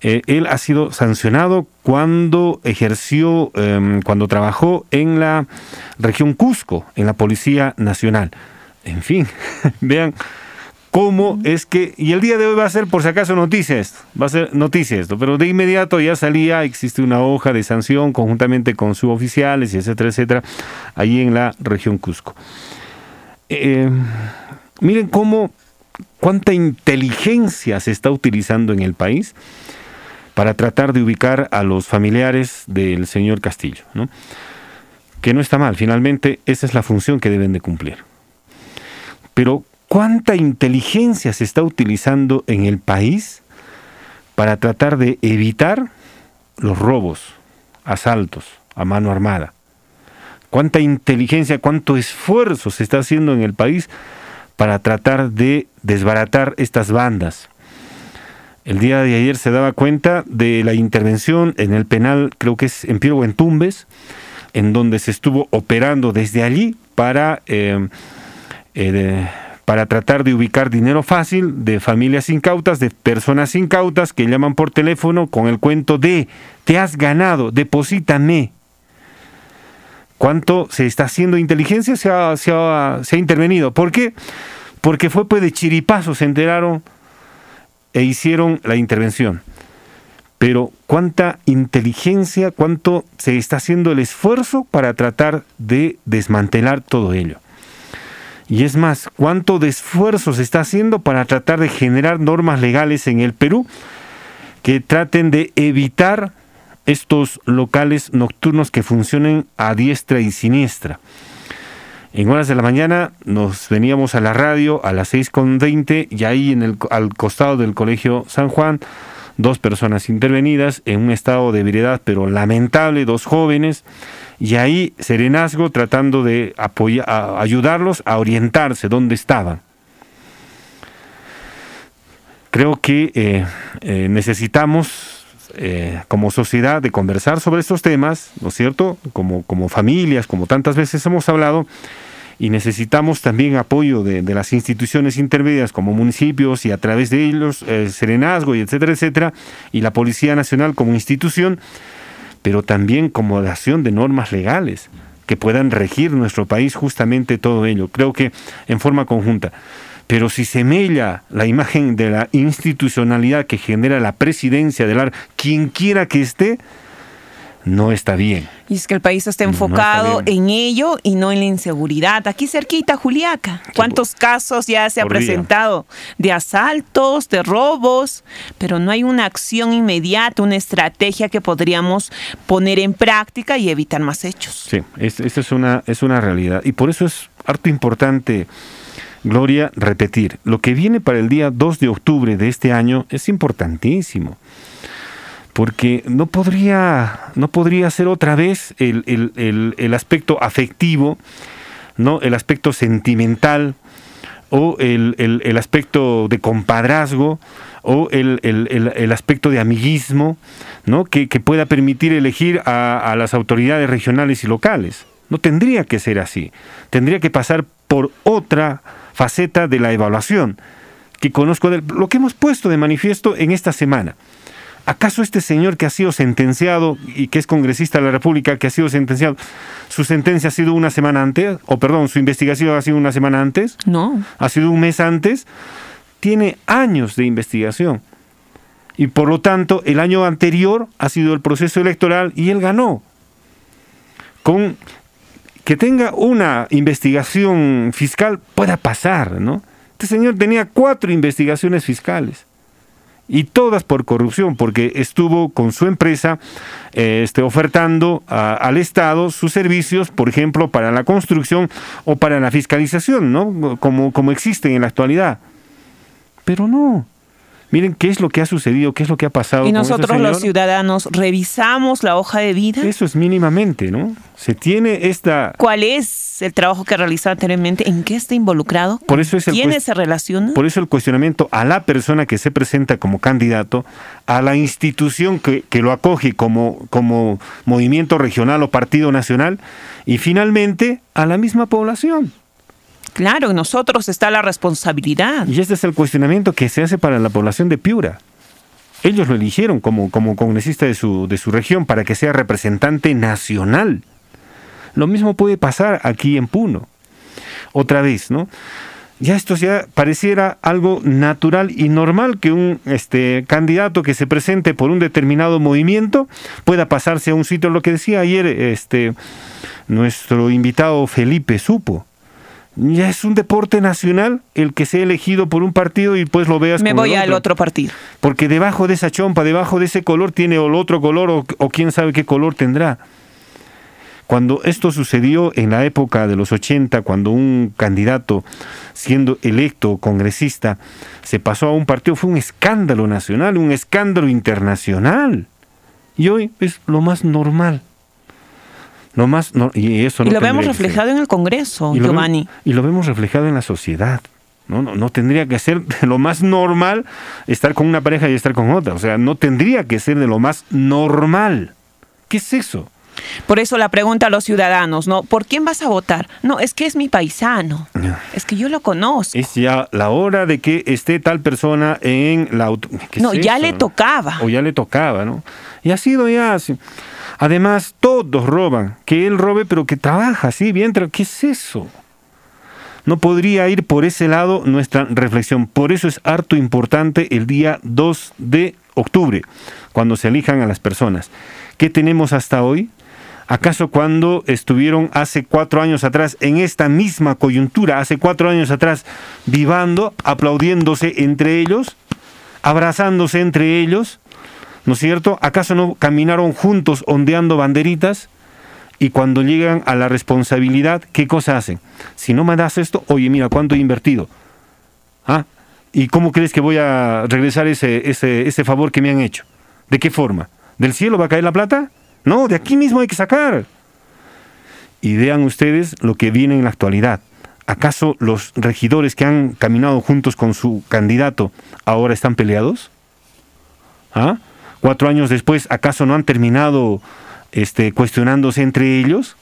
Eh, 0.00 0.22
él 0.26 0.46
ha 0.46 0.58
sido 0.58 0.92
sancionado 0.92 1.66
cuando 1.82 2.60
ejerció, 2.62 3.50
em, 3.54 4.02
cuando 4.02 4.28
trabajó 4.28 4.86
en 4.92 5.18
la 5.18 5.46
región 5.98 6.34
Cusco, 6.34 6.84
en 6.94 7.06
la 7.06 7.14
Policía 7.14 7.74
Nacional. 7.76 8.30
En 8.84 9.02
fin, 9.02 9.26
vean 9.80 10.14
cómo 10.90 11.38
es 11.44 11.66
que, 11.66 11.94
y 11.96 12.12
el 12.12 12.20
día 12.20 12.38
de 12.38 12.46
hoy 12.46 12.56
va 12.56 12.64
a 12.64 12.70
ser 12.70 12.86
por 12.86 13.02
si 13.02 13.08
acaso 13.08 13.36
noticias, 13.36 13.94
va 14.20 14.26
a 14.26 14.30
ser 14.30 14.54
noticia 14.54 14.98
esto, 14.98 15.18
pero 15.18 15.38
de 15.38 15.46
inmediato 15.46 16.00
ya 16.00 16.16
salía, 16.16 16.64
existe 16.64 17.02
una 17.02 17.20
hoja 17.20 17.52
de 17.52 17.62
sanción 17.62 18.12
conjuntamente 18.12 18.74
con 18.74 18.94
suboficiales 18.94 19.74
y 19.74 19.78
etcétera, 19.78 20.10
etcétera, 20.10 20.42
ahí 20.94 21.20
en 21.20 21.34
la 21.34 21.54
región 21.60 21.98
Cusco. 21.98 22.34
Eh, 23.48 23.88
miren 24.80 25.08
cómo, 25.08 25.50
cuánta 26.20 26.52
inteligencia 26.52 27.80
se 27.80 27.90
está 27.90 28.10
utilizando 28.10 28.72
en 28.72 28.80
el 28.80 28.94
país 28.94 29.34
para 30.34 30.54
tratar 30.54 30.92
de 30.92 31.02
ubicar 31.02 31.48
a 31.50 31.62
los 31.62 31.86
familiares 31.86 32.64
del 32.66 33.06
señor 33.06 33.40
Castillo, 33.40 33.84
¿no? 33.94 34.08
que 35.20 35.34
no 35.34 35.40
está 35.40 35.58
mal, 35.58 35.76
finalmente 35.76 36.40
esa 36.46 36.66
es 36.66 36.74
la 36.74 36.82
función 36.82 37.20
que 37.20 37.30
deben 37.30 37.52
de 37.52 37.60
cumplir. 37.60 37.98
Pero 39.38 39.62
¿cuánta 39.86 40.34
inteligencia 40.34 41.32
se 41.32 41.44
está 41.44 41.62
utilizando 41.62 42.42
en 42.48 42.66
el 42.66 42.80
país 42.80 43.40
para 44.34 44.56
tratar 44.56 44.98
de 44.98 45.16
evitar 45.22 45.92
los 46.56 46.76
robos, 46.76 47.20
asaltos 47.84 48.46
a 48.74 48.84
mano 48.84 49.12
armada? 49.12 49.52
¿Cuánta 50.50 50.80
inteligencia, 50.80 51.60
cuánto 51.60 51.96
esfuerzo 51.96 52.72
se 52.72 52.82
está 52.82 52.98
haciendo 52.98 53.32
en 53.32 53.42
el 53.42 53.54
país 53.54 53.88
para 54.56 54.80
tratar 54.80 55.30
de 55.30 55.68
desbaratar 55.84 56.54
estas 56.56 56.90
bandas? 56.90 57.48
El 58.64 58.80
día 58.80 59.02
de 59.02 59.14
ayer 59.14 59.36
se 59.36 59.52
daba 59.52 59.70
cuenta 59.70 60.24
de 60.26 60.64
la 60.64 60.74
intervención 60.74 61.54
en 61.58 61.74
el 61.74 61.86
penal, 61.86 62.30
creo 62.38 62.56
que 62.56 62.66
es 62.66 62.84
en 62.84 62.98
Piero 62.98 63.22
Tumbes, 63.34 63.86
en 64.52 64.72
donde 64.72 64.98
se 64.98 65.12
estuvo 65.12 65.46
operando 65.50 66.12
desde 66.12 66.42
allí 66.42 66.74
para 66.96 67.40
eh, 67.46 67.86
eh, 68.74 69.28
para 69.64 69.84
tratar 69.84 70.24
de 70.24 70.32
ubicar 70.32 70.70
dinero 70.70 71.02
fácil 71.02 71.66
de 71.66 71.78
familias 71.78 72.30
incautas, 72.30 72.80
de 72.80 72.88
personas 72.88 73.54
incautas 73.54 74.14
que 74.14 74.26
llaman 74.26 74.54
por 74.54 74.70
teléfono 74.70 75.26
con 75.26 75.46
el 75.46 75.58
cuento 75.58 75.98
de 75.98 76.26
te 76.64 76.78
has 76.78 76.96
ganado, 76.96 77.50
deposítame. 77.50 78.52
¿Cuánto 80.16 80.68
se 80.70 80.86
está 80.86 81.04
haciendo 81.04 81.36
inteligencia? 81.36 81.96
Se 81.96 82.10
ha, 82.10 83.00
intervenido. 83.12 83.72
¿Por 83.72 83.92
qué? 83.92 84.14
Porque 84.80 85.10
fue 85.10 85.28
pues 85.28 85.42
de 85.42 85.52
chiripazo, 85.52 86.14
se 86.14 86.24
enteraron 86.24 86.82
e 87.92 88.04
hicieron 88.04 88.60
la 88.64 88.76
intervención. 88.76 89.42
Pero 90.38 90.72
cuánta 90.86 91.40
inteligencia, 91.44 92.52
cuánto 92.52 93.04
se 93.18 93.36
está 93.36 93.56
haciendo 93.56 93.92
el 93.92 93.98
esfuerzo 93.98 94.66
para 94.70 94.94
tratar 94.94 95.44
de 95.58 95.98
desmantelar 96.04 96.80
todo 96.80 97.12
ello. 97.12 97.38
Y 98.48 98.64
es 98.64 98.76
más, 98.76 99.10
¿cuánto 99.16 99.58
de 99.58 99.68
esfuerzo 99.68 100.32
se 100.32 100.42
está 100.42 100.60
haciendo 100.60 101.00
para 101.00 101.26
tratar 101.26 101.60
de 101.60 101.68
generar 101.68 102.18
normas 102.18 102.60
legales 102.60 103.06
en 103.06 103.20
el 103.20 103.34
Perú 103.34 103.66
que 104.62 104.80
traten 104.80 105.30
de 105.30 105.52
evitar 105.54 106.32
estos 106.86 107.40
locales 107.44 108.14
nocturnos 108.14 108.70
que 108.70 108.82
funcionen 108.82 109.46
a 109.58 109.74
diestra 109.74 110.20
y 110.20 110.32
siniestra? 110.32 110.98
En 112.14 112.30
horas 112.30 112.48
de 112.48 112.54
la 112.54 112.62
mañana 112.62 113.12
nos 113.26 113.68
veníamos 113.68 114.14
a 114.14 114.20
la 114.20 114.32
radio 114.32 114.82
a 114.82 114.92
las 114.92 115.12
6.20 115.12 116.08
y 116.10 116.24
ahí 116.24 116.52
en 116.52 116.62
el, 116.62 116.78
al 116.90 117.12
costado 117.12 117.58
del 117.58 117.74
Colegio 117.74 118.24
San 118.28 118.48
Juan, 118.48 118.80
dos 119.36 119.58
personas 119.58 120.08
intervenidas 120.08 120.80
en 120.86 121.00
un 121.00 121.10
estado 121.10 121.52
de 121.52 121.60
ebriedad 121.60 122.00
pero 122.02 122.30
lamentable, 122.30 123.04
dos 123.04 123.26
jóvenes 123.26 123.84
y 124.40 124.54
ahí 124.54 124.94
Serenazgo 124.98 125.70
tratando 125.70 126.22
de 126.22 126.54
apoyar, 126.56 127.04
ayudarlos 127.38 128.02
a 128.06 128.18
orientarse 128.18 128.88
dónde 128.88 129.14
estaban. 129.14 129.60
Creo 132.50 132.80
que 132.80 133.12
eh, 133.14 133.44
eh, 133.80 134.08
necesitamos 134.08 135.26
eh, 135.56 136.00
como 136.08 136.30
sociedad 136.30 136.80
de 136.80 136.90
conversar 136.90 137.40
sobre 137.40 137.60
estos 137.60 137.82
temas, 137.82 138.30
¿no 138.40 138.48
es 138.48 138.54
cierto? 138.54 138.96
Como, 139.12 139.42
como 139.42 139.68
familias, 139.68 140.26
como 140.26 140.46
tantas 140.46 140.76
veces 140.76 141.04
hemos 141.04 141.28
hablado, 141.28 141.66
y 142.38 142.50
necesitamos 142.50 143.20
también 143.20 143.56
apoyo 143.56 144.04
de, 144.04 144.22
las 144.22 144.52
instituciones 144.52 145.16
intermedias 145.16 145.72
como 145.72 145.92
municipios 145.92 146.64
y 146.64 146.70
a 146.70 146.78
través 146.78 147.10
de 147.10 147.26
ellos, 147.26 147.64
Serenazgo 147.90 148.54
y 148.54 148.60
etcétera, 148.60 148.92
etcétera, 148.92 149.32
y 149.72 149.80
la 149.80 149.92
Policía 149.92 150.36
Nacional 150.36 150.76
como 150.76 150.94
institución 150.94 151.58
pero 152.42 152.62
también 152.62 153.08
como 153.08 153.38
acción 153.38 153.82
de 153.82 153.90
normas 153.90 154.32
legales 154.32 154.90
que 155.26 155.36
puedan 155.36 155.70
regir 155.70 156.12
nuestro 156.12 156.46
país 156.46 156.74
justamente 156.74 157.38
todo 157.38 157.66
ello. 157.66 157.88
Creo 157.88 158.12
que 158.12 158.32
en 158.66 158.80
forma 158.80 159.04
conjunta. 159.04 159.52
Pero 160.06 160.30
si 160.30 160.46
se 160.46 160.64
mella 160.64 161.22
la 161.28 161.44
imagen 161.44 161.94
de 161.94 162.08
la 162.08 162.28
institucionalidad 162.32 163.46
que 163.46 163.58
genera 163.58 164.00
la 164.00 164.12
presidencia 164.12 164.86
del 164.86 165.00
AR, 165.00 165.12
quien 165.36 165.68
quiera 165.68 166.06
que 166.06 166.22
esté, 166.22 166.58
no 167.68 167.92
está 167.92 168.16
bien. 168.16 168.48
Y 168.68 168.74
es 168.74 168.86
que 168.86 168.94
el 168.94 169.00
país 169.00 169.26
está 169.26 169.44
enfocado 169.44 170.22
en 170.26 170.50
ello 170.50 170.98
y 171.02 171.14
no 171.14 171.32
en 171.32 171.38
la 171.38 171.44
inseguridad. 171.46 172.26
Aquí 172.26 172.46
cerquita, 172.46 172.96
Juliaca. 172.96 173.62
¿Cuántos 173.74 174.14
casos 174.14 174.66
ya 174.66 174.88
se 174.90 175.00
ha 175.00 175.06
presentado 175.06 175.86
de 176.18 176.32
asaltos, 176.32 177.28
de 177.28 177.42
robos? 177.42 178.24
Pero 178.58 178.78
no 178.78 178.90
hay 178.90 179.04
una 179.04 179.24
acción 179.24 179.72
inmediata, 179.72 180.42
una 180.42 180.56
estrategia 180.56 181.28
que 181.28 181.40
podríamos 181.40 182.12
poner 182.46 182.78
en 182.78 182.92
práctica 182.92 183.56
y 183.58 183.70
evitar 183.70 184.00
más 184.00 184.24
hechos. 184.24 184.66
Sí, 184.68 184.82
esa 184.98 185.40
es 185.40 185.52
una, 185.52 185.82
es 185.86 186.02
una 186.02 186.20
realidad. 186.20 186.62
Y 186.64 186.72
por 186.72 186.90
eso 186.90 187.06
es 187.06 187.30
harto 187.46 187.68
importante. 187.68 188.46
Gloria, 189.24 189.72
repetir, 189.74 190.38
lo 190.44 190.60
que 190.60 190.74
viene 190.74 191.00
para 191.00 191.18
el 191.18 191.28
día 191.28 191.50
2 191.50 191.80
de 191.80 191.88
octubre 191.88 192.36
de 192.36 192.48
este 192.48 192.72
año 192.72 193.06
es 193.10 193.28
importantísimo 193.28 194.38
porque 195.58 196.04
no 196.06 196.26
podría, 196.26 197.18
no 197.34 197.48
podría 197.48 197.90
ser 197.90 198.06
otra 198.06 198.36
vez 198.36 198.76
el, 198.78 199.92
aspecto 199.92 200.40
afectivo, 200.40 201.18
¿no? 201.96 202.20
el 202.20 202.34
aspecto 202.34 202.72
sentimental, 202.72 203.74
o 204.50 204.76
el, 204.78 205.56
aspecto 205.58 206.28
de 206.28 206.38
compadrazgo, 206.38 207.40
o 207.82 208.08
el, 208.12 209.10
aspecto 209.12 209.50
de 209.50 209.58
amiguismo, 209.58 210.36
¿no? 210.86 211.04
que, 211.04 211.26
pueda 211.26 211.66
permitir 211.66 212.12
elegir 212.12 212.62
a, 212.64 213.16
las 213.18 213.34
autoridades 213.34 213.90
regionales 213.90 214.44
y 214.44 214.46
locales. 214.46 215.06
No 215.28 215.38
tendría 215.38 215.82
que 215.82 215.98
ser 215.98 216.20
así. 216.20 216.52
Tendría 216.90 217.18
que 217.18 217.30
pasar 217.30 217.64
por 217.88 218.12
otra 218.22 218.82
faceta 219.12 219.66
de 219.66 219.80
la 219.80 219.92
evaluación, 219.92 220.60
que 221.18 221.32
conozco 221.32 221.68
de 221.68 221.82
lo 221.82 222.08
que 222.08 222.18
hemos 222.18 222.34
puesto 222.34 222.68
de 222.68 222.76
manifiesto 222.76 223.34
en 223.36 223.50
esta 223.50 223.72
semana 223.72 224.14
¿Acaso 224.88 225.20
este 225.20 225.42
señor 225.42 225.76
que 225.76 225.84
ha 225.84 225.90
sido 225.90 226.12
sentenciado 226.12 226.96
y 227.14 227.28
que 227.28 227.38
es 227.38 227.46
congresista 227.46 227.98
de 227.98 228.06
la 228.06 228.10
República, 228.10 228.56
que 228.56 228.68
ha 228.68 228.70
sido 228.70 228.88
sentenciado, 228.88 229.36
su 229.90 230.02
sentencia 230.02 230.48
ha 230.48 230.50
sido 230.50 230.72
una 230.72 230.88
semana 230.88 231.20
antes, 231.22 231.58
o 231.66 231.78
perdón, 231.78 232.08
su 232.08 232.18
investigación 232.18 232.74
ha 232.74 232.80
sido 232.80 232.96
una 232.96 233.12
semana 233.12 233.42
antes? 233.42 233.76
No. 233.84 234.24
¿Ha 234.38 234.48
sido 234.48 234.70
un 234.70 234.80
mes 234.80 234.98
antes? 234.98 235.46
Tiene 236.20 236.56
años 236.66 237.16
de 237.16 237.26
investigación. 237.26 238.00
Y 238.96 239.08
por 239.08 239.28
lo 239.28 239.42
tanto, 239.42 239.82
el 239.84 240.00
año 240.00 240.24
anterior 240.24 240.88
ha 240.96 241.10
sido 241.10 241.34
el 241.34 241.42
proceso 241.42 241.82
electoral 241.82 242.32
y 242.34 242.48
él 242.48 242.58
ganó. 242.58 243.02
Con 244.42 244.78
que 245.64 245.76
tenga 245.76 246.14
una 246.14 246.66
investigación 246.70 247.90
fiscal 247.92 248.40
pueda 248.54 248.78
pasar, 248.78 249.38
¿no? 249.38 249.62
Este 249.92 250.06
señor 250.06 250.38
tenía 250.38 250.64
cuatro 250.64 251.12
investigaciones 251.12 251.84
fiscales 251.84 252.47
y 253.28 253.44
todas 253.44 253.84
por 253.84 254.04
corrupción, 254.04 254.56
porque 254.56 254.92
estuvo 254.96 255.50
con 255.50 255.72
su 255.72 255.86
empresa 255.86 256.38
eh, 256.92 257.20
este, 257.22 257.42
ofertando 257.42 258.22
al 258.26 258.78
Estado 258.78 259.30
sus 259.30 259.52
servicios, 259.52 260.10
por 260.10 260.28
ejemplo, 260.28 260.68
para 260.68 260.90
la 260.90 261.04
construcción 261.04 261.70
o 262.04 262.16
para 262.16 262.40
la 262.40 262.50
fiscalización, 262.50 263.32
¿no? 263.32 263.76
Como, 263.78 264.12
como 264.12 264.32
existen 264.32 264.72
en 264.72 264.80
la 264.80 264.88
actualidad. 264.88 265.38
Pero 266.44 266.66
no, 266.66 267.06
Miren 267.70 267.94
qué 267.94 268.08
es 268.08 268.20
lo 268.20 268.30
que 268.30 268.40
ha 268.40 268.46
sucedido, 268.46 268.94
qué 268.94 269.02
es 269.02 269.08
lo 269.08 269.16
que 269.16 269.26
ha 269.26 269.30
pasado. 269.30 269.66
Y 269.66 269.72
nosotros 269.72 270.18
los 270.20 270.40
ciudadanos 270.40 271.08
revisamos 271.12 272.02
la 272.02 272.16
hoja 272.16 272.40
de 272.40 272.54
vida. 272.54 272.82
Eso 272.82 273.04
es 273.04 273.14
mínimamente, 273.14 273.90
¿no? 273.90 274.16
Se 274.36 274.54
tiene 274.54 275.08
esta... 275.08 275.52
¿Cuál 275.58 275.82
es 275.82 276.40
el 276.40 276.54
trabajo 276.54 276.84
que 276.84 276.96
realizó 276.96 277.28
anteriormente? 277.28 277.88
¿En 277.88 278.04
qué 278.04 278.16
está 278.16 278.34
involucrado? 278.34 279.00
Por 279.06 279.20
eso 279.20 279.36
es 279.36 279.48
el 279.48 279.54
¿Quiénes 279.54 279.84
se 279.84 279.92
relaciona? 279.92 280.54
Por 280.54 280.64
eso 280.64 280.80
el 280.80 280.88
cuestionamiento 280.88 281.48
a 281.50 281.64
la 281.64 281.84
persona 281.84 282.24
que 282.24 282.38
se 282.38 282.50
presenta 282.50 282.96
como 282.96 283.18
candidato, 283.18 283.84
a 284.26 284.40
la 284.40 284.56
institución 284.56 285.38
que, 285.38 285.64
que 285.68 285.82
lo 285.82 285.92
acoge 285.92 286.32
como, 286.32 286.86
como 286.88 287.38
movimiento 287.66 288.16
regional 288.16 288.62
o 288.62 288.70
partido 288.70 289.12
nacional 289.12 289.58
y 290.06 290.18
finalmente 290.18 291.00
a 291.14 291.26
la 291.26 291.36
misma 291.36 291.66
población. 291.66 292.32
Claro, 293.18 293.50
en 293.50 293.56
nosotros 293.56 294.08
está 294.08 294.30
la 294.30 294.42
responsabilidad. 294.42 295.44
Y 295.48 295.60
este 295.60 295.74
es 295.74 295.82
el 295.82 295.92
cuestionamiento 295.92 296.52
que 296.52 296.68
se 296.68 296.84
hace 296.84 296.98
para 296.98 297.18
la 297.18 297.30
población 297.30 297.68
de 297.68 297.76
Piura. 297.76 298.20
Ellos 299.02 299.26
lo 299.26 299.34
eligieron 299.34 299.80
como, 299.80 300.08
como 300.12 300.36
congresista 300.36 300.86
de 300.86 300.94
su, 300.94 301.26
de 301.26 301.36
su 301.36 301.50
región 301.50 301.84
para 301.84 302.04
que 302.04 302.14
sea 302.14 302.32
representante 302.32 303.12
nacional. 303.14 304.04
Lo 304.94 305.08
mismo 305.08 305.34
puede 305.34 305.58
pasar 305.58 306.00
aquí 306.04 306.36
en 306.36 306.46
Puno. 306.46 306.86
Otra 307.72 308.02
vez, 308.02 308.30
¿no? 308.30 308.48
Ya 309.18 309.34
esto 309.34 309.56
ya 309.56 309.88
pareciera 309.94 310.56
algo 310.62 311.00
natural 311.02 311.72
y 311.72 311.88
normal 311.88 312.38
que 312.38 312.52
un 312.52 312.78
este, 312.84 313.44
candidato 313.48 314.04
que 314.04 314.14
se 314.14 314.28
presente 314.28 314.74
por 314.74 314.92
un 314.92 315.00
determinado 315.00 315.58
movimiento 315.58 316.28
pueda 316.62 316.88
pasarse 316.88 317.32
a 317.32 317.34
un 317.34 317.44
sitio, 317.44 317.68
lo 317.70 317.82
que 317.82 317.90
decía 317.90 318.20
ayer 318.20 318.46
este, 318.46 319.14
nuestro 319.88 320.50
invitado 320.50 321.04
Felipe 321.08 321.58
Supo 321.58 322.06
ya 322.78 323.08
es 323.08 323.24
un 323.24 323.34
deporte 323.34 323.80
nacional 323.80 324.40
el 324.54 324.72
que 324.72 324.86
sea 324.86 325.02
elegido 325.02 325.48
por 325.48 325.62
un 325.62 325.72
partido 325.72 326.16
y 326.16 326.24
pues 326.24 326.48
lo 326.48 326.58
veas. 326.58 326.82
Me 326.82 326.92
voy 326.92 327.14
al 327.14 327.32
otro 327.32 327.56
partido. 327.56 327.92
Porque 328.20 328.48
debajo 328.48 328.86
de 328.86 328.94
esa 328.94 329.10
chompa, 329.10 329.44
debajo 329.44 329.78
de 329.80 329.86
ese 329.86 330.04
color 330.04 330.32
tiene 330.32 330.56
el 330.56 330.74
otro 330.74 331.00
color 331.00 331.30
o, 331.30 331.46
o, 331.58 331.68
quién 331.70 331.90
sabe 331.92 332.12
qué 332.12 332.24
color 332.24 332.54
tendrá. 332.54 332.98
Cuando 334.26 334.62
esto 334.64 334.92
sucedió 334.92 335.52
en 335.56 335.70
la 335.70 335.84
época 335.84 336.26
de 336.26 336.36
los 336.36 336.52
80, 336.52 337.02
cuando 337.02 337.30
un 337.30 337.72
candidato 337.76 338.44
siendo 338.92 339.38
electo 339.42 339.96
congresista 339.96 340.78
se 341.22 341.40
pasó 341.40 341.68
a 341.68 341.72
un 341.72 341.86
partido, 341.86 342.14
fue 342.14 342.30
un 342.30 342.36
escándalo 342.36 343.06
nacional, 343.06 343.56
un 343.56 343.72
escándalo 343.72 344.28
internacional. 344.28 345.46
Y 346.16 346.28
hoy 346.28 346.50
es 346.60 346.80
lo 346.86 347.00
más 347.00 347.24
normal 347.24 347.80
más, 349.26 349.52
y 349.74 350.04
eso 350.04 350.22
y 350.22 350.30
lo 350.30 350.40
vemos 350.40 350.66
reflejado 350.66 351.10
en 351.10 351.18
el 351.18 351.26
Congreso, 351.26 351.94
Giovanni. 351.94 352.48
y 352.64 352.72
lo 352.72 352.82
vemos 352.82 353.06
reflejado 353.06 353.48
en 353.48 353.54
la 353.54 353.62
sociedad. 353.62 354.20
No, 354.68 354.82
no, 354.82 354.94
no 354.94 355.08
tendría 355.08 355.46
que 355.46 355.58
ser 355.58 355.80
de 355.80 356.06
lo 356.06 356.18
más 356.18 356.42
normal 356.42 357.06
estar 357.46 357.74
con 357.74 357.86
una 357.86 358.02
pareja 358.02 358.28
y 358.28 358.34
estar 358.34 358.52
con 358.52 358.70
otra. 358.70 358.94
O 358.94 358.98
sea, 358.98 359.18
no 359.18 359.34
tendría 359.34 359.84
que 359.84 359.98
ser 359.98 360.18
de 360.18 360.26
lo 360.26 360.38
más 360.38 360.64
normal. 360.70 361.74
¿Qué 362.28 362.36
es 362.36 362.52
eso? 362.52 362.90
Por 363.46 363.58
eso 363.58 363.78
la 363.78 363.88
pregunta 363.88 364.26
a 364.26 364.30
los 364.30 364.44
ciudadanos, 364.44 365.08
¿no? 365.08 365.22
¿Por 365.22 365.46
quién 365.46 365.64
vas 365.64 365.82
a 365.82 365.88
votar? 365.88 366.28
No, 366.42 366.60
es 366.60 366.74
que 366.74 366.86
es 366.86 366.96
mi 366.96 367.08
paisano. 367.08 367.88
Es 368.32 368.44
que 368.44 368.56
yo 368.56 368.68
lo 368.68 368.80
conozco. 368.80 369.36
Es 369.38 369.54
ya 369.54 369.88
la 369.92 370.10
hora 370.10 370.46
de 370.46 370.58
que 370.58 370.84
esté 370.86 371.18
tal 371.18 371.40
persona 371.40 371.98
en 372.00 372.48
la... 372.52 372.70
No, 373.16 373.34
ya 373.34 373.58
le 373.58 373.72
tocaba. 373.72 374.38
O 374.42 374.48
ya 374.48 374.62
le 374.62 374.72
tocaba, 374.72 375.24
¿no? 375.24 375.42
Y 375.82 375.90
ha 375.90 375.96
sido 375.96 376.28
ya... 376.28 376.56
Además, 377.38 377.94
todos 378.00 378.46
roban. 378.46 378.96
Que 379.04 379.26
él 379.26 379.38
robe, 379.38 379.64
pero 379.64 379.84
que 379.84 379.96
trabaja, 379.96 380.50
¿sí? 380.52 380.72
Bien, 380.72 380.92
¿qué 380.92 381.22
es 381.22 381.44
eso? 381.44 381.86
No 383.04 383.16
podría 383.16 383.68
ir 383.68 383.84
por 383.84 384.04
ese 384.04 384.28
lado 384.28 384.62
nuestra 384.66 385.06
reflexión. 385.08 385.66
Por 385.66 385.92
eso 385.92 386.08
es 386.08 386.20
harto 386.24 386.56
importante 386.56 387.34
el 387.34 387.46
día 387.46 387.80
2 387.82 388.34
de 388.38 388.74
octubre, 388.94 389.42
cuando 389.92 390.16
se 390.16 390.28
elijan 390.28 390.60
a 390.60 390.66
las 390.66 390.78
personas. 390.78 391.30
¿Qué 391.78 391.88
tenemos 391.90 392.32
hasta 392.32 392.62
hoy? 392.62 392.90
¿Acaso 393.46 393.88
cuando 393.88 394.44
estuvieron 394.46 395.08
hace 395.14 395.42
cuatro 395.42 395.80
años 395.80 396.04
atrás 396.04 396.36
en 396.40 396.58
esta 396.58 396.90
misma 396.90 397.34
coyuntura, 397.34 397.98
hace 397.98 398.18
cuatro 398.18 398.50
años 398.50 398.70
atrás, 398.70 399.06
vivando, 399.46 400.12
aplaudiéndose 400.22 401.14
entre 401.22 401.60
ellos, 401.60 401.96
abrazándose 402.60 403.40
entre 403.40 403.80
ellos? 403.80 404.20
¿No 404.88 404.94
es 404.94 405.00
cierto? 405.00 405.38
¿Acaso 405.42 405.74
no 405.74 405.96
caminaron 405.96 406.54
juntos 406.54 407.04
ondeando 407.06 407.58
banderitas? 407.58 408.30
Y 408.98 409.10
cuando 409.10 409.42
llegan 409.42 409.82
a 409.84 409.94
la 409.94 410.08
responsabilidad, 410.08 411.02
¿qué 411.12 411.26
cosa 411.26 411.58
hacen? 411.58 411.78
Si 412.16 412.32
no 412.32 412.42
me 412.42 412.56
das 412.56 412.78
esto, 412.78 413.04
oye, 413.08 413.28
mira, 413.28 413.50
¿cuánto 413.50 413.74
he 413.74 413.78
invertido? 413.78 414.30
¿Ah? 415.26 415.44
¿Y 415.92 416.08
cómo 416.08 416.32
crees 416.32 416.54
que 416.54 416.62
voy 416.62 416.78
a 416.78 417.26
regresar 417.28 417.66
ese, 417.66 418.08
ese, 418.08 418.48
ese 418.48 418.64
favor 418.64 418.90
que 418.90 419.02
me 419.02 419.10
han 419.10 419.20
hecho? 419.20 419.44
¿De 419.90 419.98
qué 419.98 420.08
forma? 420.08 420.48
¿Del 420.78 420.94
cielo 420.94 421.18
va 421.18 421.26
a 421.26 421.28
caer 421.28 421.44
la 421.44 421.52
plata? 421.52 421.90
No, 422.24 422.48
de 422.48 422.54
aquí 422.54 422.78
mismo 422.78 423.00
hay 423.00 423.08
que 423.08 423.14
sacar. 423.14 423.66
Y 425.02 425.18
vean 425.18 425.42
ustedes 425.42 425.96
lo 426.00 426.14
que 426.14 426.30
viene 426.30 426.54
en 426.54 426.64
la 426.64 426.70
actualidad. 426.70 427.20
¿Acaso 427.66 428.16
los 428.20 428.52
regidores 428.56 429.14
que 429.14 429.26
han 429.26 429.52
caminado 429.52 430.00
juntos 430.00 430.34
con 430.34 430.54
su 430.54 430.82
candidato 430.88 431.52
ahora 431.84 432.14
están 432.14 432.36
peleados? 432.36 432.90
¿Ah? 434.14 434.38
Cuatro 434.80 435.08
años 435.08 435.30
después, 435.30 435.66
¿acaso 435.70 436.06
no 436.06 436.14
han 436.14 436.24
terminado 436.24 437.00
este, 437.52 437.92
cuestionándose 437.92 438.62
entre 438.62 438.98
ellos? 438.98 439.36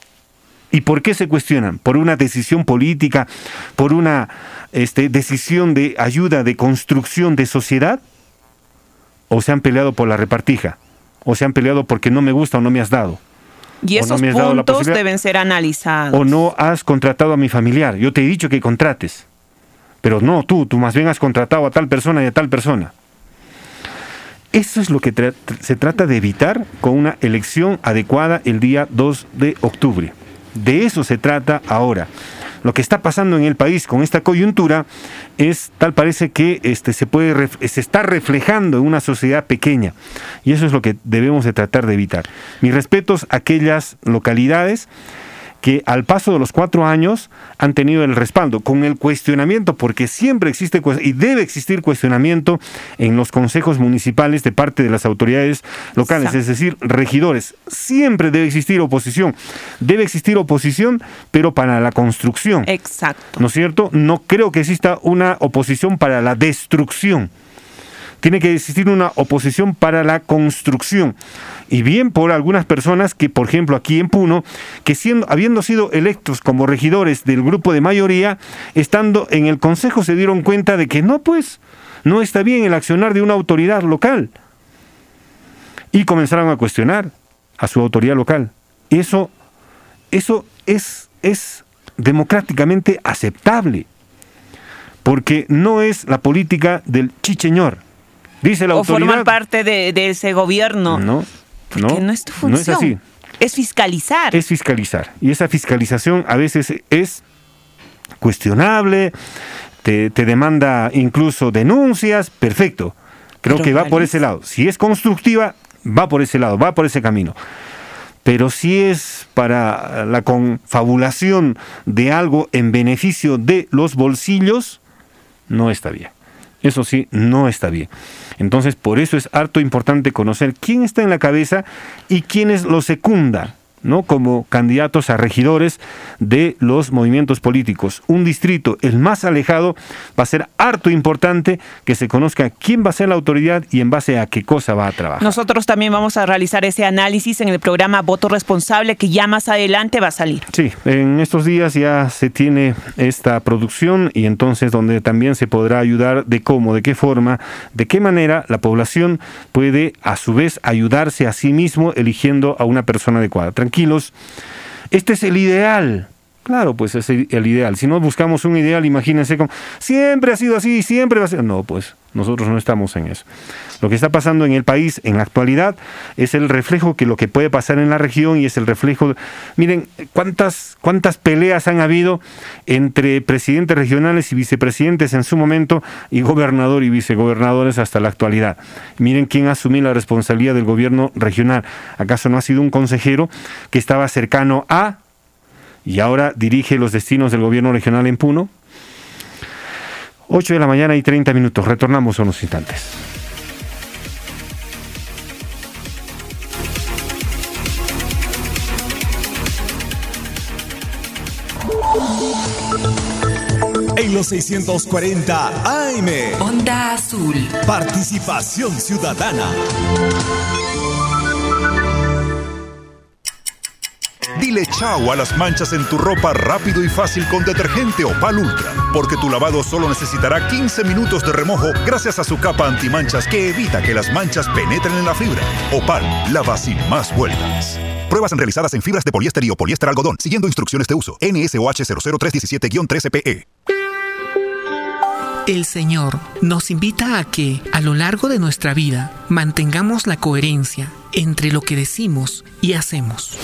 ¿Y 0.71 0.81
por 0.81 1.01
qué 1.01 1.13
se 1.13 1.27
cuestionan? 1.27 1.79
¿Por 1.79 1.97
una 1.97 2.17
decisión 2.17 2.65
política? 2.65 3.27
¿Por 3.75 3.93
una 3.93 4.29
este, 4.73 5.09
decisión 5.09 5.73
de 5.73 5.95
ayuda, 5.97 6.43
de 6.43 6.55
construcción 6.55 7.35
de 7.35 7.45
sociedad? 7.45 7.99
¿O 9.29 9.41
se 9.41 9.51
han 9.51 9.61
peleado 9.61 9.93
por 9.93 10.07
la 10.07 10.17
repartija? 10.17 10.77
¿O 11.23 11.35
se 11.35 11.45
han 11.45 11.53
peleado 11.53 11.85
porque 11.85 12.11
no 12.11 12.21
me 12.21 12.31
gusta 12.31 12.57
o 12.57 12.61
no 12.61 12.69
me 12.69 12.81
has 12.81 12.89
dado? 12.89 13.19
Y 13.85 13.97
esos 13.97 14.21
puntos 14.21 14.85
deben 14.87 15.19
ser 15.19 15.37
analizados. 15.37 16.19
¿O 16.19 16.25
no 16.25 16.55
has 16.57 16.83
contratado 16.83 17.33
a 17.33 17.37
mi 17.37 17.47
familiar? 17.47 17.95
Yo 17.95 18.11
te 18.11 18.23
he 18.23 18.27
dicho 18.27 18.49
que 18.49 18.59
contrates. 18.59 19.25
Pero 20.01 20.21
no, 20.21 20.43
tú, 20.43 20.65
tú 20.65 20.77
más 20.77 20.95
bien 20.95 21.07
has 21.07 21.19
contratado 21.19 21.65
a 21.65 21.71
tal 21.71 21.87
persona 21.87 22.23
y 22.23 22.27
a 22.27 22.31
tal 22.31 22.49
persona. 22.49 22.93
Eso 24.57 24.81
es 24.81 24.89
lo 24.89 24.99
que 24.99 25.13
se 25.59 25.75
trata 25.75 26.07
de 26.07 26.17
evitar 26.17 26.65
con 26.81 26.97
una 26.97 27.19
elección 27.21 27.79
adecuada 27.83 28.41
el 28.43 28.59
día 28.59 28.87
2 28.89 29.27
de 29.33 29.55
octubre. 29.61 30.13
De 30.55 30.83
eso 30.83 31.03
se 31.03 31.19
trata 31.19 31.61
ahora. 31.67 32.07
Lo 32.63 32.73
que 32.73 32.81
está 32.81 33.03
pasando 33.03 33.37
en 33.37 33.43
el 33.43 33.55
país 33.55 33.85
con 33.85 34.01
esta 34.01 34.21
coyuntura 34.21 34.87
es 35.37 35.71
tal 35.77 35.93
parece 35.93 36.31
que 36.31 36.59
este, 36.63 36.91
se, 36.93 37.07
se 37.67 37.79
está 37.79 38.01
reflejando 38.01 38.79
en 38.79 38.87
una 38.87 38.99
sociedad 38.99 39.45
pequeña 39.45 39.93
y 40.43 40.53
eso 40.53 40.65
es 40.65 40.71
lo 40.71 40.81
que 40.81 40.95
debemos 41.03 41.45
de 41.45 41.53
tratar 41.53 41.85
de 41.85 41.93
evitar. 41.93 42.25
Mis 42.61 42.73
respetos 42.73 43.27
a 43.29 43.35
aquellas 43.35 43.97
localidades 44.01 44.89
que 45.61 45.83
al 45.85 46.03
paso 46.03 46.31
de 46.33 46.39
los 46.39 46.51
cuatro 46.51 46.85
años 46.85 47.29
han 47.57 47.73
tenido 47.73 48.03
el 48.03 48.15
respaldo, 48.15 48.59
con 48.59 48.83
el 48.83 48.97
cuestionamiento, 48.97 49.75
porque 49.75 50.07
siempre 50.07 50.49
existe 50.49 50.81
y 51.01 51.13
debe 51.13 51.41
existir 51.41 51.81
cuestionamiento 51.81 52.59
en 52.97 53.15
los 53.15 53.31
consejos 53.31 53.79
municipales 53.79 54.43
de 54.43 54.51
parte 54.51 54.83
de 54.83 54.89
las 54.89 55.05
autoridades 55.05 55.63
locales, 55.95 56.33
es 56.33 56.47
decir, 56.47 56.77
regidores. 56.79 57.55
Siempre 57.67 58.31
debe 58.31 58.45
existir 58.45 58.79
oposición. 58.79 59.35
Debe 59.79 60.03
existir 60.03 60.37
oposición, 60.37 61.01
pero 61.31 61.53
para 61.53 61.79
la 61.79 61.91
construcción. 61.91 62.63
Exacto. 62.67 63.39
¿No 63.39 63.47
es 63.47 63.53
cierto? 63.53 63.89
No 63.91 64.21
creo 64.25 64.51
que 64.51 64.61
exista 64.61 64.99
una 65.01 65.37
oposición 65.39 65.97
para 65.97 66.21
la 66.21 66.35
destrucción 66.35 67.29
tiene 68.19 68.39
que 68.39 68.53
existir 68.53 68.89
una 68.89 69.11
oposición 69.15 69.75
para 69.75 70.03
la 70.03 70.19
construcción. 70.19 71.15
Y 71.69 71.81
bien 71.81 72.11
por 72.11 72.31
algunas 72.31 72.65
personas 72.65 73.13
que, 73.13 73.29
por 73.29 73.47
ejemplo, 73.47 73.75
aquí 73.75 73.99
en 73.99 74.07
Puno, 74.09 74.43
que 74.83 74.95
siendo, 74.95 75.25
habiendo 75.29 75.61
sido 75.61 75.91
electos 75.91 76.39
como 76.39 76.65
regidores 76.65 77.25
del 77.25 77.43
grupo 77.43 77.73
de 77.73 77.81
mayoría, 77.81 78.37
estando 78.73 79.27
en 79.31 79.47
el 79.47 79.59
Consejo 79.59 80.03
se 80.03 80.15
dieron 80.15 80.43
cuenta 80.43 80.77
de 80.77 80.87
que 80.87 81.01
no, 81.01 81.19
pues, 81.19 81.59
no 82.03 82.21
está 82.21 82.41
bien 82.43 82.63
el 82.63 82.73
accionar 82.73 83.13
de 83.13 83.21
una 83.21 83.33
autoridad 83.33 83.83
local. 83.83 84.29
y 85.91 86.05
comenzaron 86.05 86.49
a 86.49 86.57
cuestionar 86.57 87.11
a 87.57 87.67
su 87.67 87.79
autoridad 87.79 88.15
local. 88.15 88.51
Eso, 88.89 89.29
eso 90.11 90.45
es, 90.65 91.09
es 91.21 91.63
democráticamente 91.97 92.99
aceptable, 93.03 93.87
porque 95.03 95.45
no 95.49 95.81
es 95.81 96.07
la 96.07 96.19
política 96.19 96.81
del 96.85 97.11
chicheñor. 97.23 97.79
Dice 98.41 98.67
la 98.67 98.75
o 98.75 98.79
autoridad. 98.79 99.07
formar 99.07 99.25
parte 99.25 99.63
de, 99.63 99.91
de 99.93 100.09
ese 100.09 100.33
gobierno. 100.33 100.99
No, 100.99 101.25
no, 101.75 101.99
no 101.99 102.11
es 102.11 102.23
tu 102.23 102.31
función. 102.33 102.51
no 102.51 102.57
es 102.59 102.69
así. 102.69 102.97
Es 103.39 103.53
fiscalizar. 103.53 104.35
Es 104.35 104.47
fiscalizar. 104.47 105.13
Y 105.21 105.31
esa 105.31 105.47
fiscalización 105.47 106.25
a 106.27 106.35
veces 106.37 106.73
es 106.89 107.23
cuestionable, 108.19 109.11
te, 109.83 110.09
te 110.09 110.25
demanda 110.25 110.89
incluso 110.93 111.51
denuncias, 111.51 112.29
perfecto. 112.29 112.95
Creo 113.41 113.57
Pero 113.57 113.63
que 113.65 113.73
va 113.73 113.81
por 113.83 113.89
¿cuál 113.91 114.03
ese 114.03 114.17
es? 114.17 114.21
lado. 114.21 114.41
Si 114.43 114.67
es 114.67 114.77
constructiva, 114.77 115.55
va 115.85 116.09
por 116.09 116.21
ese 116.21 116.39
lado, 116.39 116.57
va 116.57 116.73
por 116.73 116.85
ese 116.85 117.01
camino. 117.01 117.35
Pero 118.23 118.49
si 118.49 118.77
es 118.77 119.27
para 119.33 120.05
la 120.05 120.21
confabulación 120.21 121.57
de 121.85 122.11
algo 122.11 122.49
en 122.51 122.71
beneficio 122.71 123.37
de 123.37 123.69
los 123.71 123.95
bolsillos, 123.95 124.81
no 125.47 125.71
está 125.71 125.91
bien. 125.91 126.09
Eso 126.61 126.83
sí, 126.83 127.07
no 127.11 127.47
está 127.47 127.69
bien. 127.69 127.87
Entonces, 128.39 128.75
por 128.75 128.99
eso 128.99 129.17
es 129.17 129.29
harto 129.31 129.59
importante 129.59 130.11
conocer 130.11 130.53
quién 130.53 130.83
está 130.83 131.01
en 131.01 131.09
la 131.09 131.19
cabeza 131.19 131.65
y 132.07 132.21
quiénes 132.21 132.63
lo 132.63 132.81
secunda, 132.81 133.55
¿no? 133.83 134.03
Como 134.03 134.45
candidatos 134.49 135.09
a 135.09 135.17
regidores 135.17 135.79
de 136.19 136.55
los 136.59 136.91
movimientos 136.91 137.39
políticos. 137.39 138.01
Un 138.07 138.23
distrito, 138.23 138.77
el 138.81 138.97
más 138.97 139.23
alejado, 139.23 139.75
va 140.17 140.23
a 140.23 140.25
ser 140.25 140.47
harto 140.57 140.89
importante 140.89 141.59
que 141.85 141.95
se 141.95 142.07
conozca 142.07 142.49
quién 142.49 142.83
va 142.85 142.89
a 142.89 142.93
ser 142.93 143.09
la 143.09 143.15
autoridad 143.15 143.63
y 143.71 143.81
en 143.81 143.89
base 143.89 144.19
a 144.19 144.25
qué 144.25 144.43
cosa 144.43 144.73
va 144.73 144.87
a 144.87 144.91
trabajar. 144.91 145.23
Nosotros 145.23 145.65
también 145.65 145.93
vamos 145.93 146.17
a 146.17 146.25
realizar 146.25 146.65
ese 146.65 146.85
análisis 146.85 147.41
en 147.41 147.49
el 147.49 147.59
programa 147.59 148.01
Voto 148.01 148.29
Responsable 148.29 148.95
que 148.95 149.09
ya 149.09 149.27
más 149.27 149.49
adelante 149.49 149.99
va 149.99 150.07
a 150.07 150.11
salir. 150.11 150.43
Sí, 150.53 150.71
en 150.85 151.19
estos 151.19 151.45
días 151.45 151.73
ya 151.73 152.09
se 152.09 152.29
tiene 152.29 152.75
esta 152.97 153.39
producción 153.39 154.11
y 154.13 154.25
entonces 154.25 154.71
donde 154.71 155.01
también 155.01 155.35
se 155.35 155.47
podrá 155.47 155.79
ayudar 155.79 156.25
de 156.25 156.41
cómo, 156.41 156.73
de 156.73 156.81
qué 156.81 156.95
forma, 156.95 157.39
de 157.73 157.87
qué 157.87 157.99
manera 157.99 158.45
la 158.47 158.59
población 158.59 159.19
puede 159.51 159.93
a 160.01 160.15
su 160.15 160.33
vez 160.33 160.59
ayudarse 160.63 161.27
a 161.27 161.33
sí 161.33 161.53
mismo 161.53 161.93
eligiendo 161.93 162.55
a 162.59 162.65
una 162.65 162.83
persona 162.83 163.19
adecuada. 163.19 163.51
Tranquilos, 163.67 164.13
este 164.91 165.11
es 165.11 165.23
el 165.23 165.35
ideal. 165.35 166.07
Claro, 166.47 166.75
pues 166.75 166.95
es 166.95 167.09
el 167.09 167.45
ideal. 167.45 167.75
Si 167.75 167.87
no 167.87 167.99
buscamos 167.99 168.45
un 168.45 168.55
ideal, 168.55 168.85
imagínense 168.85 169.35
como 169.35 169.49
siempre 169.79 170.31
ha 170.31 170.37
sido 170.37 170.55
así, 170.55 170.81
siempre 170.81 171.19
va 171.19 171.25
a 171.25 171.27
ser. 171.27 171.43
No, 171.43 171.63
pues 171.63 171.93
nosotros 172.13 172.47
no 172.47 172.57
estamos 172.57 172.95
en 172.95 173.07
eso. 173.07 173.25
Lo 173.81 173.89
que 173.89 173.95
está 173.95 174.07
pasando 174.07 174.45
en 174.45 174.53
el 174.53 174.63
país 174.63 175.01
en 175.03 175.17
la 175.17 175.23
actualidad 175.23 175.75
es 176.15 176.35
el 176.35 176.47
reflejo 176.47 176.95
que 176.95 177.05
lo 177.05 177.17
que 177.17 177.27
puede 177.27 177.49
pasar 177.49 177.79
en 177.79 177.89
la 177.89 177.97
región 177.97 178.37
y 178.37 178.45
es 178.45 178.55
el 178.55 178.65
reflejo. 178.65 179.13
Miren 179.57 179.89
cuántas 180.13 180.77
cuántas 180.79 181.17
peleas 181.17 181.67
han 181.67 181.81
habido 181.81 182.21
entre 182.65 183.19
presidentes 183.19 183.77
regionales 183.77 184.31
y 184.31 184.35
vicepresidentes 184.35 185.13
en 185.13 185.25
su 185.25 185.35
momento 185.35 185.83
y 186.11 186.21
gobernador 186.21 186.81
y 186.85 186.89
vicegobernadores 186.89 187.77
hasta 187.77 187.99
la 187.99 188.07
actualidad. 188.07 188.55
Miren 188.99 189.25
quién 189.25 189.49
asumió 189.49 189.81
la 189.81 189.93
responsabilidad 189.93 190.53
del 190.53 190.63
gobierno 190.63 191.11
regional. 191.13 191.65
¿Acaso 191.97 192.29
no 192.29 192.37
ha 192.37 192.41
sido 192.41 192.61
un 192.61 192.69
consejero 192.69 193.29
que 193.69 193.79
estaba 193.79 194.07
cercano 194.07 194.65
a 194.69 194.99
y 195.87 196.01
ahora 196.01 196.33
dirige 196.35 196.75
los 196.75 196.91
destinos 196.91 197.31
del 197.31 197.39
gobierno 197.39 197.71
regional 197.71 198.05
en 198.07 198.17
Puno. 198.17 198.49
8 200.27 200.55
de 200.55 200.59
la 200.59 200.67
mañana 200.67 200.97
y 200.97 201.01
30 201.01 201.33
minutos. 201.33 201.65
Retornamos 201.65 202.19
a 202.19 202.23
unos 202.23 202.43
instantes. 202.43 202.91
En 213.95 214.13
los 214.13 214.27
640 214.27 215.47
AM. 215.47 216.41
Onda 216.41 216.95
Azul. 216.95 217.33
Participación 217.65 218.77
ciudadana. 218.81 219.53
Dile 224.39 224.65
chao 224.67 225.11
a 225.11 225.15
las 225.15 225.35
manchas 225.37 225.73
en 225.73 225.87
tu 225.89 225.97
ropa 225.97 226.33
rápido 226.33 226.83
y 226.83 226.89
fácil 226.89 227.27
con 227.29 227.43
detergente 227.43 228.03
Opal 228.03 228.37
Ultra, 228.37 228.73
porque 228.93 229.15
tu 229.17 229.29
lavado 229.29 229.63
solo 229.63 229.89
necesitará 229.89 230.47
15 230.47 230.83
minutos 230.83 231.23
de 231.23 231.31
remojo 231.31 231.71
gracias 231.85 232.19
a 232.19 232.23
su 232.23 232.37
capa 232.39 232.67
antimanchas 232.67 233.27
que 233.27 233.49
evita 233.49 233.81
que 233.81 233.93
las 233.93 234.11
manchas 234.11 234.47
penetren 234.49 234.95
en 234.95 235.05
la 235.05 235.15
fibra. 235.15 235.41
Opal, 235.71 236.03
lava 236.31 236.57
sin 236.57 236.77
más 236.89 237.15
vueltas. 237.15 237.79
Pruebas 238.09 238.31
realizadas 238.31 238.73
en 238.73 238.81
fibras 238.81 239.03
de 239.03 239.11
poliéster 239.11 239.43
y 239.43 239.49
o 239.49 239.55
poliéster 239.55 239.89
algodón, 239.89 240.17
siguiendo 240.19 240.47
instrucciones 240.47 240.87
de 240.87 240.95
uso. 240.95 241.17
NSOH 241.21 241.83
00317-13PE. 241.83 243.47
El 245.47 245.63
Señor 245.63 246.19
nos 246.41 246.71
invita 246.71 247.19
a 247.19 247.23
que, 247.23 247.61
a 247.71 247.79
lo 247.79 247.93
largo 247.93 248.27
de 248.27 248.37
nuestra 248.37 248.73
vida, 248.73 249.13
mantengamos 249.29 250.05
la 250.05 250.17
coherencia 250.17 250.91
entre 251.13 251.51
lo 251.53 251.61
que 251.61 251.77
decimos 251.77 252.43
y 252.59 252.73
hacemos. 252.73 253.37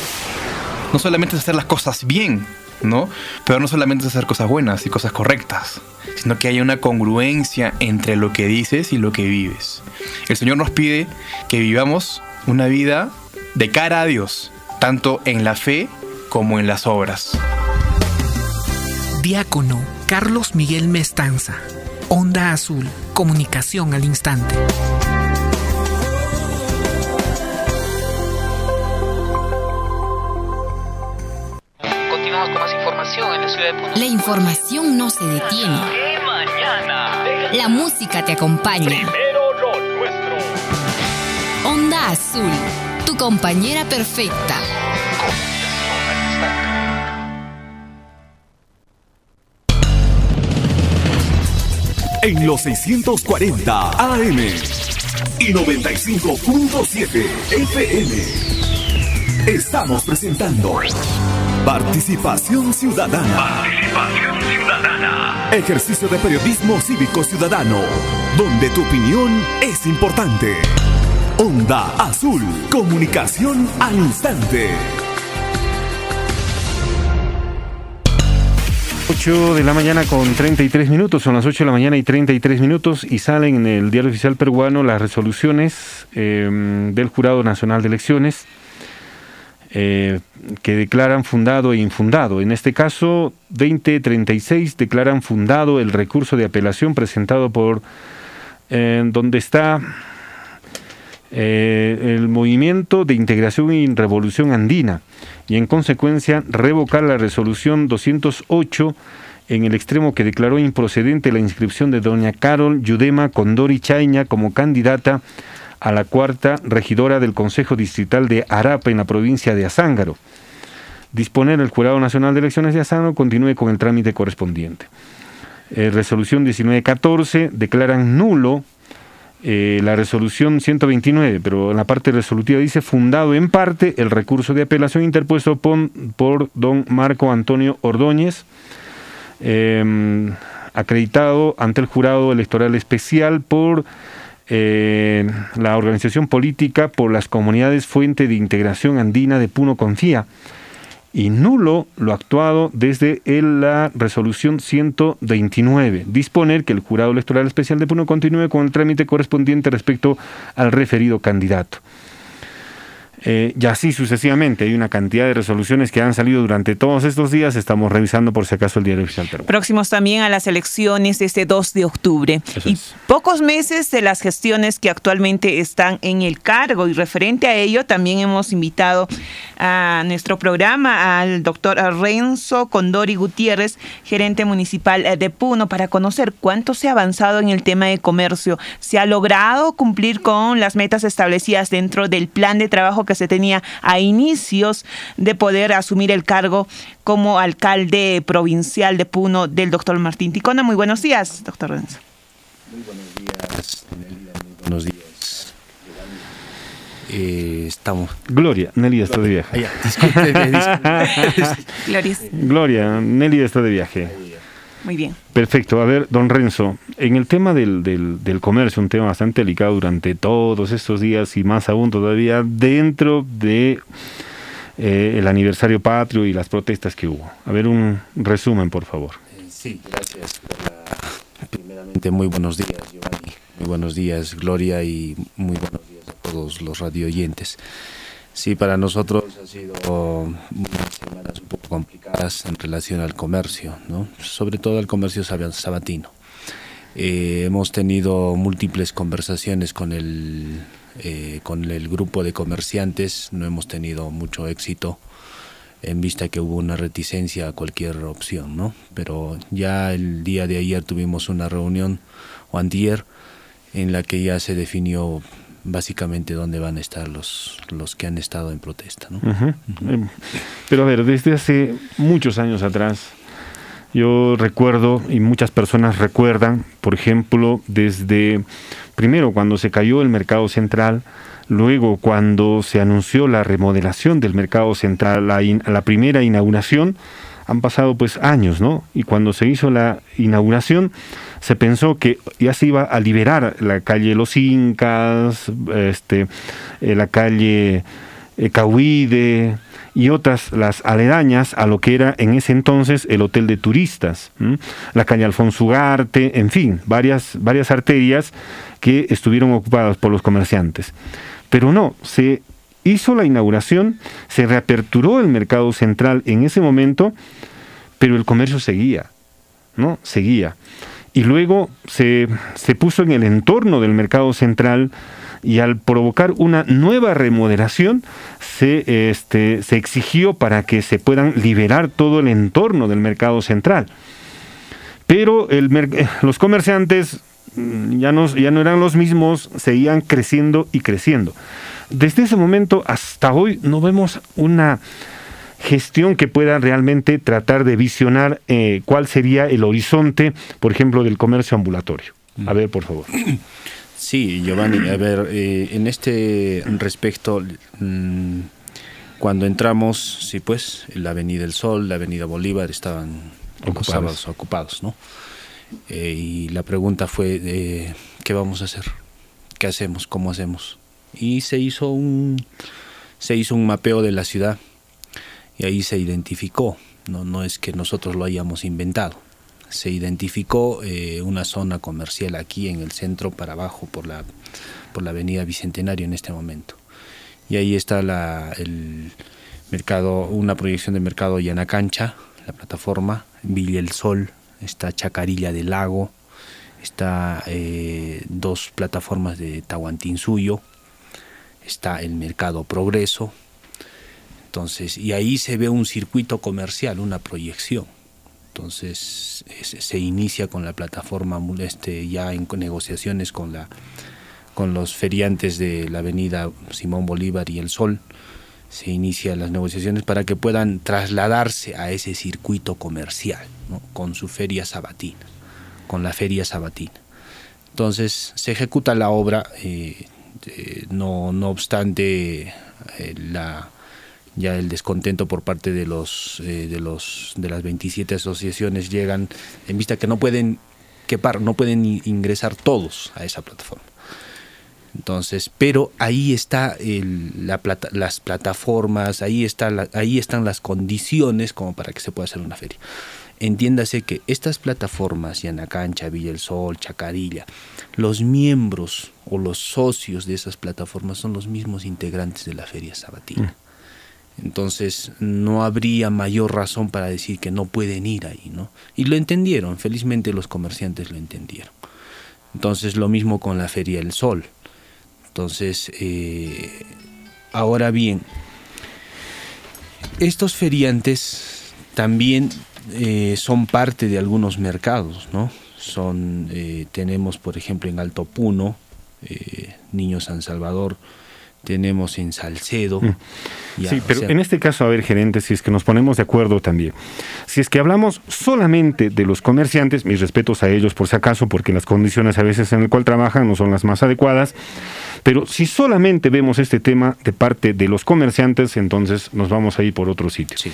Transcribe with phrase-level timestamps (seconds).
[0.93, 2.45] No solamente es hacer las cosas bien,
[2.81, 3.09] ¿no?
[3.45, 5.81] Pero no solamente es hacer cosas buenas y cosas correctas,
[6.15, 9.81] sino que haya una congruencia entre lo que dices y lo que vives.
[10.29, 11.07] El Señor nos pide
[11.49, 13.09] que vivamos una vida
[13.55, 15.89] de cara a Dios, tanto en la fe
[16.29, 17.37] como en las obras.
[19.21, 21.55] Diácono Carlos Miguel Mestanza.
[22.09, 22.87] Onda Azul.
[23.13, 24.55] Comunicación al instante.
[33.57, 35.81] La información no se detiene.
[37.53, 39.07] La música te acompaña.
[41.63, 42.49] Onda Azul,
[43.05, 44.55] tu compañera perfecta.
[52.23, 54.39] En los 640 AM
[55.39, 58.15] y 95.7 FM.
[59.47, 60.79] Estamos presentando
[61.65, 63.37] Participación Ciudadana.
[63.37, 65.49] Participación Ciudadana.
[65.53, 67.79] Ejercicio de periodismo cívico ciudadano,
[68.37, 70.57] donde tu opinión es importante.
[71.37, 74.71] Onda Azul, comunicación al instante.
[79.09, 82.59] 8 de la mañana con 33 minutos, son las 8 de la mañana y 33
[82.59, 86.49] minutos y salen en el diario oficial peruano las resoluciones eh,
[86.93, 88.47] del Jurado Nacional de Elecciones
[89.75, 90.19] eh,
[90.61, 92.41] que declaran fundado e infundado.
[92.41, 97.81] En este caso, 2036 declaran fundado el recurso de apelación presentado por
[98.69, 99.81] eh, donde está
[101.31, 105.01] eh, el Movimiento de Integración y Revolución Andina
[105.47, 108.95] y en consecuencia revocar la resolución 208
[109.49, 114.53] en el extremo que declaró improcedente la inscripción de doña Carol Yudema Condori Chaña como
[114.53, 115.21] candidata
[115.83, 120.15] a la cuarta regidora del Consejo Distrital de Arapa en la provincia de Azángaro.
[121.11, 124.85] Disponer el Jurado Nacional de Elecciones de Azángaro continúe con el trámite correspondiente.
[125.71, 128.63] Eh, resolución 1914 declaran nulo
[129.43, 134.53] eh, la resolución 129, pero en la parte resolutiva dice fundado en parte el recurso
[134.53, 138.45] de apelación interpuesto por, don Marco Antonio Ordóñez,
[139.41, 140.31] eh,
[140.73, 143.83] acreditado ante el jurado electoral especial por
[144.49, 150.25] la organización política por las comunidades Fuente de Integración Andina de Puno Confía
[151.13, 156.05] y nulo lo actuado desde la resolución 129.
[156.07, 160.17] Disponer que el jurado electoral especial de Puno continúe con el trámite correspondiente respecto
[160.55, 161.77] al referido candidato.
[163.25, 167.31] Eh, y así sucesivamente, hay una cantidad de resoluciones que han salido durante todos estos
[167.31, 167.55] días.
[167.55, 169.45] Estamos revisando por si acaso el diario oficial Perú.
[169.45, 172.41] Próximos también a las elecciones de este 2 de octubre.
[172.55, 172.95] Eso y es.
[173.07, 176.87] pocos meses de las gestiones que actualmente están en el cargo.
[176.87, 179.07] Y referente a ello, también hemos invitado
[179.57, 186.33] a nuestro programa al doctor Renzo Condori Gutiérrez, gerente municipal eh, de Puno, para conocer
[186.33, 188.59] cuánto se ha avanzado en el tema de comercio.
[188.79, 193.27] ¿Se ha logrado cumplir con las metas establecidas dentro del plan de trabajo que se
[193.27, 194.85] tenía a inicios
[195.17, 196.67] de poder asumir el cargo
[197.03, 200.63] como alcalde provincial de Puno del doctor Martín Ticona?
[200.63, 201.99] Muy buenos días, doctor Renzo.
[204.61, 205.53] Buenos días.
[207.09, 208.09] Eh, estamos.
[208.27, 209.67] Gloria, Nelly está de viaje.
[212.31, 214.32] Gloria, Nelly está de viaje.
[214.83, 215.15] Muy bien.
[215.33, 215.81] Perfecto.
[215.81, 219.73] A ver, don Renzo, en el tema del, del, del comercio, un tema bastante delicado
[219.75, 223.79] durante todos estos días y más aún todavía dentro de
[224.77, 227.29] eh, el aniversario patrio y las protestas que hubo.
[227.45, 229.11] A ver, un resumen, por favor.
[229.49, 230.41] Sí, gracias.
[230.65, 233.31] la- Primeramente, muy buenos días, Giovanni.
[233.59, 237.57] Muy buenos días, Gloria, y muy buenos días a todos los radio oyentes.
[238.33, 240.37] Sí, para nosotros ha sido un
[241.47, 244.07] poco complicadas en relación al comercio, ¿no?
[244.19, 246.09] sobre todo al comercio sab- sabatino.
[246.95, 250.61] Eh, hemos tenido múltiples conversaciones con el,
[250.99, 254.99] eh, con el grupo de comerciantes, no hemos tenido mucho éxito
[255.81, 258.73] en vista que hubo una reticencia a cualquier opción, ¿no?
[258.93, 261.99] Pero ya el día de ayer tuvimos una reunión,
[262.51, 263.05] o antier,
[263.73, 265.21] en la que ya se definió
[265.63, 269.19] básicamente dónde van a estar los, los que han estado en protesta, ¿no?
[269.89, 270.03] Eh,
[270.69, 273.09] Pero a ver, desde hace muchos años atrás,
[273.93, 278.43] yo recuerdo, y muchas personas recuerdan, por ejemplo, desde
[278.95, 281.03] primero cuando se cayó el mercado central,
[281.47, 286.95] luego cuando se anunció la remodelación del mercado central, la, in- la primera inauguración,
[287.45, 288.83] han pasado pues años, ¿no?
[288.93, 290.91] Y cuando se hizo la inauguración,
[291.43, 296.27] se pensó que ya se iba a liberar la calle Los Incas, este,
[296.79, 297.83] eh, la calle
[298.37, 299.57] eh, Cahuide
[299.93, 304.31] y otras las aledañas a lo que era en ese entonces el hotel de turistas,
[304.93, 308.31] la calle Alfonso Ugarte, en fin, varias, varias arterias
[308.79, 310.93] que estuvieron ocupadas por los comerciantes.
[311.49, 312.41] Pero no, se
[312.85, 317.13] hizo la inauguración, se reaperturó el mercado central en ese momento,
[317.99, 319.07] pero el comercio seguía,
[319.75, 319.99] ¿no?
[320.03, 320.55] Seguía.
[321.13, 324.91] Y luego se, se puso en el entorno del mercado central
[325.43, 328.03] y al provocar una nueva remodelación
[328.39, 333.87] se, este, se exigió para que se puedan liberar todo el entorno del mercado central.
[335.05, 335.69] Pero el
[336.21, 337.19] los comerciantes
[337.55, 341.33] mm, ya no, ya no eran los mismos, seguían creciendo y creciendo.
[341.89, 344.79] Desde ese momento hasta hoy no vemos una
[345.63, 351.17] gestión que pueda realmente tratar de visionar eh, cuál sería el horizonte, por ejemplo, del
[351.17, 352.13] comercio ambulatorio.
[352.45, 353.05] A ver, por favor.
[353.95, 357.41] Sí, Giovanni, a ver, eh, en este respecto,
[357.79, 358.39] mm,
[359.17, 363.31] cuando entramos, sí, pues, la Avenida del Sol, la Avenida Bolívar estaban
[363.65, 364.27] Ocupados.
[364.27, 364.93] ocupados, ¿no?
[365.87, 367.95] Eh, y la pregunta fue, eh,
[368.25, 368.83] ¿qué vamos a hacer?
[369.57, 370.05] ¿Qué hacemos?
[370.05, 370.77] ¿Cómo hacemos?
[371.13, 372.45] Y se hizo un,
[373.19, 374.57] se hizo un mapeo de la ciudad
[375.57, 376.77] y ahí se identificó,
[377.07, 379.17] no, no es que nosotros lo hayamos inventado
[379.73, 384.23] se identificó eh, una zona comercial aquí en el centro para abajo por la,
[384.93, 386.75] por la avenida Bicentenario en este momento.
[387.49, 389.11] Y ahí está la, el
[389.71, 394.31] mercado, una proyección de mercado Yanacancha, la plataforma, Villa El Sol,
[394.61, 396.11] está Chacarilla del Lago,
[396.81, 400.61] está eh, dos plataformas de Tahuantinsuyo,
[401.65, 403.33] está el mercado Progreso.
[404.53, 407.87] Entonces, y ahí se ve un circuito comercial, una proyección.
[408.49, 413.67] Entonces es- se inicia con la plataforma este, ya en negociaciones con la
[414.53, 417.99] con los feriantes de la avenida Simón Bolívar y El Sol.
[418.69, 423.43] Se inician las negociaciones para que puedan trasladarse a ese circuito comercial,
[423.93, 425.25] con su feria sabatina,
[425.87, 426.93] con la feria sabatina.
[427.71, 430.05] Entonces se ejecuta la obra, eh,
[430.91, 432.53] no, no obstante
[432.99, 433.71] eh, la,
[434.35, 439.29] ya el descontento por parte de los, de los de las 27 asociaciones llegan
[439.67, 440.59] en vista que no pueden
[441.07, 443.83] quepar, no pueden ingresar todos a esa plataforma.
[444.95, 447.59] Entonces, pero ahí está la
[447.91, 452.55] las plataformas, ahí, está ahí están las condiciones como para que se pueda hacer una
[452.55, 452.77] feria.
[453.39, 457.45] Entiéndase que estas plataformas, Yanacancha, Villa el Sol, Chacarilla,
[457.95, 462.93] los miembros o los socios de esas plataformas son los mismos integrantes de la feria
[462.93, 463.55] sabatina.
[463.57, 463.62] Mm.
[464.41, 468.69] Entonces no habría mayor razón para decir que no pueden ir ahí, ¿no?
[468.95, 471.71] Y lo entendieron, felizmente los comerciantes lo entendieron.
[472.53, 474.45] Entonces lo mismo con la Feria del Sol.
[475.27, 476.85] Entonces, eh,
[477.51, 478.21] ahora bien,
[480.19, 482.49] estos feriantes también
[482.91, 485.51] eh, son parte de algunos mercados, ¿no?
[485.77, 488.75] Son, eh, tenemos, por ejemplo, en Alto Puno,
[489.23, 490.97] eh, Niño San Salvador,
[491.63, 493.01] tenemos en Salcedo.
[493.01, 493.15] Mm.
[493.87, 496.59] sí, pero en este caso, a ver, gerente, si es que nos ponemos de acuerdo
[496.59, 496.93] también.
[497.45, 501.47] Si es que hablamos solamente de los comerciantes, mis respetos a ellos por si acaso,
[501.47, 504.55] porque las condiciones a veces en las cuales trabajan no son las más adecuadas,
[505.23, 509.83] pero si solamente vemos este tema de parte de los comerciantes, entonces nos vamos a
[509.83, 510.57] ir por otro sitio.
[510.57, 510.71] Sí.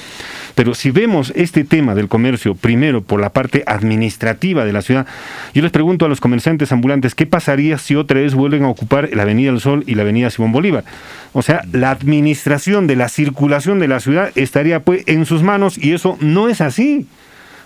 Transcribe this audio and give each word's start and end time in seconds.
Pero 0.55 0.73
si 0.73 0.91
vemos 0.91 1.31
este 1.35 1.63
tema 1.63 1.95
del 1.95 2.07
comercio 2.07 2.55
primero 2.55 3.01
por 3.01 3.19
la 3.21 3.29
parte 3.29 3.63
administrativa 3.65 4.65
de 4.65 4.73
la 4.73 4.81
ciudad, 4.81 5.05
yo 5.53 5.61
les 5.61 5.71
pregunto 5.71 6.05
a 6.05 6.09
los 6.09 6.19
comerciantes 6.19 6.71
ambulantes, 6.71 7.15
¿qué 7.15 7.25
pasaría 7.25 7.77
si 7.77 7.95
otra 7.95 8.19
vez 8.19 8.33
vuelven 8.33 8.63
a 8.63 8.69
ocupar 8.69 9.09
la 9.13 9.21
Avenida 9.21 9.51
del 9.51 9.61
Sol 9.61 9.83
y 9.85 9.95
la 9.95 10.01
Avenida 10.01 10.29
Simón 10.29 10.51
Bolívar? 10.51 10.83
O 11.33 11.41
sea, 11.41 11.61
la 11.71 11.91
administración 11.91 12.87
de 12.87 12.95
la 12.95 13.09
circulación 13.09 13.79
de 13.79 13.87
la 13.87 13.99
ciudad 13.99 14.31
estaría 14.35 14.79
pues 14.79 15.03
en 15.05 15.25
sus 15.25 15.43
manos 15.43 15.77
y 15.77 15.93
eso 15.93 16.17
no 16.21 16.49
es 16.49 16.61
así. 16.61 17.05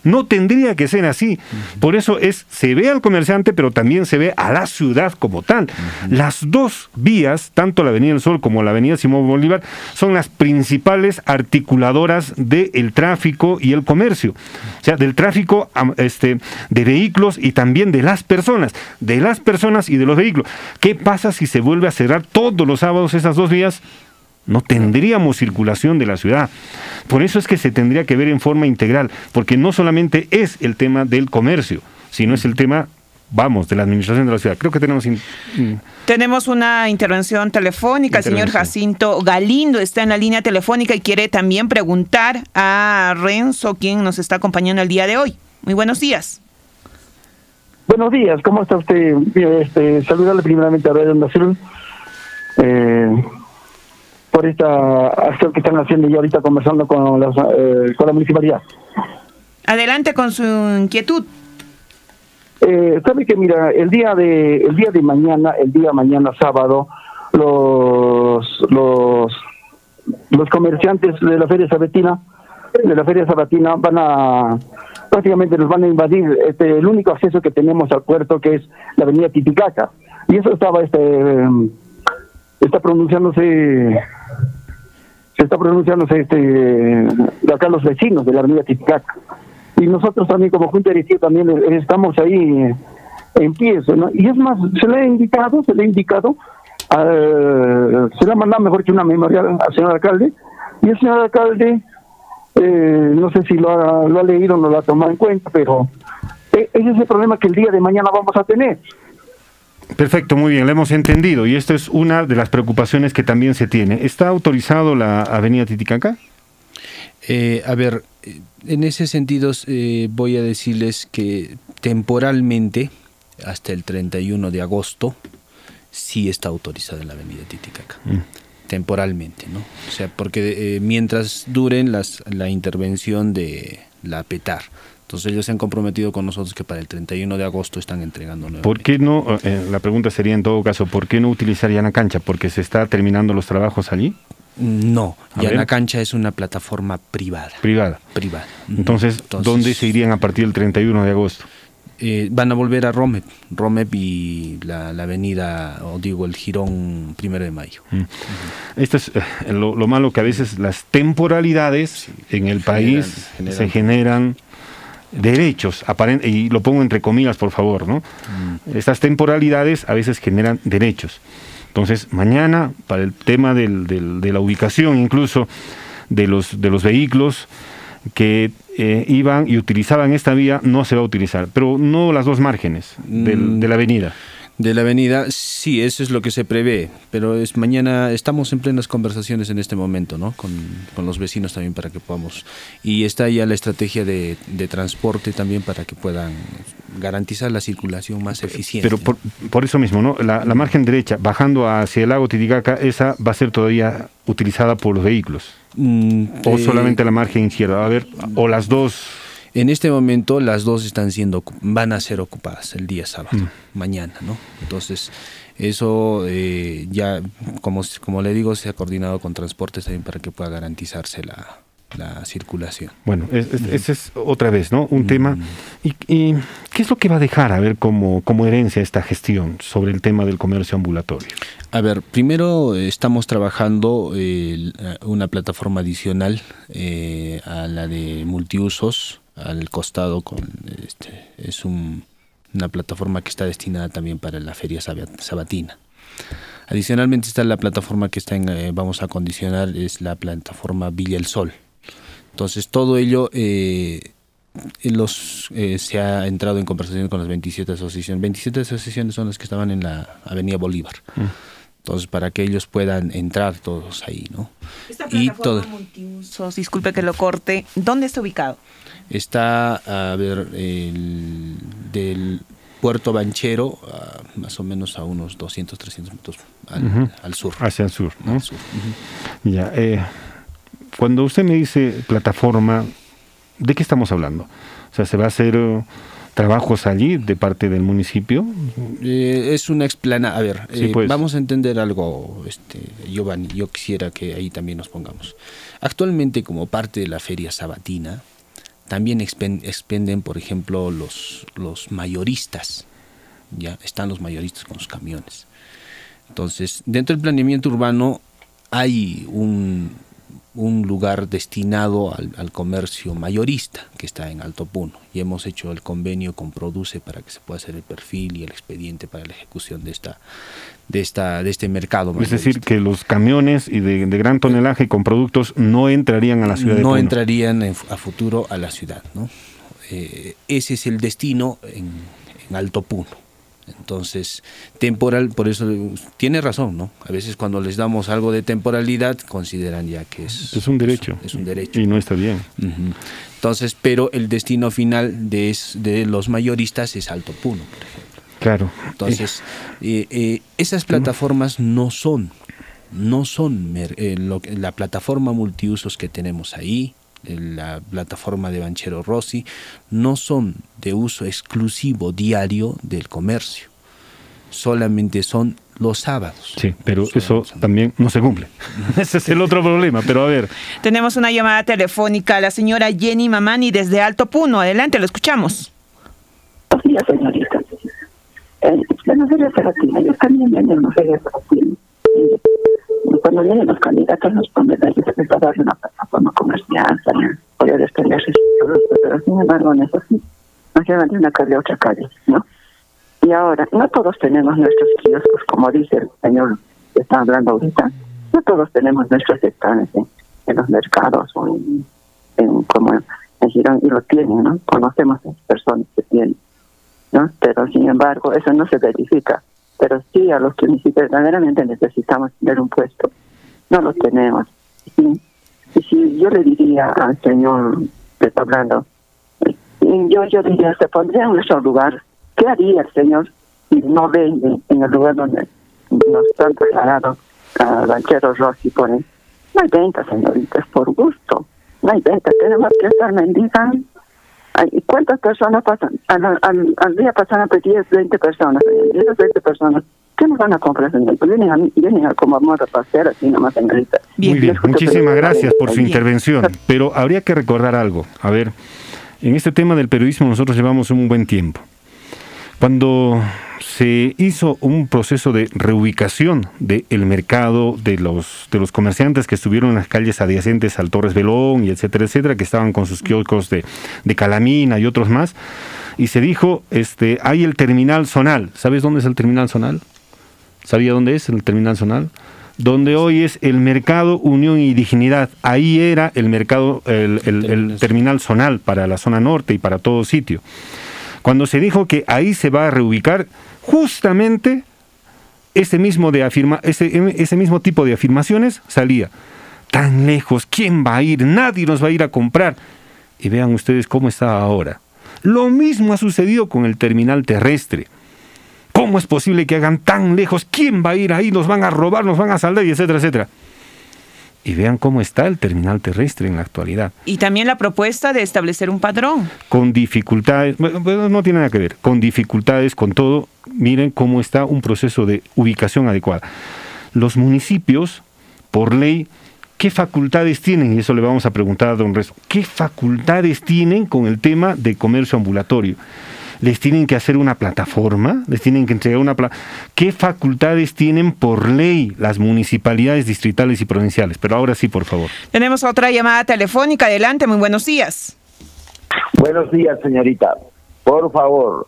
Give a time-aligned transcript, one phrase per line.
[0.04, 1.40] No tendría que ser así.
[1.80, 5.42] Por eso es, se ve al comerciante, pero también se ve a la ciudad como
[5.42, 5.68] tal.
[6.10, 9.62] Las dos vías, tanto la Avenida del Sol como la Avenida Simón Bolívar,
[9.94, 14.32] son las principales articuladoras del tráfico y el comercio.
[14.32, 16.38] O sea, del tráfico este,
[16.70, 18.74] de vehículos y también de las personas.
[19.00, 20.48] De las personas y de los vehículos.
[20.80, 23.82] ¿Qué pasa si se vuelve a cerrar todos los sábados esas dos vías?
[24.46, 26.50] No tendríamos circulación de la ciudad.
[27.08, 30.58] Por eso es que se tendría que ver en forma integral, porque no solamente es
[30.62, 31.82] el tema del comercio,
[32.12, 32.88] sino es el tema,
[33.32, 34.58] vamos, de la administración de la ciudad.
[34.58, 35.08] Creo que tenemos...
[36.06, 41.30] Tenemos una intervención telefónica, el señor Jacinto Galindo está en la línea telefónica y quiere
[41.30, 45.38] también preguntar a Renzo, quien nos está acompañando el día de hoy.
[45.62, 46.42] Muy buenos días.
[47.88, 49.16] Buenos días, ¿cómo está usted?
[49.62, 51.58] Este, saludarle primeramente a Radio Nacional.
[52.58, 53.24] Eh,
[54.34, 58.62] por esta acción que están haciendo y ahorita conversando con, eh, con la municipalidad.
[59.68, 61.24] Adelante con su inquietud.
[62.62, 66.88] Eh, sabe que mira el día de el día de mañana el día mañana sábado
[67.34, 69.34] los los
[70.30, 72.20] los comerciantes de la feria sabatina
[72.84, 74.58] de la feria sabatina van a
[75.10, 78.70] prácticamente nos van a invadir este el único acceso que tenemos al puerto que es
[78.96, 79.92] la avenida Titicaca
[80.30, 81.44] y eso estaba este
[82.62, 84.00] está pronunciándose
[85.44, 89.16] está pronunciándose este de acá los vecinos de la avenida Titicaca.
[89.80, 92.74] Y nosotros también como Junta Directiva también estamos ahí
[93.36, 93.82] en pie
[94.14, 96.36] y es más se le ha indicado se le ha indicado
[96.90, 100.32] se le ha mandado mejor que una memorial al señor alcalde
[100.82, 101.82] y el señor alcalde
[102.56, 105.18] eh, no sé si lo ha, lo ha leído o no lo ha tomado en
[105.18, 105.88] cuenta pero
[106.52, 108.78] eh, ese es el problema que el día de mañana vamos a tener
[109.98, 113.54] Perfecto, muy bien, lo hemos entendido y esto es una de las preocupaciones que también
[113.54, 114.06] se tiene.
[114.06, 116.18] ¿Está autorizado la avenida Titicaca?
[117.28, 118.04] Eh, a ver,
[118.68, 122.90] en ese sentido eh, voy a decirles que temporalmente,
[123.46, 125.16] hasta el 31 de agosto,
[125.92, 127.98] sí está autorizada la avenida Titicaca.
[128.06, 128.20] Mm.
[128.68, 129.60] Temporalmente, ¿no?
[129.60, 134.64] O sea, porque eh, mientras duren las, la intervención de la PETAR,
[135.14, 138.50] entonces ellos se han comprometido con nosotros que para el 31 de agosto están entregando
[138.50, 138.64] nuevamente.
[138.64, 141.92] ¿Por qué no, eh, la pregunta sería en todo caso, ¿por qué no utilizar Yana
[141.92, 142.20] Cancha?
[142.20, 144.16] ¿Porque se está terminando los trabajos allí?
[144.58, 147.52] No, Yana Cancha es una plataforma privada.
[147.62, 148.00] Privada.
[148.14, 148.48] Privada.
[148.68, 151.46] Entonces, ¿dónde se irían a partir del 31 de agosto?
[152.00, 157.46] Eh, van a volver a Romep, Romep y la, avenida, o digo, el Girón Primero
[157.46, 157.84] de Mayo.
[157.92, 158.02] Mm.
[158.78, 164.38] Esto es eh, lo, malo que a veces las temporalidades en el país se generan
[165.14, 165.86] derechos,
[166.24, 167.98] y lo pongo entre comillas, por favor, ¿no?
[167.98, 168.78] Mm.
[168.78, 171.22] Estas temporalidades a veces generan derechos.
[171.68, 175.48] Entonces, mañana, para el tema del, de la ubicación incluso
[176.10, 177.48] de los, de los vehículos
[178.14, 182.26] que eh, iban y utilizaban esta vía, no se va a utilizar, pero no las
[182.26, 183.60] dos márgenes mm.
[183.60, 184.14] de la avenida.
[184.60, 188.60] De la avenida, sí eso es lo que se prevé, pero es mañana estamos en
[188.60, 190.34] plenas conversaciones en este momento, ¿no?
[190.34, 190.52] Con,
[190.96, 192.46] con los vecinos también para que podamos
[192.84, 196.34] y está ya la estrategia de, de transporte también para que puedan
[197.00, 198.88] garantizar la circulación más eficiente.
[198.88, 199.18] Pero por,
[199.50, 200.16] por eso mismo, ¿no?
[200.24, 204.76] La, la margen derecha, bajando hacia el lago Titicaca, esa va a ser todavía utilizada
[204.76, 205.46] por los vehículos.
[205.76, 207.84] Mm, o eh, solamente la margen izquierda.
[207.84, 209.08] A ver, o las dos.
[209.56, 213.78] En este momento las dos están siendo van a ser ocupadas el día sábado, Mm.
[213.78, 214.36] mañana, ¿no?
[214.62, 215.12] Entonces
[215.58, 217.22] eso eh, ya
[217.62, 221.60] como como le digo se ha coordinado con transportes también para que pueda garantizarse la,
[221.96, 222.92] la circulación.
[223.06, 224.88] Bueno, es- es- ese es otra vez, ¿no?
[224.90, 225.38] Un tema.
[225.84, 226.34] ¿Y, y
[226.72, 229.92] qué es lo que va a dejar, a ver, como, como herencia esta gestión sobre
[229.92, 231.28] el tema del comercio ambulatorio?
[231.70, 234.74] A ver, primero eh, estamos trabajando eh, l-
[235.06, 240.40] una plataforma adicional eh, a la de multiusos al costado con
[240.86, 242.04] este, es un-
[242.54, 245.78] una plataforma que está destinada también para la feria saba- sabatina.
[246.68, 251.18] Adicionalmente está la plataforma que está en, eh, vamos a condicionar es la plataforma Villa
[251.18, 251.52] El Sol.
[252.32, 254.12] Entonces todo ello eh,
[254.84, 258.22] los eh, se ha entrado en conversación con las 27 asociaciones.
[258.22, 260.94] 27 asociaciones son las que estaban en la Avenida Bolívar.
[261.80, 264.50] Entonces, para que ellos puedan entrar todos ahí, ¿no?
[264.90, 268.58] Esta Y plataforma todo multiusos, disculpe que lo corte, ¿dónde está ubicado?
[269.18, 271.56] Está, a ver, el,
[271.92, 272.42] del
[272.82, 276.38] Puerto Banchero, a más o menos a unos 200, 300 metros
[276.68, 277.10] al, Ujú.
[277.22, 277.54] al sur.
[277.60, 278.34] Hacia el sur, ¿no?
[278.34, 278.58] Al sur.
[278.58, 279.50] Ujú.
[279.50, 280.04] Ya, eh,
[280.98, 282.86] cuando usted me dice plataforma,
[283.58, 284.44] ¿de qué estamos hablando?
[284.44, 285.84] O sea, ¿se va a hacer eh,
[286.34, 288.46] trabajos allí de parte del municipio?
[289.02, 290.38] Eh, es una explanada.
[290.38, 291.08] A ver, Sí, eh, pues.
[291.08, 292.80] vamos a entender algo, este,
[293.10, 293.48] Giovanni.
[293.48, 295.36] Yo quisiera que ahí también nos pongamos.
[295.80, 298.22] Actualmente, como parte de la feria sabatina,
[298.88, 302.86] también expen- expenden, por ejemplo, los, los mayoristas.
[303.58, 305.46] Ya están los mayoristas con los camiones.
[306.30, 308.22] Entonces, dentro del planeamiento urbano
[308.72, 309.92] hay un,
[310.56, 315.72] un lugar destinado al, al comercio mayorista que está en Alto Puno y hemos hecho
[315.72, 319.26] el convenio con Produce para que se pueda hacer el perfil y el expediente para
[319.26, 320.20] la ejecución de esta
[320.90, 322.36] de esta de este mercado Es mayorista.
[322.36, 326.56] decir, que los camiones y de, de gran tonelaje con productos no entrarían a la
[326.58, 327.00] ciudad de no Puno.
[327.00, 329.30] entrarían en- a futuro a la ciudad ¿no?
[329.90, 331.90] Eh, ese es el destino en,
[332.50, 333.08] en Alto Puno
[333.68, 334.44] entonces
[334.80, 335.66] temporal por eso
[336.18, 340.54] tiene razón no a veces cuando les damos algo de temporalidad consideran ya que es
[340.54, 341.18] Es un derecho.
[341.24, 342.42] es un derecho Y no está bien.
[343.36, 348.24] Entonces, pero el destino final de, es- de los mayoristas es Alto Puno, por ejemplo.
[348.40, 348.72] Claro.
[348.90, 349.42] Entonces,
[349.82, 352.32] eh, eh, esas plataformas no son,
[352.92, 359.04] no son eh, lo la plataforma multiusos que tenemos ahí, eh, la plataforma de Banchero
[359.04, 359.46] Rossi,
[359.90, 363.70] no son de uso exclusivo diario del comercio.
[364.50, 366.54] Solamente son los sábados.
[366.58, 368.48] Sí, pero eso también no se cumple.
[368.98, 370.02] Ese es el otro problema.
[370.06, 370.50] Pero a ver,
[370.82, 374.62] Tenemos una llamada telefónica a la señora Jenny Mamani desde Alto Puno.
[374.62, 375.72] Adelante, lo escuchamos.
[376.70, 377.60] Buenos días, señorita.
[378.62, 378.82] Eh,
[380.06, 380.74] yo también vengo
[383.24, 387.00] cuando vienen los candidatos nos prometen que se les a dar una plataforma comercial
[387.58, 390.22] poder extender sus productos, pero sin embargo en eso sí,
[390.76, 392.46] nos llevan de una calle a otra calle, ¿no?
[393.22, 396.58] Y ahora, no todos tenemos nuestros kioscos, como dice el señor
[396.94, 397.90] que está hablando ahorita,
[398.34, 401.86] no todos tenemos nuestros sectores en, los mercados o en,
[402.36, 404.60] en como en Girón, y lo tienen, ¿no?
[404.66, 406.36] Conocemos a las personas que tienen.
[407.14, 407.30] ¿no?
[407.40, 409.42] Pero sin embargo, eso no se verifica.
[409.84, 410.66] Pero sí a los que
[410.96, 413.12] verdaderamente necesitamos tener un puesto,
[413.70, 414.48] no lo tenemos.
[414.96, 415.20] Y,
[415.90, 417.80] si yo le diría al señor
[418.18, 418.86] que está hablando,
[419.82, 422.02] yo, yo diría, se pondría en nuestro lugar,
[422.38, 423.30] ¿qué haría el señor
[423.68, 425.50] si no ve en, el lugar donde
[425.90, 427.18] nos han trasladado
[427.60, 428.70] a Ranchero Rossi?
[428.70, 429.04] Ponen,
[429.54, 431.46] no hay venta, señoritas, por gusto,
[431.82, 433.84] no hay venta, tenemos que estar mendigando
[434.72, 436.00] ¿y ¿Cuántas personas pasan?
[436.08, 438.64] Al, al, al día pasan pues 10, 20 personas.
[438.94, 439.84] Y esas 20 personas,
[440.18, 441.18] ¿qué nos van a comprar, señor?
[441.18, 444.00] Pues vienen a, vienen a como moda pasar así nomás, señorita.
[444.18, 444.56] muy bien.
[444.68, 445.88] Muchísimas gracias por su Bien.
[445.88, 446.46] intervención.
[446.68, 448.06] Pero habría que recordar algo.
[448.22, 448.52] A ver,
[449.22, 451.62] en este tema del periodismo nosotros llevamos un buen tiempo.
[452.60, 453.22] Cuando
[453.78, 459.70] se hizo un proceso de reubicación del mercado de los, de los comerciantes que estuvieron
[459.72, 463.50] en las calles adyacentes al Torres Belón y etcétera, etcétera, que estaban con sus kioscos
[463.50, 463.66] de,
[464.04, 465.36] de calamina y otros más,
[465.98, 468.50] y se dijo, este, hay el terminal zonal.
[468.54, 469.82] ¿Sabes dónde es el terminal zonal?
[470.64, 472.10] ¿Sabía dónde es el terminal zonal?
[472.58, 475.30] Donde hoy es el mercado Unión y Dignidad.
[475.42, 479.80] Ahí era el mercado, el, el- el terminal zonal para la zona norte y para
[479.80, 480.42] todo sitio.
[481.24, 483.26] Cuando se dijo que ahí se va a reubicar,
[483.64, 484.64] justamente
[485.54, 489.10] ese mismo, de afirma, ese, ese mismo tipo de afirmaciones salía.
[489.72, 491.26] Tan lejos, ¿quién va a ir?
[491.26, 492.56] Nadie nos va a ir a comprar.
[493.20, 494.80] Y vean ustedes cómo está ahora.
[495.22, 497.88] Lo mismo ha sucedido con el terminal terrestre.
[498.72, 500.46] ¿Cómo es posible que hagan tan lejos?
[500.50, 501.32] ¿Quién va a ir ahí?
[501.32, 503.28] Nos van a robar, nos van a saldar y etcétera, etcétera
[504.44, 506.92] y vean cómo está el terminal terrestre en la actualidad.
[507.06, 509.30] Y también la propuesta de establecer un padrón.
[509.50, 514.46] Con dificultades, bueno, no tiene nada que ver, con dificultades, con todo, miren cómo está
[514.46, 516.22] un proceso de ubicación adecuada.
[516.94, 518.04] Los municipios,
[518.52, 519.08] por ley,
[519.58, 520.74] ¿qué facultades tienen?
[520.74, 522.16] Y eso le vamos a preguntar a don Rezo.
[522.28, 525.76] ¿Qué facultades tienen con el tema de comercio ambulatorio?
[526.44, 529.16] Les tienen que hacer una plataforma, les tienen que entregar una...
[529.76, 534.18] ¿Qué facultades tienen por ley las municipalidades distritales y provinciales?
[534.18, 535.10] Pero ahora sí, por favor.
[535.32, 536.88] Tenemos otra llamada telefónica.
[536.88, 538.18] Adelante, muy buenos días.
[539.14, 540.36] Buenos días, señorita.
[540.84, 541.66] Por favor,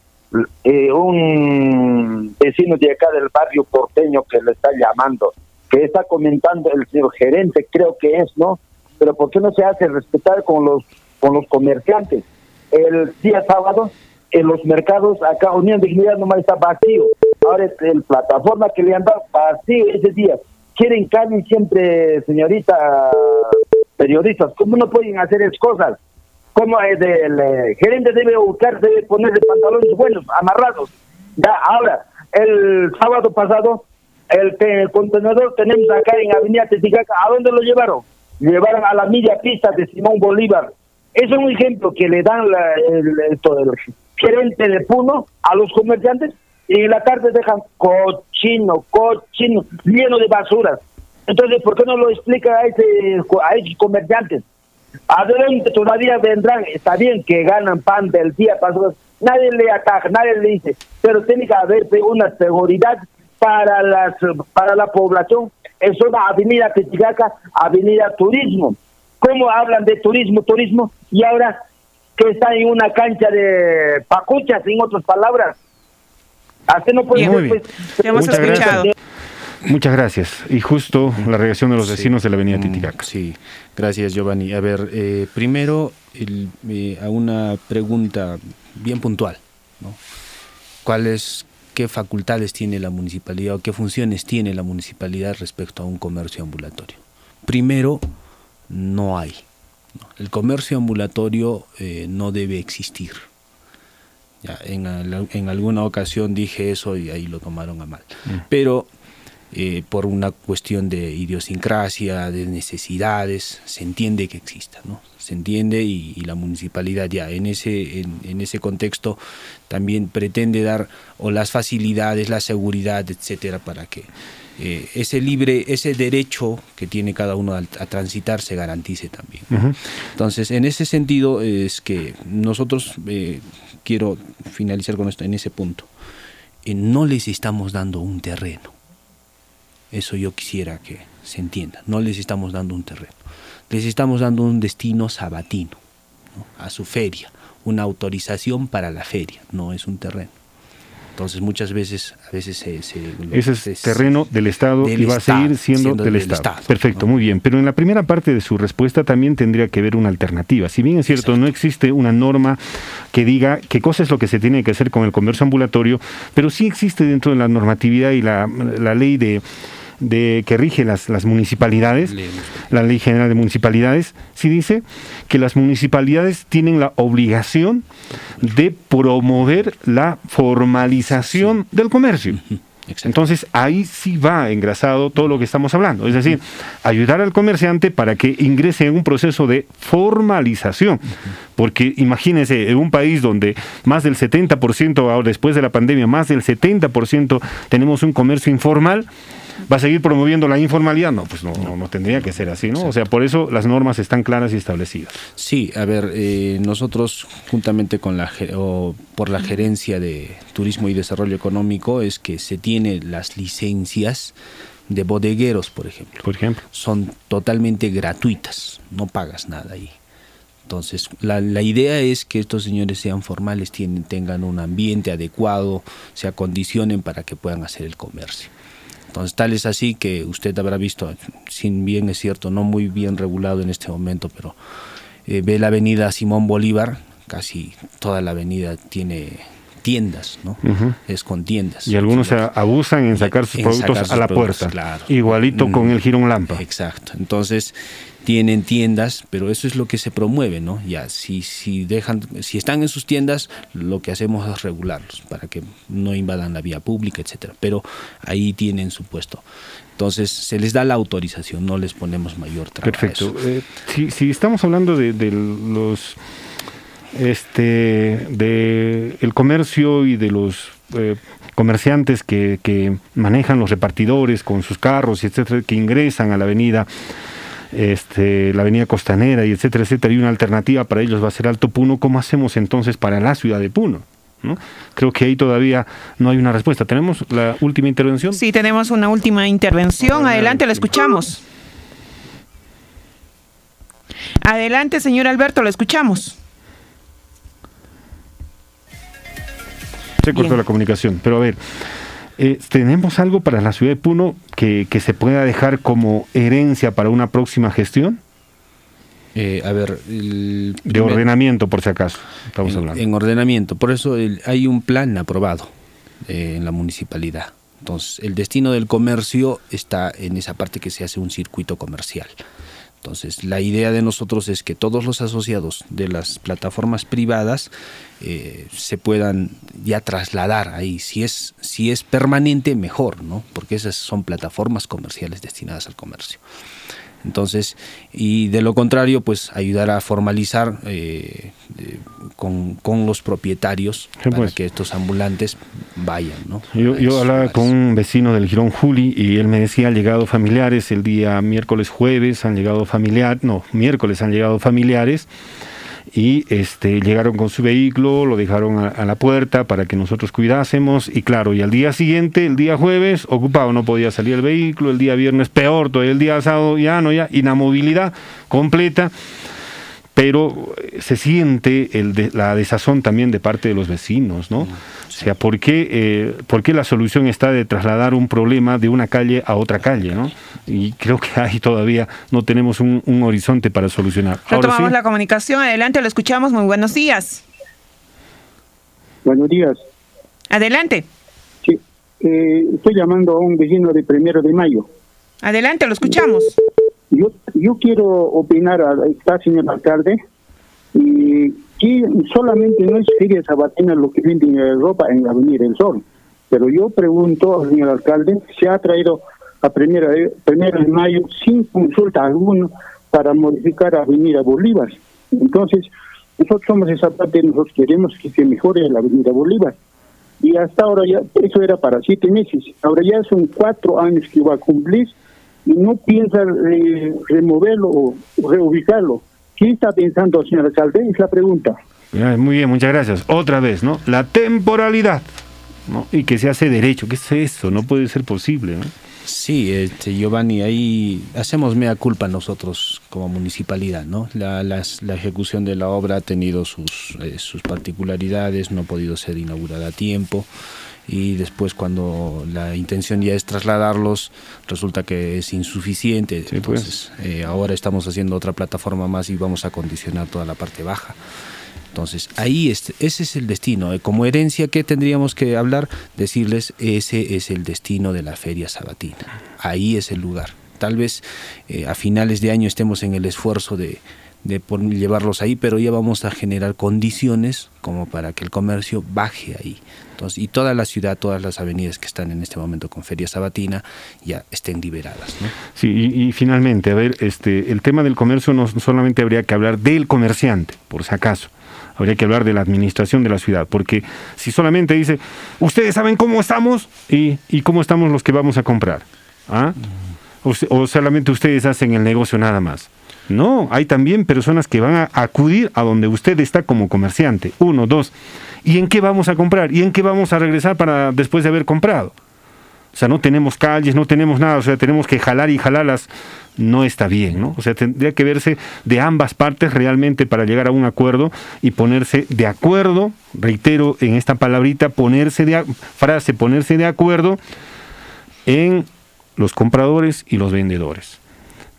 [0.66, 5.32] eh, un vecino de acá del barrio porteño que le está llamando,
[5.70, 8.60] que está comentando el señor gerente, creo que es, ¿no?
[9.00, 10.84] Pero ¿por qué no se hace respetar con los
[11.22, 12.26] con los comerciantes?
[12.72, 13.90] El día sábado
[14.36, 17.06] en los mercados acá Unión Dignidad nomás está vacío.
[17.48, 20.36] Ahora el plataforma que le han vacío ese día.
[20.76, 22.76] Quieren casi siempre, señorita,
[23.96, 25.98] periodistas, ¿cómo no pueden hacer esas cosas?
[26.52, 30.90] ¿Cómo el, el, gerente debe buscar, debe ponerse pantalones buenos, amarrados?
[31.38, 33.86] Ya, ahora, el sábado pasado,
[34.28, 38.02] el, el contenedor tenemos acá en Avenida Teticaca, ¿a dónde lo llevaron?
[38.42, 40.74] Llevaron a la media pista de Simón Bolívar.
[41.14, 43.72] Es un ejemplo que le dan la, el, esto, el,
[44.26, 46.34] gerente de Puno a los comerciantes
[46.68, 50.80] y en la tarde dejan cochino, cochino, lleno de basuras.
[51.28, 52.84] Entonces, ¿por qué no lo explica a, ese,
[53.44, 54.44] a esos comerciantes?
[55.08, 60.40] Adelante todavía vendrán, está bien que ganan pan del día pasado, nadie le ataca, nadie
[60.40, 62.98] le dice, pero tiene que haber una seguridad
[63.40, 64.16] para las
[64.54, 65.52] para la población.
[65.80, 68.76] Es una avenida Titicaca, avenida turismo.
[69.20, 70.92] ¿Cómo hablan de turismo, turismo?
[71.12, 71.62] Y ahora
[72.16, 75.58] que está en una cancha de pacuchas, en otras palabras.
[76.68, 77.62] Así no puede Muy bien.
[77.98, 78.96] Pues, Muchas Gracias.
[79.68, 80.44] Muchas gracias.
[80.50, 83.04] Y justo la reacción de los vecinos de la avenida mm, Titicaca.
[83.04, 83.36] Sí,
[83.76, 84.54] gracias Giovanni.
[84.54, 88.38] A ver, eh, primero eh, a una pregunta
[88.76, 89.38] bien puntual.
[89.82, 89.94] ¿no?
[90.84, 95.98] ¿Cuáles, qué facultades tiene la municipalidad o qué funciones tiene la municipalidad respecto a un
[95.98, 96.98] comercio ambulatorio?
[97.46, 98.00] Primero,
[98.70, 99.34] no hay.
[100.18, 103.12] El comercio ambulatorio eh, no debe existir.
[104.64, 108.04] en, alguna ocasión dije eso y ahí lo tomaron a mal.
[108.26, 108.38] Mm.
[108.50, 108.88] Pero
[109.54, 115.02] eh, por una cuestión de idiosincrasia, de necesidades, se entiende que exista, ¿no?
[115.26, 119.18] Se entiende y, la municipalidad ya en ese, en, ese contexto
[119.68, 120.88] también pretende dar
[121.18, 124.04] o las facilidades, la seguridad, etcétera, para que
[124.60, 129.44] eh, ese libre, ese derecho que tiene cada uno a, transitar se garantice también.
[130.12, 133.40] Entonces, en ese sentido es que nosotros, eh,
[133.84, 134.20] quiero
[134.52, 135.88] finalizar con esto en ese punto,
[136.66, 138.76] eh, no les estamos dando un terreno.
[139.92, 141.82] Eso yo quisiera que se entienda.
[141.88, 143.25] No les estamos dando un terreno.
[143.70, 145.72] Les estamos dando un destino sabatino
[146.60, 147.32] a su feria,
[147.64, 150.30] una autorización para la feria, no es un terreno.
[151.16, 152.76] Entonces muchas veces, a veces se...
[153.32, 156.58] Ese es, terreno del Estado y va a seguir siendo, del, Estado.
[156.68, 157.40] Perfecto, muy bien.
[157.40, 160.68] Pero en la primera parte de su respuesta también tendría que haber una alternativa.
[160.68, 162.60] Si bien es cierto, no existe una norma
[163.14, 166.02] que diga qué cosa es lo que se tiene que hacer con el comercio ambulatorio,
[166.34, 169.42] pero sí existe dentro de la normatividad y la ley de
[170.00, 172.14] de que rige las, las municipalidades,
[172.70, 174.84] la Ley General de Municipalidades, sí dice
[175.28, 177.84] que las municipalidades tienen la obligación
[178.42, 182.36] de promover la formalización del comercio.
[183.04, 186.40] Entonces ahí sí va engrasado todo lo que estamos hablando, es decir,
[186.84, 191.00] ayudar al comerciante para que ingrese en un proceso de formalización,
[191.56, 193.56] porque imagínense, en un país donde
[193.86, 199.08] más del 70%, ahora después de la pandemia, más del 70% tenemos un comercio informal,
[199.72, 201.12] va a seguir promoviendo la informalidad.
[201.12, 202.86] No, pues no, no, tendría que ser así, ¿no?
[202.86, 205.14] O sea, por eso las normas están claras y establecidas.
[205.36, 210.94] Sí, a ver, eh, nosotros juntamente con la o por la gerencia de turismo y
[210.94, 214.34] desarrollo económico es que se tiene las licencias
[214.90, 216.22] de bodegueros, por ejemplo.
[216.24, 216.64] Por ejemplo.
[216.72, 219.90] Son totalmente gratuitas, no pagas nada ahí.
[220.64, 225.84] Entonces, la, la, idea es que estos señores sean formales, tienen, tengan un ambiente adecuado,
[226.16, 228.50] se acondicionen para que puedan hacer el comercio.
[229.16, 231.10] Entonces, tal es así que usted habrá visto,
[231.48, 234.58] sin bien es cierto, no muy bien regulado en este momento, pero
[235.26, 239.40] eh, ve la avenida Simón Bolívar, casi toda la avenida tiene
[239.86, 240.58] tiendas, ¿no?
[241.08, 241.88] Es con tiendas.
[241.88, 244.98] Y algunos se abusan en sacar sus productos a la puerta.
[245.10, 246.60] Igualito con mm, el girón lampa.
[246.60, 247.12] Exacto.
[247.20, 247.76] Entonces,
[248.24, 250.82] tienen tiendas, pero eso es lo que se promueve, ¿no?
[250.88, 255.48] Ya, si, si dejan, si están en sus tiendas, lo que hacemos es regularlos para
[255.48, 257.54] que no invadan la vía pública, etcétera.
[257.60, 257.84] Pero
[258.22, 259.44] ahí tienen su puesto.
[259.92, 263.00] Entonces se les da la autorización, no les ponemos mayor trabajo.
[263.00, 263.36] Perfecto.
[263.46, 263.62] Eh,
[264.12, 266.16] si, estamos hablando de, los
[267.20, 271.16] este de el comercio y de los eh,
[271.56, 276.44] comerciantes que, que, manejan los repartidores con sus carros y etcétera que ingresan a la
[276.44, 276.86] avenida
[277.76, 281.48] este, la avenida costanera y etcétera, etcétera, y una alternativa para ellos va a ser
[281.48, 284.02] Alto Puno, ¿cómo hacemos entonces para la ciudad de Puno?
[284.44, 284.58] ¿No?
[284.94, 285.88] Creo que ahí todavía
[286.20, 286.86] no hay una respuesta.
[286.86, 288.32] ¿Tenemos la última intervención?
[288.32, 290.28] Sí, tenemos una última intervención.
[290.28, 291.42] Adelante, la escuchamos.
[294.42, 296.38] Adelante, señor Alberto, lo escuchamos.
[300.26, 301.56] Se cortó la comunicación, pero a ver,
[302.40, 307.10] eh, ¿tenemos algo para la ciudad de Puno que, se pueda dejar como herencia para
[307.10, 308.20] una próxima gestión?
[309.36, 313.02] Eh, a ver, de ordenamiento, por si acaso, estamos en, hablando.
[313.04, 315.70] En ordenamiento, por eso hay un plan aprobado
[316.28, 317.54] eh, en la municipalidad.
[317.80, 322.28] Entonces, el destino del comercio está en esa parte que se hace un circuito comercial.
[323.06, 327.70] Entonces, la idea de nosotros es que todos los asociados de las plataformas privadas
[328.20, 329.52] eh, se puedan
[329.84, 330.98] ya trasladar ahí.
[330.98, 333.44] Si es, si es permanente, mejor, ¿no?
[333.54, 336.40] Porque esas son plataformas comerciales destinadas al comercio.
[337.26, 337.76] Entonces,
[338.14, 341.52] y de lo contrario, pues ayudar a formalizar eh,
[342.36, 344.54] con, los propietarios para pues.
[344.54, 345.58] que estos ambulantes
[345.96, 346.38] vayan.
[346.48, 346.62] ¿no?
[346.74, 350.92] Yo, hablaba con un vecino del Girón Juli y él me decía, han llegado familiares
[350.92, 355.28] el día miércoles, jueves, han llegado familiares, no, miércoles han llegado familiares
[356.14, 361.10] y este, llegaron con su vehículo, lo dejaron a, la puerta para que nosotros cuidásemos
[361.14, 364.92] y claro, y al día siguiente, el día jueves, ocupado, no podía salir el vehículo,
[364.92, 368.14] el día viernes peor, todo el día sábado ya no, ya inamovilidad
[368.48, 369.12] completa
[370.16, 374.62] pero eh, se siente el la desazón también de parte de los vecinos, ¿no?
[374.62, 378.90] O sea, ¿por qué, eh, ¿por qué, la solución está de trasladar un problema de
[378.90, 380.32] una calle a otra calle, ¿no?
[380.66, 384.40] Y creo que ahí todavía no tenemos un, horizonte para solucionar.
[384.50, 387.44] Retomamos la comunicación, adelante, lo escuchamos, muy buenos días.
[389.26, 389.78] Buenos días.
[390.50, 391.04] Adelante.
[391.66, 391.78] Sí,
[392.22, 394.88] eh, estoy llamando a un vecino de primero de mayo.
[395.42, 396.56] Adelante, lo escuchamos.
[397.12, 400.18] Yo, yo quiero opinar a esta señor alcalde
[400.94, 402.04] y que
[402.34, 406.02] solamente no es Feria Sabatina lo que vende en Europa en Avenida del Sol,
[406.50, 409.22] pero yo pregunto al señor alcalde, se ha traído
[409.62, 410.10] a primera,
[410.44, 412.70] primera de mayo sin consulta alguna
[413.12, 414.90] para modificar Avenida Bolívar.
[415.32, 415.86] Entonces,
[416.38, 419.76] nosotros somos esa parte, nosotros queremos que se mejore la Avenida Bolívar.
[420.42, 424.42] Y hasta ahora ya, eso era para siete meses, ahora ya son cuatro años que
[424.42, 425.08] va a cumplir
[425.66, 428.16] y no piensa eh, removerlo o
[428.50, 429.22] reubicarlo.
[429.56, 431.08] ¿Qué está pensando, señor alcalde?
[431.10, 431.76] Es la pregunta.
[432.38, 433.26] Muy bien, muchas gracias.
[433.28, 434.00] Otra vez, ¿no?
[434.06, 435.22] La temporalidad,
[435.92, 436.08] ¿no?
[436.12, 437.08] Y que se hace derecho.
[437.08, 437.72] ¿Qué es eso?
[437.72, 438.86] No puede ser posible, ¿no?
[439.26, 444.30] Sí, este, Giovanni, ahí hacemos mea culpa nosotros como municipalidad, ¿no?
[444.34, 449.18] La, la ejecución de la obra ha tenido sus, eh, sus particularidades, no ha podido
[449.18, 450.46] ser inaugurada a tiempo
[451.08, 454.32] y después cuando la intención ya es trasladarlos
[454.68, 456.42] resulta que es insuficiente.
[456.42, 456.54] Pues.
[456.54, 460.84] entonces eh, ahora estamos haciendo otra plataforma más y vamos a condicionar toda la parte
[460.84, 461.16] baja.
[461.90, 465.88] Entonces ahí ese es el destino eh, como herencia que tendríamos que hablar
[466.18, 469.42] decirles ese es el destino de la feria sabatina.
[469.60, 470.52] Ahí es el lugar.
[470.78, 471.24] Tal vez
[471.70, 474.00] eh, a finales de año estemos en el esfuerzo de
[474.46, 474.62] de
[474.92, 479.80] llevarlos ahí, pero ya vamos a generar condiciones como para que el comercio baje ahí.
[480.12, 483.28] Entonces, y toda la ciudad, todas las avenidas que están en este momento con Feria
[483.28, 483.84] Sabatina
[484.24, 485.36] ya estén liberadas.
[485.42, 485.48] ¿no?
[485.74, 489.80] Sí, y, finalmente, a ver, este, el tema del comercio no solamente habría que hablar
[489.80, 491.50] del comerciante, por si acaso.
[491.98, 494.04] Habría que hablar de la administración de la ciudad, porque
[494.36, 495.18] si solamente dice,
[495.60, 499.02] ustedes saben cómo estamos y, y cómo estamos los que vamos a comprar,
[499.50, 499.74] ¿ah?
[500.44, 502.90] o solamente ustedes hacen el negocio nada más.
[503.30, 507.54] No, hay también personas que van a acudir a donde usted está como comerciante.
[507.60, 508.12] Uno, dos.
[508.64, 509.72] ¿Y en qué vamos a comprar?
[509.72, 512.14] ¿Y en qué vamos a regresar para después de haber comprado?
[512.94, 516.08] O sea, no tenemos calles, no tenemos nada, o sea, tenemos que jalar y jalarlas.
[516.56, 517.54] No está bien, ¿no?
[517.58, 521.30] O sea, tendría que verse de ambas partes realmente para llegar a un acuerdo
[521.62, 525.66] y ponerse de acuerdo, reitero en esta palabrita, ponerse de
[525.98, 527.38] frase, ponerse de acuerdo
[528.46, 528.86] en
[529.36, 531.20] los compradores y los vendedores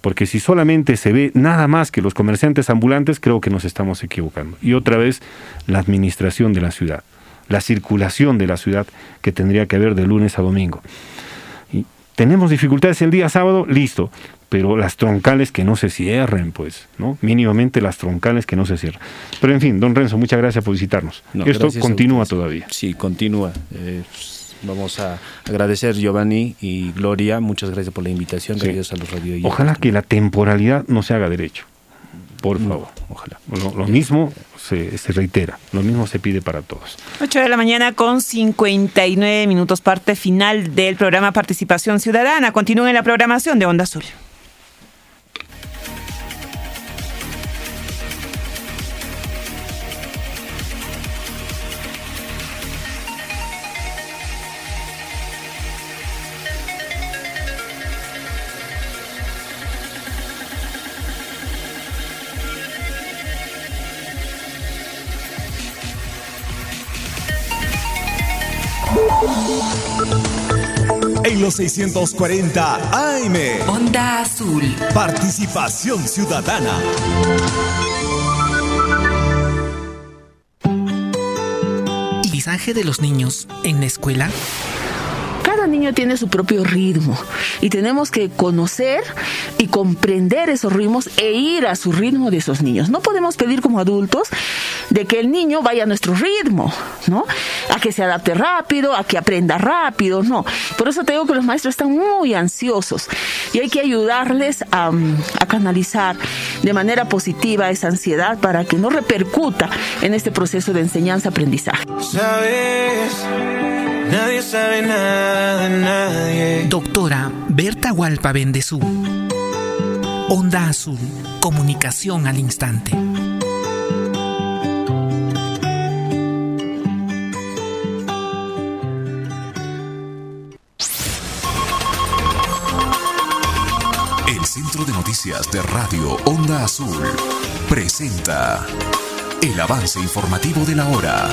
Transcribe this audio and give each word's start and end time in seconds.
porque 0.06 0.26
si 0.26 0.38
solamente 0.38 0.96
se 0.96 1.10
ve 1.12 1.32
nada 1.34 1.66
más 1.66 1.90
que 1.90 2.00
los 2.00 2.14
comerciantes 2.14 2.70
ambulantes, 2.70 3.18
creo 3.18 3.40
que 3.40 3.50
nos 3.50 3.64
estamos 3.64 4.04
equivocando. 4.04 4.56
Y 4.62 4.74
otra 4.74 4.98
vez, 4.98 5.20
la 5.66 5.80
administración 5.80 6.52
de 6.52 6.60
la 6.60 6.70
ciudad. 6.70 7.02
la 7.48 7.60
circulación 7.60 8.38
de 8.38 8.46
la 8.46 8.56
ciudad 8.56 8.86
que 9.20 9.32
tendría 9.32 9.66
que 9.66 9.74
haber 9.74 9.96
de 9.96 10.06
lunes 10.06 10.38
a 10.38 10.42
domingo. 10.42 10.80
Y 11.72 11.86
tenemos 12.14 12.50
dificultades 12.50 13.02
el 13.02 13.10
día 13.10 13.28
sábado, 13.28 13.66
listo, 13.68 14.12
pero 14.48 14.76
las 14.76 14.96
troncales 14.96 15.50
que 15.50 15.64
no 15.64 15.74
se 15.74 15.90
cierren, 15.90 16.52
pues, 16.52 16.86
¿no? 16.98 17.18
Mínimamente 17.20 17.80
las 17.80 17.98
troncales 17.98 18.46
que 18.46 18.54
no 18.54 18.64
se 18.64 18.76
cierren. 18.76 19.00
Pero 19.40 19.54
en 19.54 19.60
fin, 19.60 19.80
don 19.80 19.96
Renzo, 19.96 20.18
muchas 20.18 20.38
gracias 20.38 20.62
por 20.62 20.72
visitarnos. 20.72 21.24
Esto 21.44 21.68
continúa 21.80 22.26
todavía. 22.26 22.68
Sí, 22.70 22.94
continúa. 22.94 23.52
Eh, 23.74 24.04
vamos 24.62 24.98
a 25.00 25.18
agradecer 25.48 25.94
Giovanni 25.94 26.56
y 26.60 26.92
Gloria, 26.92 27.40
muchas 27.40 27.70
gracias 27.70 27.94
por 27.94 28.04
la 28.04 28.10
invitación, 28.10 28.58
gracias 28.58 28.92
a 28.92 28.96
los 28.96 29.10
radio 29.10 29.36
Ojalá 29.46 29.74
que 29.74 29.92
la 29.92 30.02
temporalidad 30.02 30.84
no 30.88 31.02
se 31.02 31.14
haga 31.14 31.28
derecho. 31.28 31.64
Por 32.40 32.60
favor, 32.60 32.88
ojalá. 33.08 33.40
Lo, 33.76 33.86
mismo 33.86 34.32
se, 34.58 34.98
se, 34.98 35.12
reitera, 35.12 35.58
lo 35.72 35.82
mismo 35.82 36.06
se 36.06 36.18
pide 36.18 36.42
para 36.42 36.62
todos. 36.62 36.96
8 37.20 37.40
de 37.40 37.48
la 37.48 37.56
mañana 37.56 37.92
con 37.92 38.20
59 38.20 39.46
minutos, 39.46 39.80
parte 39.80 40.14
final 40.14 40.74
del 40.74 40.96
programa 40.96 41.32
Participación 41.32 41.98
Ciudadana. 41.98 42.52
Continúen 42.52 42.90
en 42.90 42.94
la 42.94 43.02
programación 43.02 43.58
de 43.58 43.66
Onda 43.66 43.84
Azul. 43.84 44.04
En 71.58 71.64
los 71.64 71.72
640 71.72 72.74
AM. 72.92 73.34
Onda 73.68 74.20
Azul. 74.20 74.62
Participación 74.92 76.06
ciudadana. 76.06 76.78
¿Mensaje 82.30 82.74
de 82.74 82.84
los 82.84 83.00
niños 83.00 83.48
en 83.64 83.80
la 83.80 83.86
escuela? 83.86 84.30
Niño 85.66 85.92
tiene 85.94 86.16
su 86.16 86.28
propio 86.28 86.64
ritmo 86.64 87.18
y 87.60 87.70
tenemos 87.70 88.10
que 88.10 88.30
conocer 88.30 89.02
y 89.58 89.68
comprender 89.68 90.50
esos 90.50 90.72
ritmos 90.72 91.10
e 91.16 91.32
ir 91.32 91.66
a 91.66 91.76
su 91.76 91.92
ritmo 91.92 92.30
de 92.30 92.38
esos 92.38 92.62
niños. 92.62 92.90
No 92.90 93.00
podemos 93.00 93.36
pedir 93.36 93.60
como 93.60 93.78
adultos 93.78 94.28
de 94.90 95.04
que 95.06 95.20
el 95.20 95.30
niño 95.30 95.62
vaya 95.62 95.84
a 95.84 95.86
nuestro 95.86 96.14
ritmo, 96.14 96.72
¿no? 97.06 97.24
A 97.74 97.80
que 97.80 97.92
se 97.92 98.02
adapte 98.02 98.34
rápido, 98.34 98.94
a 98.94 99.04
que 99.04 99.18
aprenda 99.18 99.58
rápido, 99.58 100.22
no. 100.22 100.44
Por 100.76 100.88
eso 100.88 101.04
te 101.04 101.12
digo 101.12 101.26
que 101.26 101.34
los 101.34 101.44
maestros 101.44 101.72
están 101.72 101.92
muy 101.92 102.34
ansiosos 102.34 103.08
y 103.52 103.60
hay 103.60 103.68
que 103.68 103.80
ayudarles 103.80 104.64
a, 104.70 104.90
a 105.40 105.46
canalizar 105.46 106.16
de 106.62 106.72
manera 106.72 107.08
positiva 107.08 107.70
esa 107.70 107.88
ansiedad 107.88 108.38
para 108.38 108.64
que 108.64 108.76
no 108.76 108.90
repercuta 108.90 109.68
en 110.02 110.14
este 110.14 110.30
proceso 110.30 110.72
de 110.72 110.80
enseñanza-aprendizaje. 110.80 111.84
¿Sabes? 112.00 113.85
Nadie 114.10 114.42
sabe 114.42 114.82
nada 114.82 115.68
de 115.68 115.80
nadie. 115.80 116.66
Doctora 116.68 117.30
Berta 117.48 117.92
Hualpa 117.92 118.32
Bendezú. 118.32 118.78
Onda 120.28 120.68
Azul. 120.68 120.98
Comunicación 121.40 122.26
al 122.26 122.38
instante. 122.38 122.92
El 134.28 134.44
Centro 134.44 134.84
de 134.84 134.92
Noticias 134.92 135.50
de 135.50 135.62
Radio 135.62 136.16
Onda 136.24 136.64
Azul 136.64 136.96
presenta 137.68 138.66
el 139.42 139.60
avance 139.60 140.00
informativo 140.00 140.64
de 140.64 140.74
la 140.76 140.88
hora. 140.88 141.28